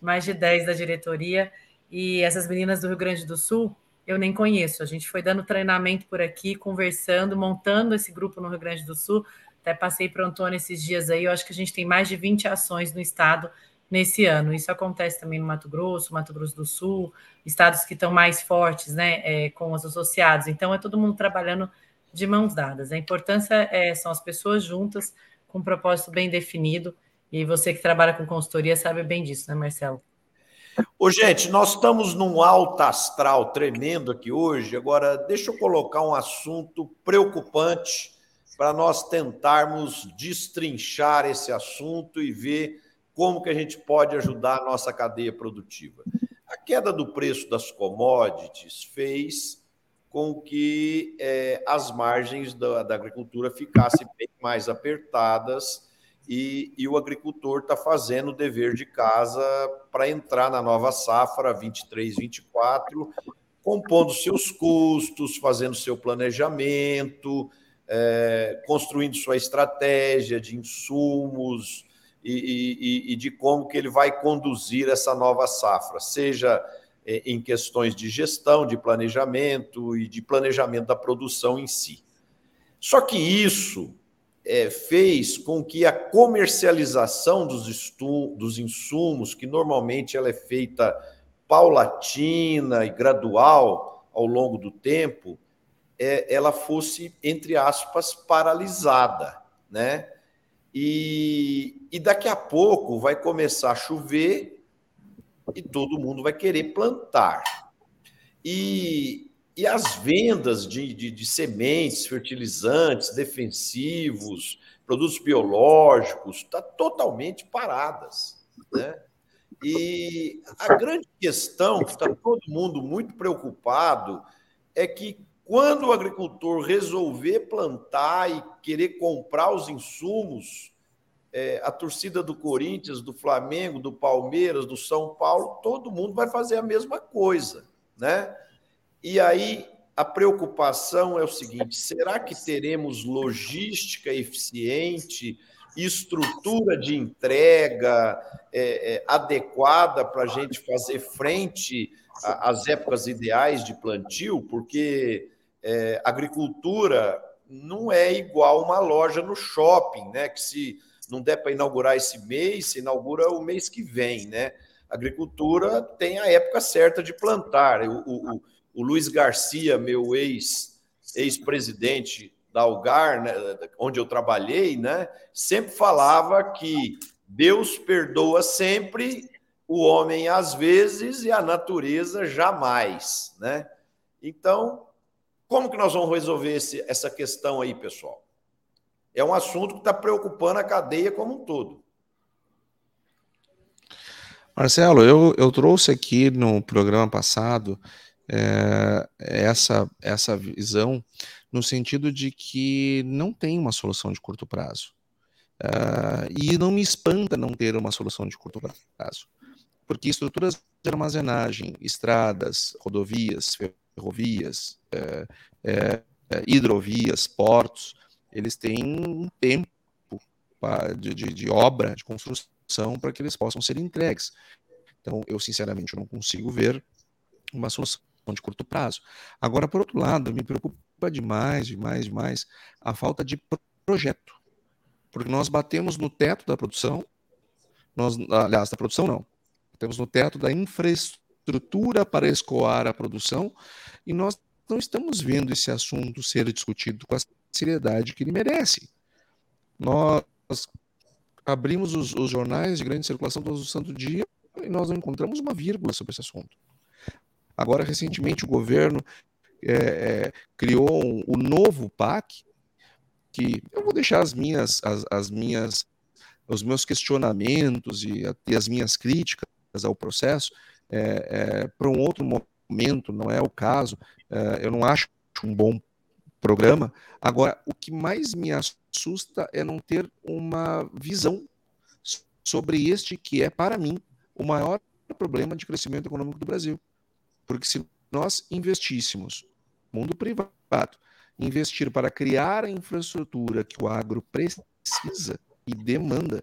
mais 0.00 0.24
de 0.24 0.32
10 0.32 0.64
da 0.64 0.72
diretoria, 0.72 1.52
e 1.90 2.22
essas 2.22 2.48
meninas 2.48 2.80
do 2.80 2.88
Rio 2.88 2.96
Grande 2.96 3.26
do 3.26 3.36
Sul, 3.36 3.76
eu 4.06 4.18
nem 4.18 4.32
conheço. 4.32 4.82
A 4.82 4.86
gente 4.86 5.10
foi 5.10 5.20
dando 5.20 5.44
treinamento 5.44 6.06
por 6.06 6.22
aqui, 6.22 6.54
conversando, 6.54 7.36
montando 7.36 7.94
esse 7.94 8.10
grupo 8.10 8.40
no 8.40 8.48
Rio 8.48 8.58
Grande 8.58 8.86
do 8.86 8.94
Sul. 8.94 9.26
Até 9.60 9.74
passei 9.74 10.08
para 10.08 10.24
o 10.24 10.26
Antônio 10.26 10.56
esses 10.56 10.82
dias 10.82 11.10
aí, 11.10 11.24
eu 11.24 11.32
acho 11.32 11.44
que 11.44 11.52
a 11.52 11.56
gente 11.56 11.74
tem 11.74 11.84
mais 11.84 12.08
de 12.08 12.16
20 12.16 12.48
ações 12.48 12.94
no 12.94 13.00
estado 13.02 13.50
nesse 13.90 14.24
ano. 14.24 14.54
Isso 14.54 14.70
acontece 14.70 15.18
também 15.18 15.38
no 15.38 15.46
Mato 15.46 15.68
Grosso, 15.68 16.14
Mato 16.14 16.32
Grosso 16.32 16.54
do 16.54 16.64
Sul, 16.64 17.12
estados 17.44 17.84
que 17.84 17.94
estão 17.94 18.12
mais 18.12 18.40
fortes, 18.40 18.94
né, 18.94 19.20
é, 19.24 19.50
com 19.50 19.72
os 19.72 19.84
associados. 19.84 20.46
Então, 20.46 20.72
é 20.72 20.78
todo 20.78 20.98
mundo 20.98 21.16
trabalhando 21.16 21.68
de 22.12 22.26
mãos 22.26 22.54
dadas. 22.54 22.92
A 22.92 22.96
importância 22.96 23.68
é, 23.72 23.94
são 23.94 24.12
as 24.12 24.20
pessoas 24.20 24.62
juntas, 24.62 25.14
com 25.48 25.58
um 25.58 25.64
propósito 25.64 26.10
bem 26.10 26.30
definido. 26.30 26.94
E 27.32 27.44
você 27.44 27.74
que 27.74 27.82
trabalha 27.82 28.14
com 28.14 28.26
consultoria 28.26 28.76
sabe 28.76 29.02
bem 29.02 29.22
disso, 29.22 29.48
né, 29.48 29.54
Marcelo? 29.54 30.00
Ô, 30.98 31.10
gente, 31.10 31.50
nós 31.50 31.74
estamos 31.74 32.14
num 32.14 32.42
alto 32.42 32.82
astral 32.82 33.52
tremendo 33.52 34.12
aqui 34.12 34.30
hoje. 34.30 34.76
Agora, 34.76 35.16
deixa 35.16 35.50
eu 35.50 35.58
colocar 35.58 36.02
um 36.02 36.14
assunto 36.14 36.86
preocupante 37.04 38.12
para 38.56 38.72
nós 38.72 39.08
tentarmos 39.08 40.08
destrinchar 40.16 41.26
esse 41.26 41.50
assunto 41.50 42.20
e 42.20 42.32
ver 42.32 42.80
como 43.20 43.42
que 43.42 43.50
a 43.50 43.54
gente 43.54 43.76
pode 43.76 44.16
ajudar 44.16 44.60
a 44.60 44.64
nossa 44.64 44.94
cadeia 44.94 45.30
produtiva. 45.30 46.02
A 46.48 46.56
queda 46.56 46.90
do 46.90 47.12
preço 47.12 47.50
das 47.50 47.70
commodities 47.70 48.84
fez 48.94 49.62
com 50.08 50.40
que 50.40 51.18
é, 51.20 51.62
as 51.68 51.94
margens 51.94 52.54
da, 52.54 52.82
da, 52.82 52.94
agricultura 52.94 53.50
ficassem 53.50 54.08
bem 54.18 54.30
mais 54.42 54.70
apertadas 54.70 55.86
e, 56.26 56.72
e 56.78 56.88
o 56.88 56.96
agricultor 56.96 57.60
está 57.60 57.76
fazendo 57.76 58.30
o 58.30 58.34
dever 58.34 58.72
de 58.72 58.86
casa 58.86 59.44
para 59.92 60.08
entrar 60.08 60.50
na 60.50 60.62
nova 60.62 60.90
safra 60.90 61.52
23, 61.52 62.16
24, 62.16 63.12
compondo 63.62 64.14
seus 64.14 64.50
custos, 64.50 65.36
fazendo 65.36 65.74
seu 65.74 65.94
planejamento, 65.94 67.50
é, 67.86 68.62
construindo 68.66 69.14
sua 69.14 69.36
estratégia 69.36 70.40
de 70.40 70.56
insumos, 70.56 71.84
e, 72.22 73.06
e, 73.08 73.12
e 73.12 73.16
de 73.16 73.30
como 73.30 73.66
que 73.66 73.76
ele 73.76 73.88
vai 73.88 74.20
conduzir 74.20 74.88
essa 74.88 75.14
nova 75.14 75.46
safra, 75.46 75.98
seja 76.00 76.62
é, 77.04 77.22
em 77.24 77.40
questões 77.40 77.94
de 77.94 78.08
gestão, 78.08 78.66
de 78.66 78.76
planejamento 78.76 79.96
e 79.96 80.06
de 80.06 80.20
planejamento 80.20 80.86
da 80.86 80.96
produção 80.96 81.58
em 81.58 81.66
si. 81.66 82.04
Só 82.78 83.00
que 83.00 83.16
isso 83.16 83.94
é, 84.44 84.70
fez 84.70 85.38
com 85.38 85.64
que 85.64 85.84
a 85.84 85.92
comercialização 85.92 87.46
dos, 87.46 87.94
dos 88.36 88.58
insumos, 88.58 89.34
que 89.34 89.46
normalmente 89.46 90.16
ela 90.16 90.28
é 90.28 90.34
feita 90.34 90.94
paulatina 91.46 92.84
e 92.84 92.90
gradual 92.90 94.08
ao 94.12 94.26
longo 94.26 94.56
do 94.56 94.70
tempo, 94.70 95.38
é, 95.98 96.32
ela 96.32 96.52
fosse, 96.52 97.14
entre 97.22 97.56
aspas, 97.56 98.14
paralisada, 98.14 99.36
né? 99.70 100.08
E, 100.74 101.86
e 101.90 101.98
daqui 101.98 102.28
a 102.28 102.36
pouco 102.36 102.98
vai 103.00 103.20
começar 103.20 103.72
a 103.72 103.76
chover 103.76 104.64
e 105.54 105.62
todo 105.62 105.98
mundo 105.98 106.22
vai 106.22 106.32
querer 106.32 106.72
plantar. 106.72 107.42
E, 108.44 109.30
e 109.56 109.66
as 109.66 109.96
vendas 109.96 110.66
de, 110.66 110.94
de, 110.94 111.10
de 111.10 111.26
sementes, 111.26 112.06
fertilizantes, 112.06 113.14
defensivos, 113.14 114.60
produtos 114.86 115.18
biológicos, 115.18 116.38
estão 116.38 116.62
tá 116.62 116.68
totalmente 116.68 117.44
paradas. 117.46 118.44
Né? 118.72 118.94
E 119.62 120.42
a 120.58 120.74
grande 120.74 121.08
questão 121.20 121.84
que 121.84 121.90
está 121.90 122.14
todo 122.14 122.40
mundo 122.48 122.80
muito 122.80 123.14
preocupado 123.14 124.22
é 124.74 124.86
que 124.86 125.18
quando 125.50 125.88
o 125.88 125.92
agricultor 125.92 126.62
resolver 126.62 127.40
plantar 127.48 128.30
e 128.30 128.40
querer 128.62 128.90
comprar 129.00 129.52
os 129.52 129.68
insumos, 129.68 130.72
é, 131.32 131.60
a 131.64 131.72
torcida 131.72 132.22
do 132.22 132.36
Corinthians, 132.36 133.02
do 133.02 133.12
Flamengo, 133.12 133.80
do 133.80 133.90
Palmeiras, 133.90 134.64
do 134.64 134.76
São 134.76 135.12
Paulo, 135.16 135.58
todo 135.60 135.90
mundo 135.90 136.14
vai 136.14 136.30
fazer 136.30 136.54
a 136.54 136.62
mesma 136.62 137.00
coisa, 137.00 137.64
né? 137.98 138.32
E 139.02 139.18
aí 139.18 139.68
a 139.96 140.04
preocupação 140.04 141.18
é 141.18 141.24
o 141.24 141.28
seguinte: 141.28 141.74
será 141.74 142.20
que 142.20 142.44
teremos 142.44 143.04
logística 143.04 144.14
eficiente 144.14 145.36
estrutura 145.76 146.78
de 146.78 146.94
entrega 146.94 148.20
é, 148.52 148.94
é, 148.94 149.04
adequada 149.08 150.04
para 150.04 150.22
a 150.22 150.26
gente 150.28 150.60
fazer 150.60 151.00
frente 151.00 151.92
às 152.22 152.68
épocas 152.68 153.08
ideais 153.08 153.64
de 153.64 153.74
plantio, 153.74 154.42
porque 154.42 155.28
é, 155.62 156.00
agricultura 156.04 157.22
não 157.48 157.90
é 157.90 158.12
igual 158.12 158.64
uma 158.64 158.78
loja 158.78 159.22
no 159.22 159.34
shopping, 159.34 160.10
né? 160.10 160.28
Que 160.28 160.40
se 160.40 160.78
não 161.10 161.20
der 161.20 161.36
para 161.36 161.52
inaugurar 161.52 161.96
esse 161.96 162.24
mês, 162.26 162.66
se 162.66 162.78
inaugura 162.78 163.28
o 163.30 163.42
mês 163.42 163.68
que 163.68 163.82
vem, 163.82 164.26
né? 164.26 164.52
agricultura 164.90 165.80
tem 165.80 166.18
a 166.18 166.26
época 166.26 166.60
certa 166.60 167.02
de 167.02 167.14
plantar. 167.14 167.88
O, 167.88 168.02
o, 168.04 168.42
o 168.74 168.82
Luiz 168.82 169.06
Garcia, 169.06 169.78
meu 169.78 170.16
ex, 170.16 170.82
ex-presidente 171.14 172.34
da 172.52 172.62
Algar, 172.62 173.22
né, 173.22 173.32
onde 173.78 174.00
eu 174.00 174.04
trabalhei, 174.04 174.76
né, 174.76 175.08
sempre 175.32 175.70
falava 175.70 176.42
que 176.52 176.98
Deus 177.26 177.78
perdoa 177.78 178.42
sempre, 178.42 179.30
o 179.68 179.84
homem 179.84 180.26
às 180.26 180.52
vezes 180.52 181.22
e 181.22 181.30
a 181.30 181.40
natureza 181.40 182.26
jamais, 182.26 183.36
né? 183.38 183.70
Então, 184.20 184.84
como 185.50 185.68
que 185.68 185.76
nós 185.76 185.94
vamos 185.94 186.10
resolver 186.10 186.54
esse, 186.54 186.80
essa 186.86 187.10
questão 187.10 187.60
aí, 187.60 187.74
pessoal? 187.74 188.24
É 189.12 189.24
um 189.24 189.34
assunto 189.34 189.74
que 189.74 189.80
está 189.80 189.92
preocupando 189.92 190.60
a 190.60 190.64
cadeia 190.64 191.10
como 191.10 191.42
um 191.42 191.44
todo. 191.44 191.82
Marcelo, 194.56 195.02
eu, 195.02 195.34
eu 195.36 195.50
trouxe 195.50 195.90
aqui 195.90 196.30
no 196.30 196.62
programa 196.62 197.10
passado 197.10 197.76
é, 198.28 199.08
essa, 199.18 199.90
essa 200.00 200.36
visão 200.36 201.04
no 201.50 201.64
sentido 201.64 202.12
de 202.12 202.30
que 202.30 203.02
não 203.04 203.32
tem 203.32 203.58
uma 203.58 203.72
solução 203.72 204.12
de 204.12 204.20
curto 204.20 204.46
prazo. 204.46 204.92
Uh, 205.62 206.30
e 206.40 206.56
não 206.56 206.70
me 206.70 206.80
espanta 206.80 207.36
não 207.36 207.52
ter 207.52 207.76
uma 207.76 207.90
solução 207.90 208.26
de 208.26 208.38
curto 208.38 208.60
prazo, 208.96 209.26
porque 209.86 210.08
estruturas 210.08 210.54
de 210.54 210.88
armazenagem, 210.88 211.74
estradas, 211.80 212.74
rodovias, 212.80 213.58
ferrovias, 214.00 214.78
é, 214.90 215.26
é, 215.62 216.02
hidrovias, 216.46 217.26
portos, 217.26 217.94
eles 218.32 218.56
têm 218.56 218.82
um 218.84 219.28
tempo 219.40 219.68
de, 220.98 221.14
de, 221.14 221.32
de 221.32 221.50
obra, 221.50 221.94
de 221.94 222.04
construção, 222.04 222.98
para 223.00 223.12
que 223.12 223.22
eles 223.22 223.36
possam 223.36 223.60
ser 223.60 223.76
entregues. 223.76 224.32
Então, 225.00 225.22
eu 225.26 225.38
sinceramente 225.38 225.96
não 225.96 226.06
consigo 226.06 226.50
ver 226.50 226.84
uma 227.52 227.70
solução 227.70 228.00
de 228.28 228.42
curto 228.42 228.64
prazo. 228.64 229.00
Agora, 229.40 229.66
por 229.66 229.80
outro 229.80 229.98
lado, 229.98 230.32
me 230.32 230.42
preocupa 230.42 231.10
demais, 231.10 231.66
demais, 231.66 232.04
demais 232.04 232.46
a 232.80 232.94
falta 232.94 233.24
de 233.24 233.42
projeto. 233.84 234.34
Porque 235.10 235.30
nós 235.30 235.48
batemos 235.48 235.96
no 235.96 236.08
teto 236.08 236.46
da 236.46 236.56
produção, 236.56 237.04
nós, 237.96 238.16
aliás, 238.30 238.70
da 238.70 238.76
produção 238.76 239.06
não, 239.06 239.26
temos 239.78 239.98
no 239.98 240.06
teto 240.06 240.38
da 240.38 240.52
infraestrutura 240.52 241.19
para 242.10 242.28
escoar 242.28 242.86
a 242.86 242.94
produção 242.94 243.52
e 244.06 244.12
nós 244.12 244.38
não 244.68 244.78
estamos 244.78 245.20
vendo 245.20 245.52
esse 245.52 245.70
assunto 245.70 246.22
ser 246.22 246.52
discutido 246.52 247.06
com 247.06 247.16
a 247.16 247.18
seriedade 247.50 248.14
que 248.14 248.22
ele 248.22 248.30
merece. 248.30 248.88
Nós 249.78 250.22
abrimos 251.44 251.94
os, 251.94 252.14
os 252.14 252.30
jornais 252.30 252.78
de 252.78 252.84
grande 252.84 253.06
circulação 253.06 253.42
todo 253.42 253.64
santo 253.64 253.92
dia 253.92 254.24
e 254.62 254.68
nós 254.68 254.88
não 254.88 254.96
encontramos 254.96 255.40
uma 255.40 255.54
vírgula 255.54 255.92
sobre 255.92 256.12
esse 256.12 256.20
assunto. 256.20 256.56
Agora, 257.56 257.84
recentemente, 257.84 258.44
o 258.44 258.48
governo 258.48 259.00
é, 259.62 259.74
é, 259.74 260.32
criou 260.56 261.04
um, 261.04 261.22
o 261.26 261.36
novo 261.36 261.90
PAC, 261.90 262.42
que 263.32 263.62
eu 263.72 263.84
vou 263.84 263.92
deixar 263.92 264.20
as 264.20 264.32
minhas, 264.32 264.80
as, 264.82 265.04
as 265.10 265.30
minhas, 265.30 265.86
os 266.48 266.62
meus 266.62 266.84
questionamentos 266.84 268.02
e, 268.02 268.22
e, 268.46 268.56
as 268.56 268.66
minhas 268.66 268.96
críticas 268.96 269.84
ao 269.84 269.94
processo 269.94 270.52
é, 270.90 271.28
é 271.30 271.68
para 271.68 271.88
um 271.88 271.98
outro 271.98 272.24
momento, 272.24 273.12
não 273.12 273.30
é 273.30 273.40
o 273.40 273.48
caso. 273.48 273.98
É, 274.28 274.66
eu 274.66 274.70
não 274.70 274.84
acho 274.84 275.08
um 275.44 275.54
bom 275.54 275.80
programa. 276.40 276.92
Agora, 277.20 277.60
o 277.66 277.74
que 277.74 277.90
mais 277.90 278.34
me 278.34 278.50
assusta 278.52 279.48
é 279.52 279.62
não 279.62 279.78
ter 279.78 280.10
uma 280.24 280.88
visão 280.94 281.46
sobre 282.42 282.88
este 282.88 283.16
que 283.16 283.42
é, 283.42 283.50
para 283.50 283.78
mim, 283.78 283.98
o 284.34 284.44
maior 284.44 284.80
problema 285.18 285.54
de 285.54 285.66
crescimento 285.66 286.06
econômico 286.06 286.38
do 286.38 286.46
Brasil. 286.46 286.80
Porque 287.46 287.66
se 287.66 287.86
nós 288.10 288.46
investíssemos, 288.50 289.44
mundo 289.92 290.16
privado, 290.16 290.50
investir 291.38 291.90
para 291.90 292.10
criar 292.10 292.64
a 292.64 292.70
infraestrutura 292.70 293.64
que 293.64 293.82
o 293.82 293.88
agro 293.88 294.22
precisa 294.22 295.38
e 295.66 295.74
demanda, 295.74 296.42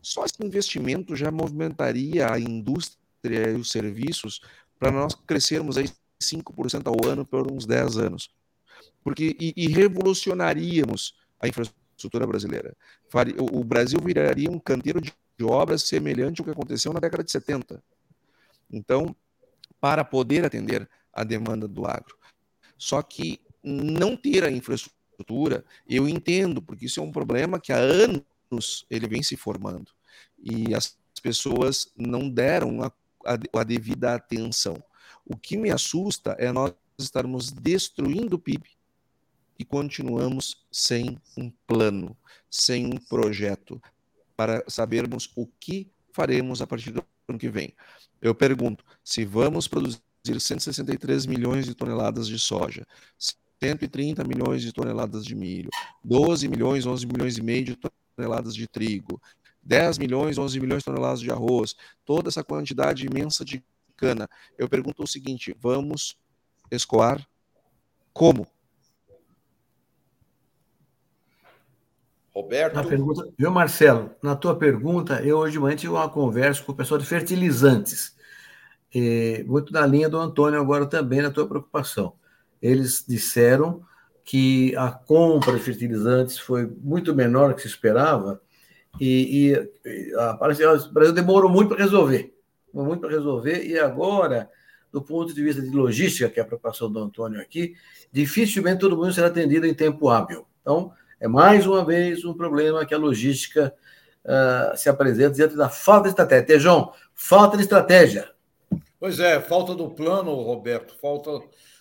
só 0.00 0.24
esse 0.24 0.44
investimento 0.44 1.14
já 1.14 1.30
movimentaria 1.30 2.30
a 2.30 2.38
indústria 2.38 3.01
e 3.24 3.54
os 3.54 3.70
serviços 3.70 4.40
para 4.78 4.90
nós 4.90 5.14
crescermos 5.14 5.76
aí 5.76 5.88
5% 6.20 6.86
ao 6.86 7.10
ano 7.10 7.24
por 7.24 7.50
uns 7.50 7.66
10 7.66 7.98
anos. 7.98 8.30
Porque, 9.02 9.36
e, 9.38 9.52
e 9.56 9.68
revolucionaríamos 9.68 11.14
a 11.40 11.48
infraestrutura 11.48 12.26
brasileira. 12.26 12.76
O 13.52 13.62
Brasil 13.62 14.00
viraria 14.00 14.50
um 14.50 14.58
canteiro 14.58 15.00
de 15.00 15.12
de 15.42 15.44
obras 15.44 15.82
semelhante 15.82 16.40
ao 16.40 16.44
que 16.44 16.52
aconteceu 16.52 16.92
na 16.92 17.00
década 17.00 17.24
de 17.24 17.30
70. 17.32 17.82
Então, 18.70 19.14
para 19.80 20.04
poder 20.04 20.44
atender 20.44 20.88
a 21.12 21.24
demanda 21.24 21.66
do 21.66 21.84
agro. 21.84 22.16
Só 22.78 23.02
que 23.02 23.40
não 23.62 24.16
ter 24.16 24.44
a 24.44 24.50
infraestrutura, 24.50 25.64
eu 25.86 26.08
entendo, 26.08 26.62
porque 26.62 26.86
isso 26.86 27.00
é 27.00 27.02
um 27.02 27.12
problema 27.12 27.60
que 27.60 27.72
há 27.72 27.76
anos 27.76 28.86
ele 28.88 29.08
vem 29.08 29.22
se 29.22 29.36
formando. 29.36 29.90
E 30.38 30.74
as 30.74 30.96
pessoas 31.20 31.92
não 31.96 32.28
deram 32.28 32.82
a, 32.82 32.92
a, 33.24 33.60
a 33.60 33.64
devida 33.64 34.14
atenção. 34.14 34.82
O 35.24 35.36
que 35.36 35.56
me 35.56 35.70
assusta 35.70 36.36
é 36.38 36.50
nós 36.52 36.74
estarmos 36.98 37.50
destruindo 37.50 38.36
o 38.36 38.38
PIB 38.38 38.64
e 39.58 39.64
continuamos 39.64 40.64
sem 40.70 41.18
um 41.36 41.50
plano, 41.66 42.16
sem 42.50 42.86
um 42.86 42.96
projeto, 42.96 43.80
para 44.36 44.64
sabermos 44.68 45.30
o 45.36 45.46
que 45.46 45.90
faremos 46.12 46.60
a 46.60 46.66
partir 46.66 46.90
do 46.90 47.04
ano 47.28 47.38
que 47.38 47.48
vem. 47.48 47.74
Eu 48.20 48.34
pergunto: 48.34 48.84
se 49.04 49.24
vamos 49.24 49.68
produzir 49.68 50.00
163 50.24 51.26
milhões 51.26 51.66
de 51.66 51.74
toneladas 51.74 52.26
de 52.26 52.38
soja, 52.38 52.86
130 53.62 54.24
milhões 54.24 54.62
de 54.62 54.72
toneladas 54.72 55.24
de 55.24 55.34
milho, 55.34 55.70
12 56.04 56.48
milhões, 56.48 56.86
11 56.86 57.06
milhões 57.06 57.38
e 57.38 57.42
meio 57.42 57.64
de 57.64 57.78
toneladas 58.16 58.54
de 58.54 58.66
trigo, 58.66 59.20
10 59.62 59.98
milhões, 59.98 60.38
11 60.38 60.60
milhões 60.60 60.80
de 60.80 60.86
toneladas 60.86 61.20
de 61.20 61.30
arroz, 61.30 61.74
toda 62.04 62.28
essa 62.28 62.42
quantidade 62.42 63.06
imensa 63.06 63.44
de 63.44 63.64
cana. 63.96 64.28
Eu 64.58 64.68
pergunto 64.68 65.02
o 65.02 65.06
seguinte: 65.06 65.56
vamos 65.60 66.16
escoar 66.70 67.24
como? 68.12 68.46
Roberto. 72.34 72.74
Na 72.74 72.84
pergunta, 72.84 73.28
viu, 73.38 73.50
Marcelo? 73.50 74.10
Na 74.22 74.34
tua 74.34 74.56
pergunta, 74.56 75.22
eu 75.22 75.38
hoje 75.38 75.52
de 75.52 75.58
manhã 75.58 75.76
tive 75.76 75.92
uma 75.92 76.08
conversa 76.08 76.62
com 76.62 76.72
o 76.72 76.74
pessoal 76.74 76.98
de 76.98 77.06
fertilizantes. 77.06 78.16
E, 78.94 79.44
muito 79.46 79.72
na 79.72 79.86
linha 79.86 80.08
do 80.08 80.18
Antônio, 80.18 80.58
agora 80.58 80.86
também 80.86 81.20
na 81.20 81.30
tua 81.30 81.46
preocupação. 81.46 82.14
Eles 82.60 83.04
disseram 83.06 83.82
que 84.24 84.74
a 84.76 84.90
compra 84.90 85.54
de 85.54 85.60
fertilizantes 85.60 86.38
foi 86.38 86.66
muito 86.66 87.14
menor 87.14 87.50
do 87.50 87.54
que 87.54 87.62
se 87.62 87.68
esperava 87.68 88.40
e, 89.00 89.54
e 89.84 90.14
a, 90.14 90.34
o 90.34 90.92
Brasil 90.92 91.12
demorou 91.12 91.50
muito 91.50 91.68
para 91.68 91.82
resolver. 91.82 92.34
Muito 92.72 93.00
para 93.00 93.10
resolver, 93.10 93.66
e 93.66 93.78
agora, 93.78 94.48
do 94.90 95.02
ponto 95.02 95.34
de 95.34 95.42
vista 95.42 95.60
de 95.60 95.70
logística, 95.70 96.30
que 96.30 96.40
é 96.40 96.42
a 96.42 96.46
preocupação 96.46 96.90
do 96.90 96.98
Antônio 96.98 97.40
aqui, 97.40 97.74
dificilmente 98.10 98.80
todo 98.80 98.96
mundo 98.96 99.12
será 99.12 99.26
atendido 99.26 99.66
em 99.66 99.74
tempo 99.74 100.08
hábil. 100.08 100.46
Então, 100.62 100.92
é 101.20 101.28
mais 101.28 101.66
uma 101.66 101.84
vez 101.84 102.24
um 102.24 102.32
problema 102.32 102.86
que 102.86 102.94
a 102.94 102.98
logística 102.98 103.74
uh, 104.24 104.76
se 104.76 104.88
apresenta 104.88 105.34
diante 105.34 105.54
da 105.54 105.68
falta 105.68 106.04
de 106.04 106.08
estratégia. 106.10 106.46
Tejão, 106.46 106.92
falta 107.14 107.56
de 107.56 107.62
estratégia. 107.62 108.30
Pois 108.98 109.20
é, 109.20 109.40
falta 109.40 109.74
do 109.74 109.90
plano, 109.90 110.32
Roberto, 110.34 110.94
falta 111.00 111.30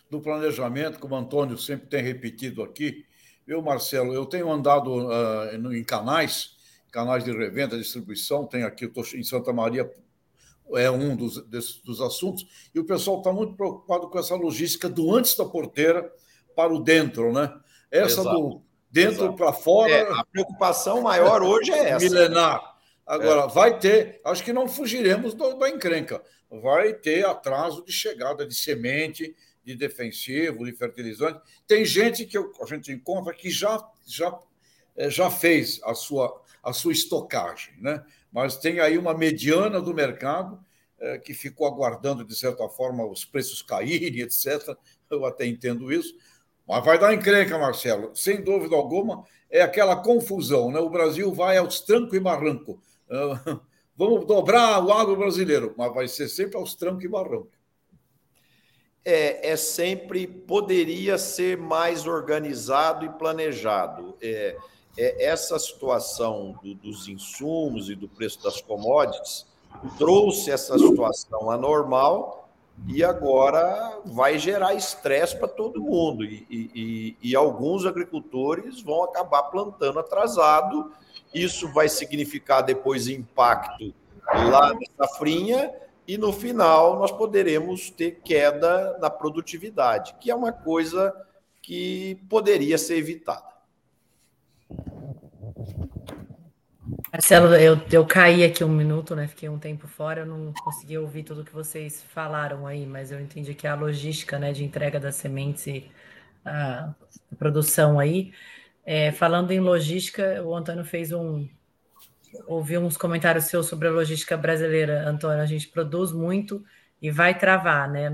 do 0.10 0.20
planejamento, 0.20 1.00
como 1.00 1.16
o 1.16 1.18
Antônio 1.18 1.58
sempre 1.58 1.88
tem 1.88 2.04
repetido 2.04 2.62
aqui. 2.62 3.06
Eu, 3.48 3.62
Marcelo, 3.62 4.14
eu 4.14 4.26
tenho 4.26 4.52
andado 4.52 5.08
uh, 5.08 5.74
em 5.74 5.84
canais, 5.84 6.58
canais 6.92 7.24
de 7.24 7.32
revenda, 7.32 7.78
distribuição, 7.78 8.46
tem 8.46 8.64
aqui, 8.64 8.86
eu 8.86 8.90
estou 8.90 9.04
em 9.18 9.24
Santa 9.24 9.54
Maria, 9.54 9.90
é 10.76 10.92
um 10.92 11.16
dos, 11.16 11.44
desses, 11.48 11.78
dos 11.78 12.02
assuntos, 12.02 12.46
e 12.74 12.80
o 12.80 12.86
pessoal 12.86 13.18
está 13.18 13.32
muito 13.32 13.56
preocupado 13.56 14.10
com 14.10 14.20
essa 14.20 14.36
logística 14.36 14.90
do 14.90 15.16
antes 15.16 15.36
da 15.36 15.46
porteira 15.46 16.12
para 16.56 16.74
o 16.74 16.80
dentro, 16.80 17.32
né? 17.32 17.54
Essa 17.90 18.22
Exato. 18.22 18.38
do 18.38 18.62
dentro 18.90 19.34
para 19.36 19.54
fora. 19.54 19.92
É, 19.92 20.12
a 20.12 20.26
preocupação 20.26 21.02
maior 21.02 21.42
hoje 21.42 21.72
é 21.72 21.90
essa. 21.90 22.06
Milenar. 22.06 22.76
Agora, 23.06 23.44
é. 23.44 23.48
vai 23.48 23.80
ter, 23.80 24.22
acho 24.24 24.44
que 24.44 24.54
não 24.54 24.68
fugiremos 24.68 25.34
do, 25.34 25.54
da 25.56 25.70
encrenca. 25.70 26.22
Vai 26.50 26.94
ter 26.94 27.26
atraso 27.26 27.84
de 27.86 27.92
chegada 27.92 28.46
de 28.46 28.54
semente, 28.54 29.36
de 29.64 29.76
defensivo, 29.76 30.66
de 30.66 30.74
fertilizante. 30.74 31.40
Tem 31.66 31.86
gente 31.86 32.26
que 32.26 32.38
a 32.38 32.66
gente 32.66 32.92
encontra 32.92 33.34
que 33.34 33.50
já, 33.50 33.82
já 34.06 34.38
é, 34.96 35.10
já 35.10 35.30
fez 35.30 35.80
a 35.84 35.94
sua, 35.94 36.41
a 36.64 36.74
sua 36.74 36.92
estocagem, 36.92 37.74
né? 37.80 38.04
mas 38.32 38.58
tem 38.58 38.80
aí 38.80 38.98
uma 38.98 39.14
mediana 39.14 39.82
do 39.82 39.94
mercado 39.94 40.60
é, 41.00 41.18
que 41.18 41.34
ficou 41.34 41.68
aguardando, 41.68 42.24
de 42.24 42.36
certa 42.36 42.68
forma, 42.70 43.06
os 43.06 43.26
preços 43.26 43.62
caírem, 43.62 44.22
etc. 44.22 44.76
Eu 45.10 45.26
até 45.26 45.46
entendo 45.46 45.92
isso. 45.92 46.16
Mas 46.68 46.86
vai 46.86 46.98
dar 47.00 47.14
encrenca, 47.14 47.58
Marcelo. 47.58 48.16
Sem 48.16 48.42
dúvida 48.44 48.76
alguma, 48.76 49.26
é 49.50 49.62
aquela 49.62 49.96
confusão. 49.96 50.72
Né? 50.72 50.80
O 50.80 50.90
Brasil 50.90 51.34
vai 51.34 51.58
aos 51.58 51.82
tranco 51.82 52.16
e 52.16 52.20
barranco. 52.20 52.82
Vamos 53.98 54.26
dobrar 54.26 54.84
o 54.84 54.92
agro 54.92 55.16
brasileiro, 55.18 55.74
mas 55.78 55.94
vai 55.94 56.08
ser 56.08 56.30
sempre 56.30 56.58
aos 56.58 56.76
trancos 56.76 57.04
e 57.04 57.08
barranco. 57.08 57.52
É, 59.04 59.52
é 59.52 59.56
sempre, 59.56 60.28
poderia 60.28 61.18
ser 61.18 61.58
mais 61.58 62.06
organizado 62.06 63.06
e 63.06 63.10
planejado. 63.10 64.16
É, 64.22 64.56
é 64.98 65.26
essa 65.26 65.58
situação 65.58 66.56
do, 66.64 66.76
dos 66.76 67.08
insumos 67.08 67.90
e 67.90 67.96
do 67.96 68.08
preço 68.08 68.42
das 68.44 68.62
commodities 68.62 69.46
trouxe 69.98 70.52
essa 70.52 70.78
situação 70.78 71.50
anormal 71.50 72.50
e 72.88 73.04
agora 73.04 74.00
vai 74.06 74.38
gerar 74.40 74.74
estresse 74.74 75.38
para 75.38 75.48
todo 75.48 75.82
mundo. 75.82 76.24
E, 76.24 76.46
e, 76.50 77.18
e, 77.22 77.36
alguns 77.36 77.86
agricultores 77.86 78.82
vão 78.82 79.04
acabar 79.04 79.44
plantando 79.44 80.00
atrasado. 80.00 80.92
Isso 81.34 81.72
vai 81.72 81.88
significar 81.88 82.62
depois 82.62 83.08
impacto 83.08 83.94
lá 84.28 84.74
na 84.74 85.08
safrinha 85.08 85.72
e 86.08 86.18
no 86.18 86.34
final 86.34 86.98
nós 86.98 87.12
poderemos 87.12 87.90
ter 87.90 88.20
queda 88.24 88.98
na 89.00 89.10
produtividade, 89.10 90.16
que 90.20 90.32
é 90.32 90.36
uma 90.36 90.52
coisa 90.52 91.14
que 91.62 92.20
poderia 92.30 92.78
ser 92.78 92.98
evitada. 92.98 93.51
Marcelo, 97.12 97.54
eu, 97.56 97.78
eu 97.92 98.06
caí 98.06 98.42
aqui 98.42 98.64
um 98.64 98.70
minuto, 98.70 99.14
né? 99.16 99.28
Fiquei 99.28 99.50
um 99.50 99.60
tempo 99.60 99.86
fora, 99.86 100.22
eu 100.22 100.26
não 100.26 100.54
consegui 100.54 100.98
ouvir 100.98 101.24
tudo 101.24 101.44
que 101.44 101.52
vocês 101.52 102.02
falaram 102.04 102.66
aí, 102.66 102.86
mas 102.86 103.12
eu 103.12 103.20
entendi 103.20 103.54
que 103.54 103.68
a 103.68 103.76
logística 103.76 104.40
né, 104.40 104.54
de 104.54 104.64
entrega 104.64 104.98
das 104.98 105.16
sementes 105.16 105.68
e 105.68 105.92
a 106.46 106.94
produção 107.38 108.00
aí. 108.00 108.32
É, 108.86 109.12
falando 109.12 109.52
em 109.52 109.60
logística, 109.60 110.42
o 110.42 110.56
Antônio 110.56 110.86
fez 110.86 111.12
um. 111.12 111.50
Ouvi 112.48 112.78
uns 112.78 112.96
comentários 112.96 113.46
seus 113.46 113.66
sobre 113.66 113.90
a 113.90 113.92
logística 113.92 114.38
brasileira, 114.38 115.06
Antônio. 115.06 115.42
A 115.42 115.46
gente 115.46 115.68
produz 115.68 116.14
muito 116.14 116.64
e 117.02 117.12
vai 117.12 117.38
travar 117.38 117.90
né, 117.90 118.10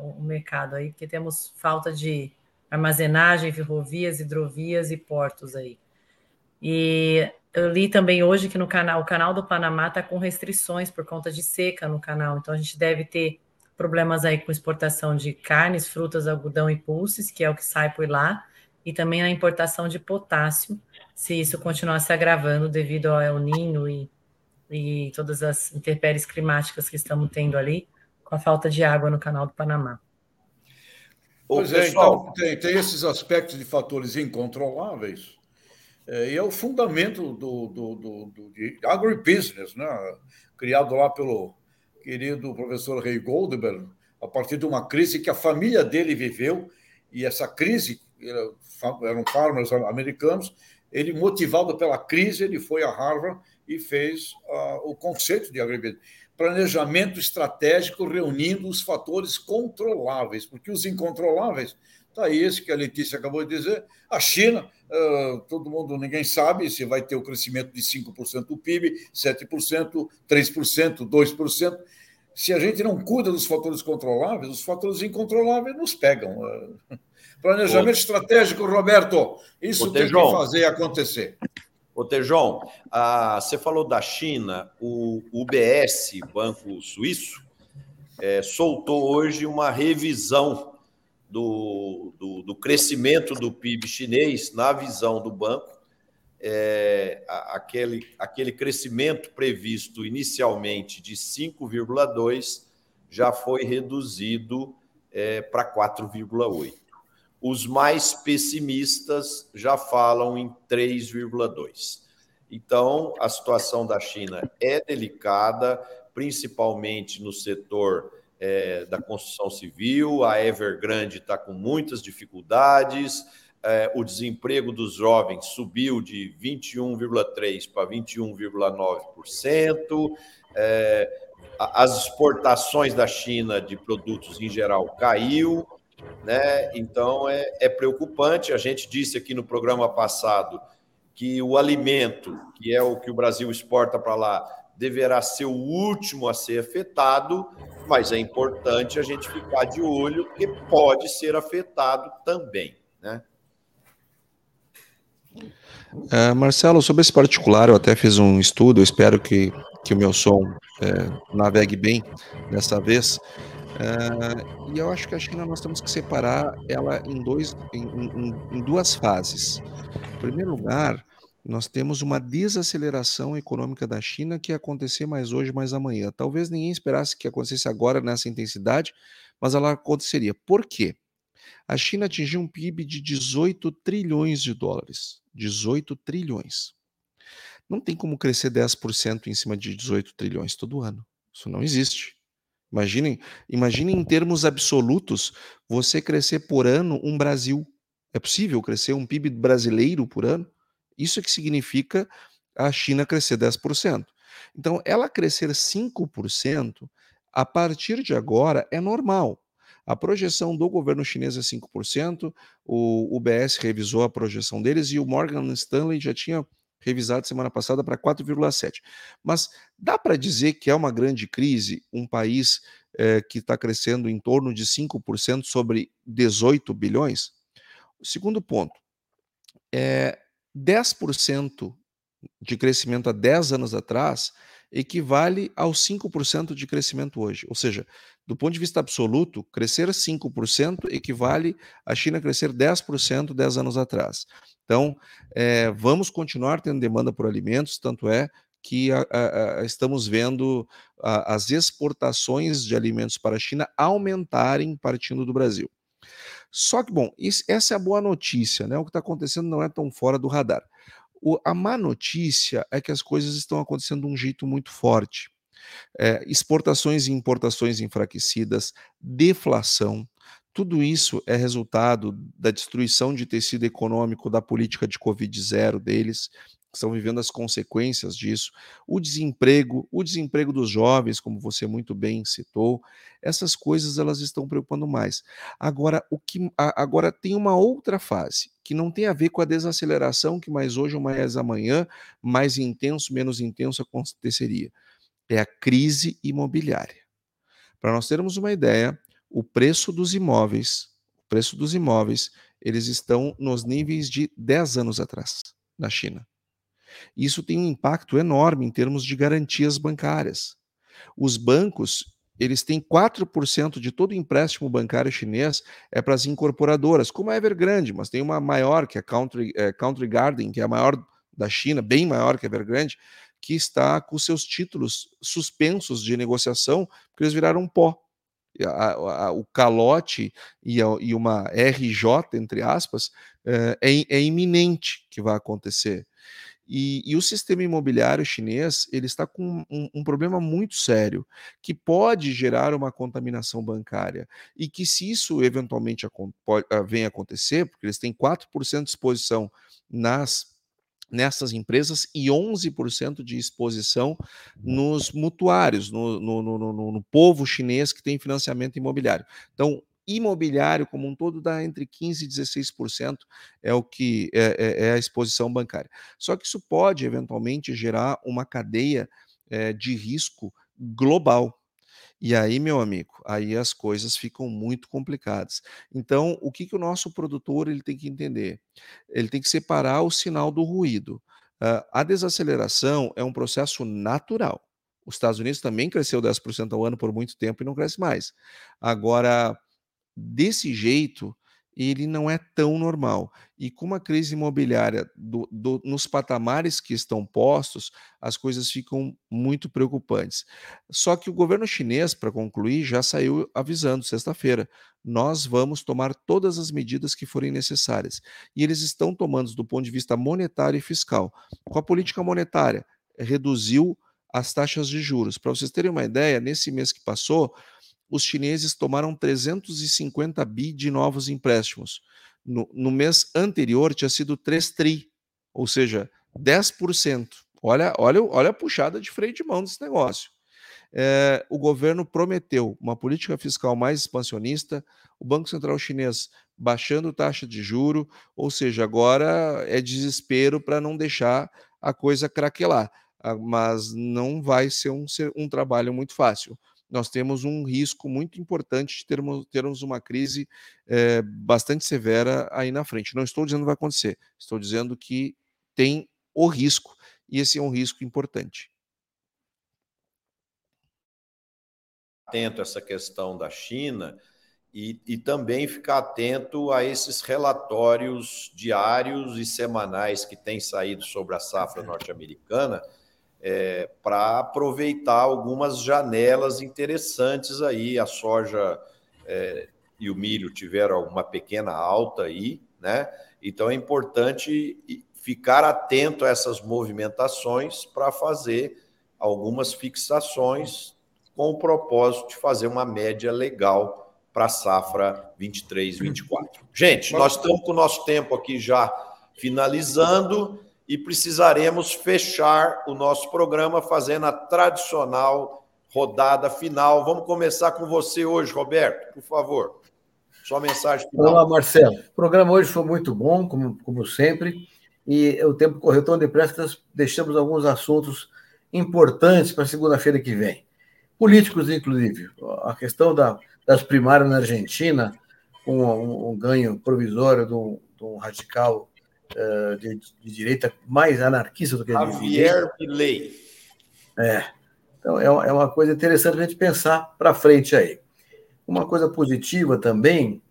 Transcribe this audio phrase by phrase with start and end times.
[0.00, 2.30] o mercado aí, porque temos falta de
[2.70, 5.76] armazenagem, ferrovias, hidrovias e portos aí.
[6.62, 7.28] E
[7.58, 11.04] eu li também hoje que no canal, o canal do Panamá está com restrições por
[11.04, 13.40] conta de seca no canal, então a gente deve ter
[13.76, 17.94] problemas aí com exportação de carnes, frutas, algodão e pulses, que é o que sai
[17.94, 18.44] por lá,
[18.84, 20.80] e também a importação de potássio,
[21.14, 24.10] se isso continuar se agravando devido ao El Nino e,
[24.70, 27.88] e todas as intempéries climáticas que estamos tendo ali,
[28.24, 30.00] com a falta de água no canal do Panamá.
[31.46, 35.37] Pois é, então, tem, tem esses aspectos de fatores incontroláveis
[36.08, 39.86] e é o fundamento do, do, do, do de agribusiness, né?
[40.56, 41.54] criado lá pelo
[42.02, 43.86] querido professor Ray Goldberg,
[44.20, 46.70] a partir de uma crise que a família dele viveu,
[47.12, 50.54] e essa crise, eram farmers americanos,
[50.90, 56.02] ele, motivado pela crise, ele foi a Harvard e fez uh, o conceito de agribusiness.
[56.36, 61.76] Planejamento estratégico reunindo os fatores controláveis, porque os incontroláveis
[62.08, 63.84] Está aí esse que a Letícia acabou de dizer.
[64.10, 64.68] A China,
[65.48, 71.08] todo mundo, ninguém sabe se vai ter o crescimento de 5% do PIB, 7%, 3%,
[71.08, 71.78] 2%.
[72.34, 76.36] Se a gente não cuida dos fatores controláveis, os fatores incontroláveis nos pegam.
[77.42, 81.38] Planejamento Ô, estratégico, Roberto, isso tem Tejon, que fazer acontecer.
[81.94, 87.42] Ô, Tejão, ah, você falou da China, o UBS, Banco Suíço,
[88.20, 90.77] é, soltou hoje uma revisão
[91.28, 95.78] do, do, do, crescimento do PIB chinês, na visão do banco,
[96.40, 102.66] é, aquele, aquele crescimento previsto inicialmente de 5,2
[103.10, 104.74] já foi reduzido
[105.10, 106.74] é, para 4,8.
[107.40, 112.00] Os mais pessimistas já falam em 3,2.
[112.50, 115.76] Então, a situação da China é delicada,
[116.14, 123.24] principalmente no setor é, da construção civil, a Evergrande está com muitas dificuldades,
[123.62, 130.16] é, o desemprego dos jovens subiu de 21,3% para 21,9%,
[130.54, 131.28] é,
[131.58, 135.66] as exportações da China de produtos em geral caiu,
[136.24, 136.70] né?
[136.74, 138.52] então é, é preocupante.
[138.52, 140.60] A gente disse aqui no programa passado
[141.14, 145.52] que o alimento, que é o que o Brasil exporta para lá, deverá ser o
[145.52, 147.48] último a ser afetado,
[147.88, 152.76] mas é importante a gente ficar de olho, porque pode ser afetado também.
[153.02, 153.22] Né?
[155.92, 159.52] Uh, Marcelo, sobre esse particular, eu até fiz um estudo, espero que,
[159.84, 160.40] que o meu som
[160.82, 162.04] é, navegue bem
[162.50, 163.16] dessa vez.
[163.78, 167.84] Uh, e eu acho que a China nós temos que separar ela em, dois, em,
[167.84, 169.62] em, em duas fases.
[170.14, 171.04] Em primeiro lugar,
[171.48, 176.12] nós temos uma desaceleração econômica da China que ia acontecer mais hoje, mais amanhã.
[176.12, 178.92] Talvez ninguém esperasse que acontecesse agora nessa intensidade,
[179.40, 180.34] mas ela aconteceria.
[180.34, 180.94] Por quê?
[181.66, 185.22] A China atingiu um PIB de 18 trilhões de dólares.
[185.34, 186.74] 18 trilhões.
[187.66, 191.02] Não tem como crescer 10% em cima de 18 trilhões todo ano.
[191.32, 192.14] Isso não existe.
[192.70, 193.18] Imaginem,
[193.48, 195.32] imaginem em termos absolutos
[195.66, 197.66] você crescer por ano um Brasil.
[198.12, 200.46] É possível crescer um PIB brasileiro por ano?
[200.98, 202.08] Isso é que significa
[202.56, 204.04] a China crescer 10%.
[204.56, 206.88] Então, ela crescer 5%,
[207.32, 209.40] a partir de agora, é normal.
[209.86, 212.34] A projeção do governo chinês é 5%,
[212.64, 216.46] o UBS revisou a projeção deles e o Morgan Stanley já tinha
[216.80, 218.72] revisado semana passada para 4,7%.
[219.22, 222.60] Mas dá para dizer que é uma grande crise um país
[222.98, 227.32] é, que está crescendo em torno de 5% sobre 18 bilhões?
[228.02, 228.78] Segundo ponto,
[229.74, 230.18] é
[230.64, 231.74] 10%
[232.40, 234.32] de crescimento há 10 anos atrás
[234.70, 237.46] equivale aos 5% de crescimento hoje.
[237.48, 237.86] Ou seja,
[238.26, 241.56] do ponto de vista absoluto, crescer 5% equivale
[241.86, 244.26] a China crescer 10% 10 anos atrás.
[244.64, 244.94] Então,
[245.34, 248.28] é, vamos continuar tendo demanda por alimentos, tanto é
[248.62, 250.68] que a, a, a, estamos vendo
[251.00, 255.70] as exportações de alimentos para a China aumentarem partindo do Brasil.
[256.50, 258.76] Só que, bom, isso, essa é a boa notícia, né?
[258.78, 260.62] O que está acontecendo não é tão fora do radar.
[261.20, 265.30] O, a má notícia é que as coisas estão acontecendo de um jeito muito forte.
[265.98, 270.08] É, exportações e importações enfraquecidas, deflação,
[270.58, 276.30] tudo isso é resultado da destruição de tecido econômico da política de Covid-0 deles,
[276.72, 278.50] estão vivendo as consequências disso,
[278.86, 282.80] o desemprego, o desemprego dos jovens, como você muito bem citou,
[283.22, 285.22] essas coisas elas estão preocupando mais.
[285.58, 289.46] Agora, o que agora tem uma outra fase que não tem a ver com a
[289.46, 291.86] desaceleração que mais hoje ou mais amanhã,
[292.20, 294.70] mais intenso, menos intenso aconteceria.
[295.28, 297.02] É a crise imobiliária.
[297.80, 298.98] Para nós termos uma ideia,
[299.30, 300.88] o preço dos imóveis,
[301.18, 305.42] o preço dos imóveis, eles estão nos níveis de 10 anos atrás
[305.78, 306.26] na China.
[307.16, 310.56] Isso tem um impacto enorme em termos de garantias bancárias.
[311.16, 312.04] Os bancos,
[312.38, 317.36] eles têm 4% de todo o empréstimo bancário chinês é para as incorporadoras, como a
[317.36, 320.68] Evergrande, mas tem uma maior, que é a Country, é, Country Garden, que é a
[320.68, 320.96] maior
[321.36, 322.96] da China, bem maior que a Evergrande,
[323.40, 327.98] que está com seus títulos suspensos de negociação, porque eles viraram pó.
[328.66, 330.32] A, a, o calote
[330.64, 333.12] e, a, e, uma RJ, entre aspas,
[333.46, 336.04] é, é, é iminente que vai acontecer.
[336.68, 341.26] E, e, o sistema imobiliário chinês ele está com um, um, problema muito sério,
[341.62, 344.28] que pode gerar uma contaminação bancária.
[344.54, 349.50] E que, se isso eventualmente uh, vem acontecer, porque eles têm 4% de exposição
[349.90, 350.58] nas
[351.10, 354.14] nessas empresas e 11% de exposição
[354.62, 359.24] nos mutuários, no, no, no, no, povo chinês que tem financiamento imobiliário.
[359.54, 363.18] Então, imobiliário como um todo dá entre 15% e 16%
[363.62, 365.90] é o que é, é, é, a exposição bancária.
[366.18, 369.08] Só que isso pode eventualmente gerar uma cadeia
[369.50, 371.54] é, de risco global.
[372.20, 375.62] E aí, meu amigo, aí as coisas ficam muito complicadas.
[375.94, 378.60] Então, o que, que o nosso produtor ele tem que entender?
[379.08, 381.22] Ele tem que separar o sinal do ruído.
[381.60, 384.64] Uh, a desaceleração é um processo natural.
[385.06, 388.32] Os Estados Unidos também cresceu 10% ao ano por muito tempo e não cresce mais.
[388.80, 389.58] Agora,
[390.18, 391.34] desse jeito,
[391.76, 393.32] ele não é tão normal.
[393.56, 399.16] E com uma crise imobiliária do, do, nos patamares que estão postos, as coisas ficam
[399.30, 400.44] muito preocupantes.
[400.90, 404.68] Só que o governo chinês, para concluir, já saiu avisando sexta-feira:
[405.04, 408.20] nós vamos tomar todas as medidas que forem necessárias.
[408.56, 411.32] E eles estão tomando do ponto de vista monetário e fiscal.
[411.64, 412.84] Com a política monetária,
[413.16, 413.96] reduziu
[414.34, 415.38] as taxas de juros.
[415.38, 417.54] Para vocês terem uma ideia, nesse mês que passou,
[418.10, 422.00] os chineses tomaram 350 bi de novos empréstimos.
[422.44, 425.10] No, no mês anterior tinha sido 3 tri,
[425.52, 427.28] ou seja, 10%.
[427.62, 430.30] Olha, olha, olha a puxada de freio de mão desse negócio.
[430.92, 434.82] É, o governo prometeu uma política fiscal mais expansionista,
[435.20, 440.96] o Banco Central Chinês baixando taxa de juro, ou seja, agora é desespero para não
[440.96, 441.50] deixar
[441.80, 442.90] a coisa craquelar,
[443.20, 445.04] ah, mas não vai ser um,
[445.36, 446.58] um trabalho muito fácil
[446.90, 450.48] nós temos um risco muito importante de termos, termos uma crise
[450.86, 453.14] é, bastante severa aí na frente.
[453.14, 455.36] Não estou dizendo que vai acontecer, estou dizendo que
[455.74, 456.96] tem o risco,
[457.28, 458.70] e esse é um risco importante.
[462.26, 464.18] Atento a essa questão da China
[464.72, 471.34] e, e também ficar atento a esses relatórios diários e semanais que têm saído sobre
[471.34, 472.82] a safra norte-americana
[473.40, 477.98] é, para aproveitar algumas janelas interessantes aí.
[477.98, 478.80] A soja
[479.26, 479.68] é,
[479.98, 483.08] e o milho tiveram uma pequena alta aí, né?
[483.42, 484.78] Então é importante
[485.14, 488.82] ficar atento a essas movimentações para fazer
[489.18, 490.96] algumas fixações
[491.36, 496.62] com o propósito de fazer uma média legal para a safra 23, 24.
[496.72, 498.92] Gente, nós estamos com o nosso tempo aqui já
[499.34, 507.04] finalizando e precisaremos fechar o nosso programa fazendo a tradicional rodada final.
[507.04, 509.80] Vamos começar com você hoje, Roberto, por favor.
[510.42, 511.32] Sua mensagem final.
[511.32, 511.94] Olá, Marcelo.
[511.94, 514.66] O programa hoje foi muito bom, como, como sempre,
[515.06, 518.30] e o tempo correu tão depressa que nós deixamos alguns assuntos
[518.72, 520.64] importantes para segunda-feira que vem.
[521.18, 522.30] Políticos, inclusive.
[522.62, 525.12] A questão da, das primárias na Argentina,
[525.66, 528.88] com um, um ganho provisório de um radical
[529.36, 533.34] uh, de, de, direita mais anarquista do que Javier Milei.
[534.18, 534.44] É.
[534.98, 538.00] Então, é, é uma coisa interessante a gente pensar para frente aí.
[538.66, 540.42] Uma coisa positiva também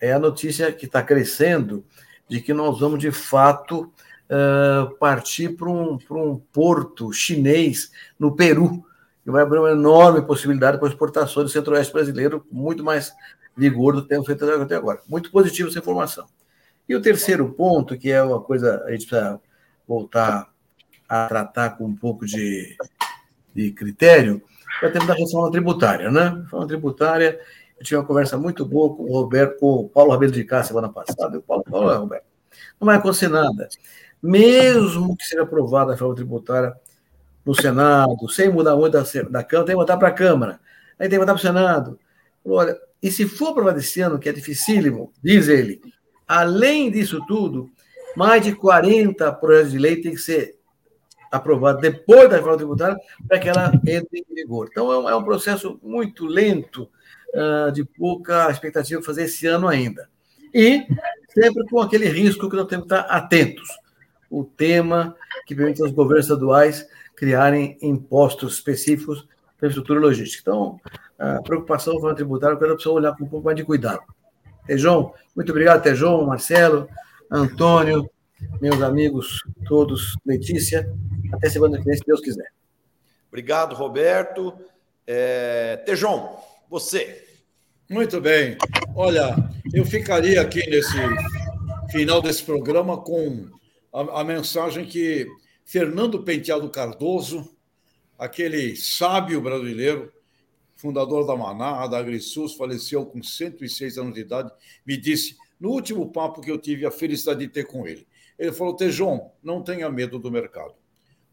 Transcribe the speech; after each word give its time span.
é 0.00 0.12
a 0.12 0.18
notícia 0.18 0.72
que 0.72 0.86
está 0.86 1.02
crescendo 1.02 1.84
de 2.28 2.40
que 2.40 2.52
nós 2.52 2.80
vamos, 2.80 2.98
de 2.98 3.10
fato, 3.10 3.92
uh, 4.28 4.94
partir 4.98 5.50
para 5.50 5.68
um, 5.68 5.98
um 6.10 6.38
porto 6.52 7.12
chinês 7.12 7.90
no 8.18 8.34
Peru, 8.34 8.84
que 9.22 9.30
vai 9.30 9.42
abrir 9.42 9.58
uma 9.58 9.70
enorme 9.70 10.22
possibilidade 10.22 10.78
para 10.78 10.88
exportações 10.88 11.46
do 11.46 11.52
centro-oeste 11.52 11.92
brasileiro, 11.92 12.44
muito 12.50 12.82
mais 12.82 13.12
vigor 13.56 13.94
do 13.94 14.02
que 14.02 14.08
temos 14.08 14.26
feito 14.26 14.44
até 14.44 14.74
agora. 14.74 15.00
Muito 15.08 15.30
positiva 15.30 15.68
essa 15.68 15.78
informação. 15.78 16.26
E 16.92 16.94
o 16.94 17.00
terceiro 17.00 17.50
ponto, 17.54 17.96
que 17.96 18.10
é 18.10 18.22
uma 18.22 18.38
coisa 18.38 18.84
a 18.84 18.90
gente 18.90 19.06
precisa 19.06 19.40
voltar 19.88 20.52
a 21.08 21.26
tratar 21.26 21.70
com 21.70 21.86
um 21.86 21.96
pouco 21.96 22.26
de, 22.26 22.76
de 23.54 23.72
critério, 23.72 24.42
é 24.82 24.88
o 24.88 24.92
tema 24.92 25.06
da 25.06 25.14
reforma 25.14 25.50
tributária, 25.50 26.10
né? 26.10 26.42
Reforma 26.42 26.66
tributária 26.66 27.40
eu 27.78 27.82
tive 27.82 27.96
uma 27.96 28.04
conversa 28.04 28.36
muito 28.36 28.66
boa 28.66 28.94
com 28.94 29.04
o 29.04 29.10
Roberto, 29.10 29.58
com 29.58 29.72
o 29.72 29.88
Paulo 29.88 30.10
Rabelo 30.10 30.32
de 30.32 30.44
Cá 30.44 30.62
semana 30.62 30.90
passada. 30.90 31.38
o 31.38 31.40
Paulo, 31.40 31.64
Roberto, 31.66 32.26
não 32.78 32.84
vai 32.84 32.98
acontecer 32.98 33.28
nada. 33.28 33.70
Mesmo 34.22 35.16
que 35.16 35.24
seja 35.24 35.44
aprovada 35.44 35.92
a 35.92 35.94
reforma 35.94 36.14
tributária 36.14 36.74
no 37.42 37.54
Senado, 37.54 38.28
sem 38.28 38.50
mudar 38.50 38.76
muito 38.76 38.92
da, 38.92 39.02
da 39.30 39.42
Câmara, 39.42 39.66
tem 39.66 39.74
que 39.74 39.80
botar 39.80 39.96
para 39.96 40.08
a 40.08 40.12
Câmara, 40.12 40.60
aí 40.98 41.08
tem 41.08 41.18
que 41.18 41.24
botar 41.24 41.32
para 41.32 41.40
o 41.40 41.42
Senado. 41.42 41.98
Olha, 42.44 42.78
e 43.02 43.10
se 43.10 43.26
for 43.26 43.48
aprovado 43.48 43.78
esse 43.78 44.02
ano, 44.02 44.18
que 44.18 44.28
é 44.28 44.32
dificílimo, 44.32 45.10
diz 45.22 45.48
ele, 45.48 45.80
além 46.32 46.90
disso 46.90 47.24
tudo, 47.26 47.70
mais 48.16 48.42
de 48.42 48.54
40 48.54 49.30
projetos 49.32 49.72
de 49.72 49.78
lei 49.78 50.00
têm 50.00 50.14
que 50.14 50.20
ser 50.20 50.56
aprovados 51.30 51.80
depois 51.80 52.28
da 52.28 52.36
reforma 52.36 52.56
tributária 52.56 52.96
para 53.28 53.38
que 53.38 53.48
ela 53.48 53.72
entre 53.86 54.24
em 54.28 54.34
vigor. 54.34 54.68
Então, 54.70 54.92
é 54.92 54.98
um, 54.98 55.08
é 55.10 55.16
um 55.16 55.22
processo 55.22 55.78
muito 55.82 56.26
lento, 56.26 56.88
uh, 57.34 57.70
de 57.72 57.84
pouca 57.84 58.50
expectativa 58.50 59.00
de 59.00 59.06
fazer 59.06 59.24
esse 59.24 59.46
ano 59.46 59.68
ainda. 59.68 60.08
E 60.54 60.86
sempre 61.28 61.66
com 61.68 61.80
aquele 61.80 62.08
risco 62.08 62.48
que 62.48 62.56
nós 62.56 62.66
temos 62.66 62.86
que 62.86 62.94
estar 62.94 63.06
atentos. 63.08 63.68
O 64.30 64.44
tema 64.44 65.14
que 65.46 65.54
permite 65.54 65.82
aos 65.82 65.92
governos 65.92 66.26
estaduais 66.26 66.86
criarem 67.14 67.76
impostos 67.82 68.54
específicos 68.54 69.20
para 69.58 69.66
a 69.66 69.68
infraestrutura 69.68 70.00
logística. 70.00 70.42
Então, 70.42 70.80
a 71.18 71.42
preocupação 71.42 71.98
com 72.00 72.08
a 72.08 72.14
tributária, 72.14 72.54
eu 72.54 72.58
quero 72.58 72.92
olhar 72.92 73.16
com 73.16 73.24
um 73.24 73.28
pouco 73.28 73.44
mais 73.44 73.56
de 73.56 73.64
cuidado. 73.64 74.02
Tejão, 74.66 75.12
muito 75.34 75.50
obrigado, 75.50 75.82
Tejão, 75.82 76.24
Marcelo, 76.24 76.88
Antônio, 77.30 78.08
meus 78.60 78.80
amigos 78.82 79.42
todos, 79.66 80.16
Letícia. 80.24 80.88
Até 81.32 81.48
semana 81.48 81.78
que 81.78 81.84
vem, 81.84 81.96
se 81.96 82.04
Deus 82.06 82.20
quiser. 82.20 82.52
Obrigado, 83.28 83.74
Roberto. 83.74 84.54
É... 85.06 85.76
Tejão, 85.86 86.36
você. 86.68 87.24
Muito 87.88 88.20
bem. 88.20 88.56
Olha, 88.94 89.34
eu 89.72 89.84
ficaria 89.84 90.40
aqui 90.40 90.68
nesse 90.68 90.96
final 91.90 92.22
desse 92.22 92.42
programa 92.42 92.96
com 92.96 93.48
a, 93.92 94.20
a 94.20 94.24
mensagem 94.24 94.84
que 94.84 95.26
Fernando 95.64 96.22
Penteado 96.22 96.68
Cardoso, 96.70 97.48
aquele 98.18 98.76
sábio 98.76 99.40
brasileiro, 99.40 100.12
fundador 100.82 101.24
da 101.24 101.36
Maná, 101.36 101.86
da 101.86 101.98
AgriSUS, 101.98 102.56
faleceu 102.56 103.06
com 103.06 103.22
106 103.22 103.98
anos 103.98 104.14
de 104.14 104.20
idade, 104.20 104.50
me 104.84 104.96
disse, 104.96 105.36
no 105.60 105.70
último 105.70 106.10
papo 106.10 106.40
que 106.40 106.50
eu 106.50 106.58
tive 106.58 106.84
a 106.84 106.90
felicidade 106.90 107.38
de 107.38 107.48
ter 107.48 107.64
com 107.64 107.86
ele, 107.86 108.04
ele 108.36 108.50
falou, 108.50 108.74
Tejon, 108.74 109.30
não 109.40 109.62
tenha 109.62 109.88
medo 109.88 110.18
do 110.18 110.28
mercado. 110.28 110.74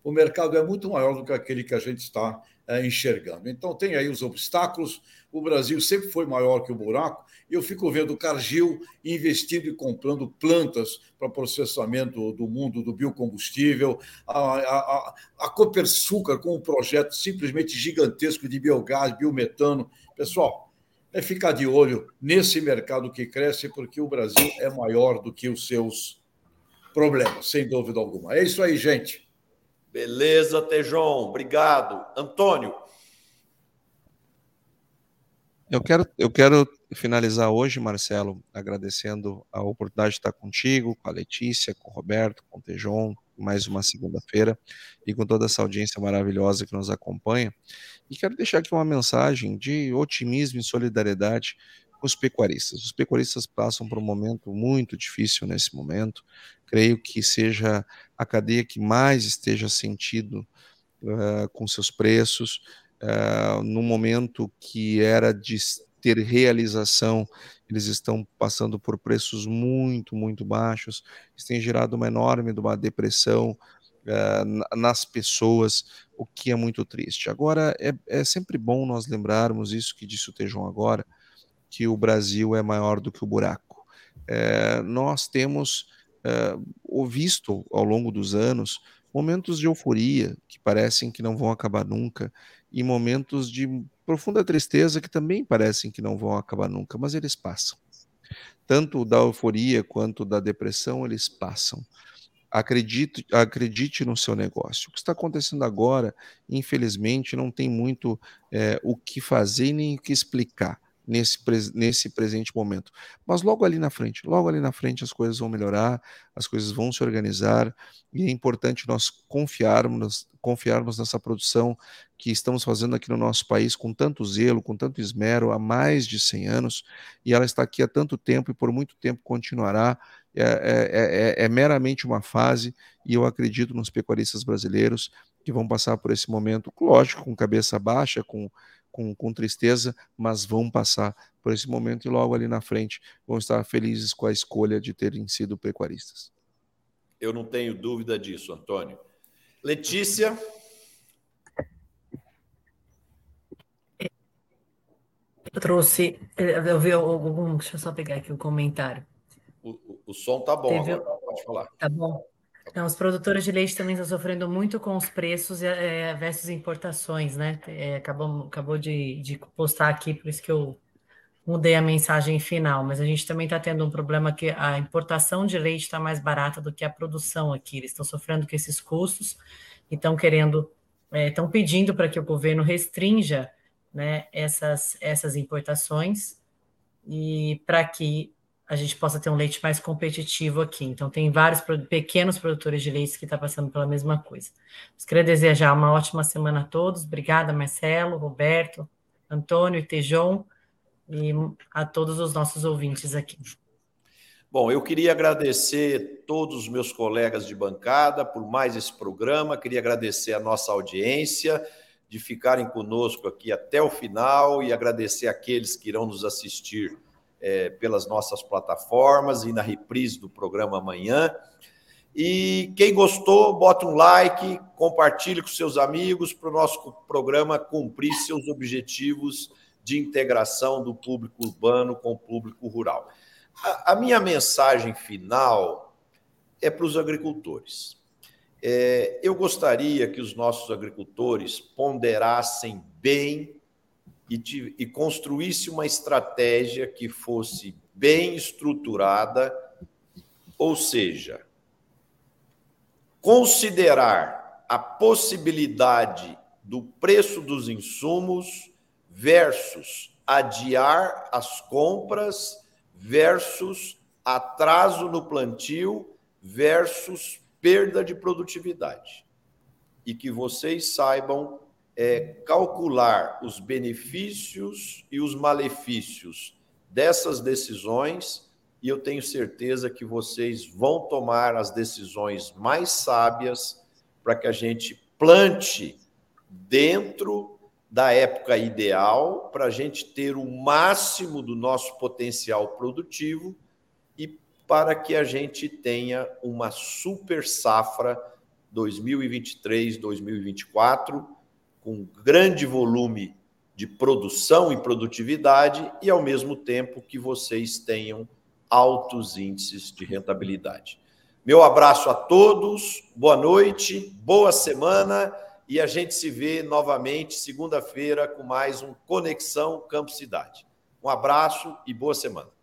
O 0.03 0.11
mercado 0.11 0.55
é 0.55 0.63
muito 0.63 0.91
maior 0.91 1.15
do 1.15 1.25
que 1.25 1.33
aquele 1.33 1.63
que 1.63 1.73
a 1.73 1.79
gente 1.79 1.97
está 1.97 2.39
é, 2.69 2.85
enxergando. 2.85 3.49
Então, 3.49 3.75
tem 3.75 3.95
aí 3.95 4.07
os 4.07 4.21
obstáculos. 4.21 5.01
O 5.31 5.41
Brasil 5.41 5.81
sempre 5.81 6.11
foi 6.11 6.27
maior 6.27 6.59
que 6.59 6.71
o 6.71 6.75
buraco. 6.75 7.25
Eu 7.49 7.63
fico 7.63 7.91
vendo 7.91 8.13
o 8.13 8.17
Cargill 8.17 8.79
investindo 9.03 9.65
e 9.65 9.73
comprando 9.73 10.29
plantas 10.39 11.01
para 11.17 11.27
processamento 11.27 12.31
do 12.33 12.47
mundo 12.47 12.83
do 12.83 12.93
biocombustível, 12.93 13.99
a, 14.27 14.59
a, 14.59 15.15
a 15.39 15.49
Copersucar 15.49 16.37
com 16.39 16.55
um 16.55 16.61
projeto 16.61 17.13
simplesmente 17.13 17.75
gigantesco 17.75 18.47
de 18.47 18.59
biogás, 18.59 19.17
biometano. 19.17 19.89
Pessoal, 20.15 20.71
é 21.11 21.23
ficar 21.23 21.53
de 21.53 21.65
olho 21.65 22.05
nesse 22.21 22.61
mercado 22.61 23.11
que 23.11 23.25
cresce, 23.25 23.67
porque 23.69 23.99
o 23.99 24.07
Brasil 24.07 24.47
é 24.59 24.69
maior 24.69 25.23
do 25.23 25.33
que 25.33 25.49
os 25.49 25.65
seus 25.65 26.21
problemas, 26.93 27.49
sem 27.49 27.67
dúvida 27.67 27.99
alguma. 27.99 28.35
É 28.35 28.43
isso 28.43 28.61
aí, 28.61 28.77
gente. 28.77 29.27
Beleza, 29.91 30.61
Tejon, 30.61 31.29
obrigado. 31.29 32.05
Antônio. 32.15 32.73
Eu 35.69 35.81
quero, 35.81 36.07
eu 36.17 36.31
quero 36.31 36.67
finalizar 36.93 37.51
hoje, 37.51 37.79
Marcelo, 37.79 38.43
agradecendo 38.51 39.45
a 39.51 39.61
oportunidade 39.61 40.13
de 40.13 40.19
estar 40.19 40.31
contigo, 40.31 40.95
com 40.95 41.09
a 41.09 41.13
Letícia, 41.13 41.75
com 41.75 41.91
o 41.91 41.93
Roberto, 41.93 42.43
com 42.49 42.57
o 42.57 42.61
Tejon, 42.61 43.13
mais 43.37 43.67
uma 43.67 43.83
segunda-feira, 43.83 44.57
e 45.05 45.13
com 45.13 45.25
toda 45.25 45.45
essa 45.45 45.61
audiência 45.61 46.01
maravilhosa 46.01 46.65
que 46.65 46.73
nos 46.73 46.89
acompanha. 46.89 47.53
E 48.09 48.15
quero 48.15 48.35
deixar 48.35 48.59
aqui 48.59 48.73
uma 48.73 48.83
mensagem 48.83 49.57
de 49.57 49.93
otimismo 49.93 50.59
e 50.59 50.63
solidariedade 50.63 51.55
com 51.99 52.07
os 52.07 52.15
pecuaristas. 52.15 52.83
Os 52.83 52.91
pecuaristas 52.91 53.45
passam 53.45 53.87
por 53.87 53.97
um 53.97 54.01
momento 54.01 54.51
muito 54.51 54.97
difícil 54.97 55.45
nesse 55.45 55.75
momento. 55.75 56.23
Creio 56.69 57.01
que 57.01 57.23
seja 57.23 57.85
a 58.17 58.25
cadeia 58.25 58.63
que 58.63 58.79
mais 58.79 59.25
esteja 59.25 59.67
sentido 59.67 60.45
uh, 61.01 61.49
com 61.51 61.67
seus 61.67 61.89
preços, 61.89 62.61
uh, 63.01 63.63
no 63.63 63.81
momento 63.81 64.51
que 64.59 65.01
era 65.01 65.33
de 65.33 65.57
ter 66.01 66.17
realização, 66.19 67.27
eles 67.69 67.85
estão 67.85 68.25
passando 68.37 68.79
por 68.79 68.97
preços 68.97 69.45
muito, 69.45 70.15
muito 70.15 70.45
baixos. 70.45 71.03
Isso 71.35 71.47
tem 71.47 71.59
gerado 71.59 71.95
uma 71.95 72.07
enorme 72.07 72.51
uma 72.51 72.77
depressão 72.77 73.57
uh, 74.05 74.77
nas 74.77 75.03
pessoas, 75.05 75.85
o 76.17 76.25
que 76.25 76.51
é 76.51 76.55
muito 76.55 76.85
triste. 76.85 77.29
Agora, 77.29 77.75
é, 77.79 77.93
é 78.07 78.23
sempre 78.23 78.57
bom 78.57 78.85
nós 78.85 79.07
lembrarmos 79.07 79.73
isso 79.73 79.95
que 79.95 80.05
disse 80.05 80.29
o 80.29 80.33
Tejão 80.33 80.65
agora, 80.67 81.05
que 81.69 81.87
o 81.87 81.97
Brasil 81.97 82.55
é 82.55 82.61
maior 82.61 82.99
do 82.99 83.11
que 83.11 83.23
o 83.23 83.27
buraco. 83.27 83.85
É, 84.27 84.81
nós 84.81 85.27
temos 85.27 85.87
é, 86.23 86.55
visto 87.07 87.65
ao 87.71 87.83
longo 87.83 88.11
dos 88.11 88.35
anos 88.35 88.79
momentos 89.13 89.59
de 89.59 89.65
euforia 89.65 90.37
que 90.47 90.59
parecem 90.59 91.11
que 91.11 91.21
não 91.21 91.35
vão 91.35 91.51
acabar 91.51 91.85
nunca 91.85 92.31
e 92.71 92.83
momentos 92.83 93.51
de 93.51 93.67
profunda 94.05 94.43
tristeza 94.43 95.01
que 95.01 95.09
também 95.09 95.43
parecem 95.43 95.91
que 95.91 96.01
não 96.01 96.17
vão 96.17 96.37
acabar 96.37 96.69
nunca, 96.69 96.97
mas 96.97 97.13
eles 97.13 97.35
passam. 97.35 97.77
Tanto 98.67 99.03
da 99.03 99.17
euforia 99.17 99.83
quanto 99.83 100.23
da 100.23 100.39
depressão, 100.39 101.05
eles 101.05 101.27
passam. 101.27 101.83
Acredite, 102.51 103.25
acredite 103.31 104.05
no 104.05 104.15
seu 104.15 104.35
negócio. 104.35 104.89
O 104.89 104.91
que 104.91 104.99
está 104.99 105.11
acontecendo 105.11 105.63
agora, 105.63 106.15
infelizmente, 106.47 107.35
não 107.35 107.51
tem 107.51 107.69
muito 107.69 108.19
é, 108.51 108.79
o 108.83 108.95
que 108.95 109.19
fazer 109.21 109.73
nem 109.73 109.95
o 109.95 110.01
que 110.01 110.13
explicar 110.13 110.79
nesse, 111.09 111.39
nesse 111.73 112.09
presente 112.11 112.55
momento. 112.55 112.91
Mas 113.25 113.41
logo 113.41 113.65
ali 113.65 113.79
na 113.79 113.89
frente, 113.89 114.21
logo 114.25 114.47
ali 114.47 114.59
na 114.59 114.71
frente 114.71 115.03
as 115.03 115.11
coisas 115.11 115.39
vão 115.39 115.49
melhorar, 115.49 116.01
as 116.35 116.45
coisas 116.45 116.71
vão 116.71 116.91
se 116.91 117.03
organizar, 117.03 117.75
e 118.13 118.23
é 118.23 118.29
importante 118.29 118.87
nós 118.87 119.09
confiarmos, 119.27 120.27
confiarmos 120.39 120.99
nessa 120.99 121.19
produção 121.19 121.75
que 122.17 122.29
estamos 122.31 122.63
fazendo 122.63 122.95
aqui 122.95 123.09
no 123.09 123.17
nosso 123.17 123.47
país 123.47 123.75
com 123.75 123.93
tanto 123.93 124.23
zelo, 124.23 124.61
com 124.61 124.77
tanto 124.77 125.01
esmero, 125.01 125.51
há 125.51 125.57
mais 125.57 126.05
de 126.05 126.19
100 126.19 126.47
anos, 126.47 126.83
e 127.25 127.33
ela 127.33 127.45
está 127.45 127.63
aqui 127.63 127.81
há 127.81 127.87
tanto 127.87 128.17
tempo 128.17 128.51
e 128.51 128.53
por 128.53 128.71
muito 128.71 128.95
tempo 128.97 129.21
continuará. 129.23 129.97
É, 130.35 130.43
é, 130.43 131.41
é, 131.41 131.45
é 131.45 131.49
meramente 131.49 132.05
uma 132.05 132.21
fase, 132.21 132.73
e 133.03 133.15
eu 133.15 133.25
acredito 133.25 133.73
nos 133.73 133.89
pecuaristas 133.89 134.43
brasileiros 134.43 135.11
que 135.43 135.51
vão 135.51 135.67
passar 135.67 135.97
por 135.97 136.11
esse 136.11 136.29
momento, 136.29 136.71
lógico, 136.79 137.23
com 137.23 137.35
cabeça 137.35 137.79
baixa, 137.79 138.23
com 138.23 138.49
com, 138.91 139.15
com 139.15 139.33
tristeza, 139.33 139.95
mas 140.17 140.45
vão 140.45 140.69
passar 140.69 141.15
por 141.41 141.53
esse 141.53 141.69
momento 141.69 142.07
e 142.07 142.09
logo 142.09 142.33
ali 142.33 142.47
na 142.47 142.61
frente 142.61 143.01
vão 143.25 143.37
estar 143.37 143.63
felizes 143.63 144.13
com 144.13 144.25
a 144.25 144.31
escolha 144.31 144.79
de 144.79 144.93
terem 144.93 145.27
sido 145.27 145.57
pecuaristas. 145.57 146.31
Eu 147.19 147.33
não 147.33 147.43
tenho 147.43 147.73
dúvida 147.73 148.17
disso, 148.17 148.53
Antônio. 148.53 148.97
Letícia. 149.63 150.37
Eu 155.51 155.61
trouxe, 155.61 156.19
eu 156.37 156.79
vi 156.79 156.91
algum, 156.91 157.57
deixa 157.57 157.75
eu 157.75 157.79
só 157.79 157.91
pegar 157.91 158.15
aqui 158.15 158.31
o 158.31 158.35
um 158.35 158.37
comentário. 158.37 159.05
O, 159.63 159.71
o, 159.71 159.99
o, 160.07 160.13
som 160.13 160.41
tá 160.41 160.55
bom, 160.55 160.69
Teve, 160.69 160.93
agora, 160.93 161.17
pode 161.17 161.43
falar. 161.43 161.67
Tá 161.77 161.89
bom. 161.89 162.23
Então, 162.69 162.85
os 162.85 162.95
produtores 162.95 163.43
de 163.43 163.51
leite 163.51 163.75
também 163.75 163.93
estão 163.95 164.07
sofrendo 164.07 164.47
muito 164.47 164.79
com 164.79 164.95
os 164.95 165.09
preços 165.09 165.63
é, 165.63 166.13
versus 166.13 166.49
importações, 166.49 167.35
né? 167.35 167.59
É, 167.67 167.95
acabou 167.95 168.43
acabou 168.43 168.77
de, 168.77 169.21
de 169.21 169.39
postar 169.55 169.89
aqui, 169.89 170.13
por 170.13 170.27
isso 170.29 170.41
que 170.41 170.51
eu 170.51 170.79
mudei 171.45 171.73
a 171.73 171.81
mensagem 171.81 172.39
final, 172.39 172.83
mas 172.83 173.01
a 173.01 173.05
gente 173.05 173.25
também 173.25 173.45
está 173.47 173.59
tendo 173.59 173.83
um 173.83 173.89
problema 173.89 174.31
que 174.31 174.51
a 174.51 174.77
importação 174.77 175.47
de 175.47 175.57
leite 175.57 175.81
está 175.81 175.99
mais 175.99 176.19
barata 176.19 176.61
do 176.61 176.71
que 176.71 176.85
a 176.85 176.89
produção 176.89 177.51
aqui. 177.51 177.77
Eles 177.77 177.91
estão 177.91 178.05
sofrendo 178.05 178.47
com 178.47 178.55
esses 178.55 178.79
custos 178.79 179.35
e 179.89 179.95
estão 179.95 180.15
querendo, 180.15 180.71
estão 181.11 181.45
é, 181.45 181.49
pedindo 181.49 181.95
para 181.95 182.07
que 182.07 182.19
o 182.19 182.23
governo 182.23 182.61
restrinja 182.61 183.49
né, 183.91 184.27
essas, 184.31 184.95
essas 185.01 185.35
importações 185.35 186.39
e 187.07 187.63
para 187.65 187.83
que 187.83 188.31
a 188.69 188.75
gente 188.75 188.95
possa 188.95 189.19
ter 189.19 189.31
um 189.31 189.35
leite 189.35 189.59
mais 189.63 189.79
competitivo 189.79 190.61
aqui. 190.61 190.85
Então, 190.85 191.09
tem 191.09 191.31
vários 191.31 191.59
pequenos 191.89 192.37
produtores 192.37 192.83
de 192.83 192.91
leite 192.91 193.17
que 193.17 193.25
estão 193.25 193.39
tá 193.39 193.41
passando 193.41 193.71
pela 193.71 193.87
mesma 193.87 194.19
coisa. 194.19 194.51
Mas 194.93 195.05
queria 195.05 195.23
desejar 195.23 195.73
uma 195.73 195.91
ótima 195.91 196.23
semana 196.23 196.61
a 196.61 196.63
todos. 196.63 197.03
Obrigada, 197.03 197.51
Marcelo, 197.51 198.17
Roberto, 198.17 198.87
Antônio 199.27 199.79
e 199.79 199.83
Tejon, 199.83 200.45
e 201.09 201.31
a 201.73 201.83
todos 201.83 202.19
os 202.19 202.31
nossos 202.31 202.63
ouvintes 202.63 203.15
aqui. 203.15 203.39
Bom, 204.51 204.71
eu 204.71 204.83
queria 204.83 205.13
agradecer 205.13 206.23
todos 206.27 206.55
os 206.55 206.69
meus 206.69 206.91
colegas 206.91 207.47
de 207.47 207.55
bancada 207.55 208.23
por 208.23 208.47
mais 208.47 208.75
esse 208.75 208.93
programa, 208.93 209.57
queria 209.57 209.79
agradecer 209.79 210.33
a 210.33 210.39
nossa 210.39 210.71
audiência 210.71 211.63
de 212.07 212.19
ficarem 212.19 212.67
conosco 212.67 213.27
aqui 213.27 213.51
até 213.51 213.81
o 213.81 213.89
final 213.89 214.61
e 214.61 214.71
agradecer 214.71 215.27
aqueles 215.27 215.75
que 215.75 215.89
irão 215.89 216.05
nos 216.05 216.23
assistir 216.23 216.97
é, 217.41 217.69
pelas 217.69 218.07
nossas 218.07 218.43
plataformas 218.43 219.43
e 219.43 219.53
na 219.53 219.61
reprise 219.61 220.19
do 220.19 220.29
programa 220.29 220.77
amanhã. 220.77 221.33
E 222.15 222.73
quem 222.75 222.93
gostou, 222.93 223.57
bota 223.57 223.85
um 223.85 223.95
like, 223.95 224.59
compartilhe 224.75 225.41
com 225.41 225.47
seus 225.47 225.77
amigos 225.77 226.33
para 226.33 226.49
o 226.49 226.53
nosso 226.53 226.91
programa 227.07 227.59
cumprir 227.59 228.13
seus 228.13 228.47
objetivos 228.47 229.51
de 229.83 229.97
integração 229.97 230.83
do 230.83 230.93
público 230.93 231.45
urbano 231.45 231.95
com 231.95 232.11
o 232.11 232.17
público 232.17 232.67
rural. 232.67 233.09
A, 233.63 233.93
a 233.93 233.95
minha 233.95 234.19
mensagem 234.19 234.93
final 234.93 235.95
é 236.61 236.69
para 236.69 236.85
os 236.85 236.97
agricultores. 236.97 237.97
É, 238.61 239.19
eu 239.23 239.33
gostaria 239.33 240.09
que 240.09 240.19
os 240.19 240.35
nossos 240.35 240.69
agricultores 240.69 241.59
ponderassem 241.59 242.83
bem 243.01 243.58
e, 244.29 244.75
e 244.77 244.85
construísse 244.85 245.69
uma 245.69 245.85
estratégia 245.85 246.87
que 246.87 247.09
fosse 247.09 247.75
bem 247.93 248.35
estruturada, 248.35 249.53
ou 250.57 250.75
seja, 250.75 251.45
considerar 253.21 254.65
a 254.69 254.77
possibilidade 254.77 256.37
do 256.63 256.83
preço 256.83 257.41
dos 257.41 257.67
insumos 257.67 258.71
versus 259.09 260.15
adiar 260.27 261.27
as 261.31 261.59
compras 261.61 262.63
versus 262.93 263.99
atraso 264.23 265.09
no 265.09 265.25
plantio 265.25 266.15
versus 266.41 267.41
perda 267.59 268.03
de 268.03 268.13
produtividade. 268.13 269.25
E 270.05 270.13
que 270.13 270.29
vocês 270.31 270.93
saibam 270.93 271.59
é, 272.01 272.21
calcular 272.45 273.41
os 273.43 273.59
benefícios 273.59 275.05
e 275.11 275.19
os 275.19 275.35
malefícios 275.35 276.57
dessas 276.89 277.41
decisões, 277.41 278.49
e 278.81 278.87
eu 278.87 278.99
tenho 278.99 279.21
certeza 279.21 279.89
que 279.89 280.05
vocês 280.05 280.65
vão 280.65 281.09
tomar 281.09 281.57
as 281.57 281.71
decisões 281.71 282.53
mais 282.55 282.89
sábias 282.89 283.85
para 284.23 284.33
que 284.33 284.47
a 284.47 284.51
gente 284.53 284.97
plante 285.17 285.99
dentro 286.49 287.59
da 287.91 288.13
época 288.13 288.57
ideal, 288.57 289.49
para 289.51 289.65
a 289.65 289.69
gente 289.69 290.05
ter 290.05 290.37
o 290.37 290.49
máximo 290.49 291.41
do 291.41 291.53
nosso 291.53 291.97
potencial 291.97 292.77
produtivo 292.77 293.53
e 294.17 294.39
para 294.65 294.95
que 294.95 295.17
a 295.17 295.25
gente 295.25 295.67
tenha 295.67 296.29
uma 296.41 296.71
super 296.71 297.45
safra 297.45 298.17
2023, 298.71 299.97
2024 299.97 301.38
com 301.81 302.05
grande 302.23 302.65
volume 302.65 303.35
de 303.75 303.87
produção 303.87 304.71
e 304.73 304.77
produtividade 304.77 305.91
e, 306.01 306.09
ao 306.09 306.21
mesmo 306.21 306.55
tempo, 306.55 307.01
que 307.01 307.17
vocês 307.17 307.79
tenham 307.79 308.27
altos 308.69 309.37
índices 309.37 309.91
de 309.91 310.05
rentabilidade. 310.05 310.99
Meu 311.45 311.63
abraço 311.63 312.09
a 312.09 312.13
todos, 312.13 313.09
boa 313.15 313.37
noite, 313.37 314.13
boa 314.21 314.51
semana 314.51 315.33
e 315.67 315.79
a 315.79 315.87
gente 315.87 316.13
se 316.13 316.29
vê 316.29 316.61
novamente 316.61 317.35
segunda-feira 317.35 318.27
com 318.27 318.43
mais 318.43 318.81
um 318.81 318.93
Conexão 319.07 319.79
Campo 319.87 320.11
Cidade. 320.11 320.67
Um 321.01 321.07
abraço 321.07 321.77
e 321.87 321.93
boa 321.93 322.13
semana. 322.13 322.58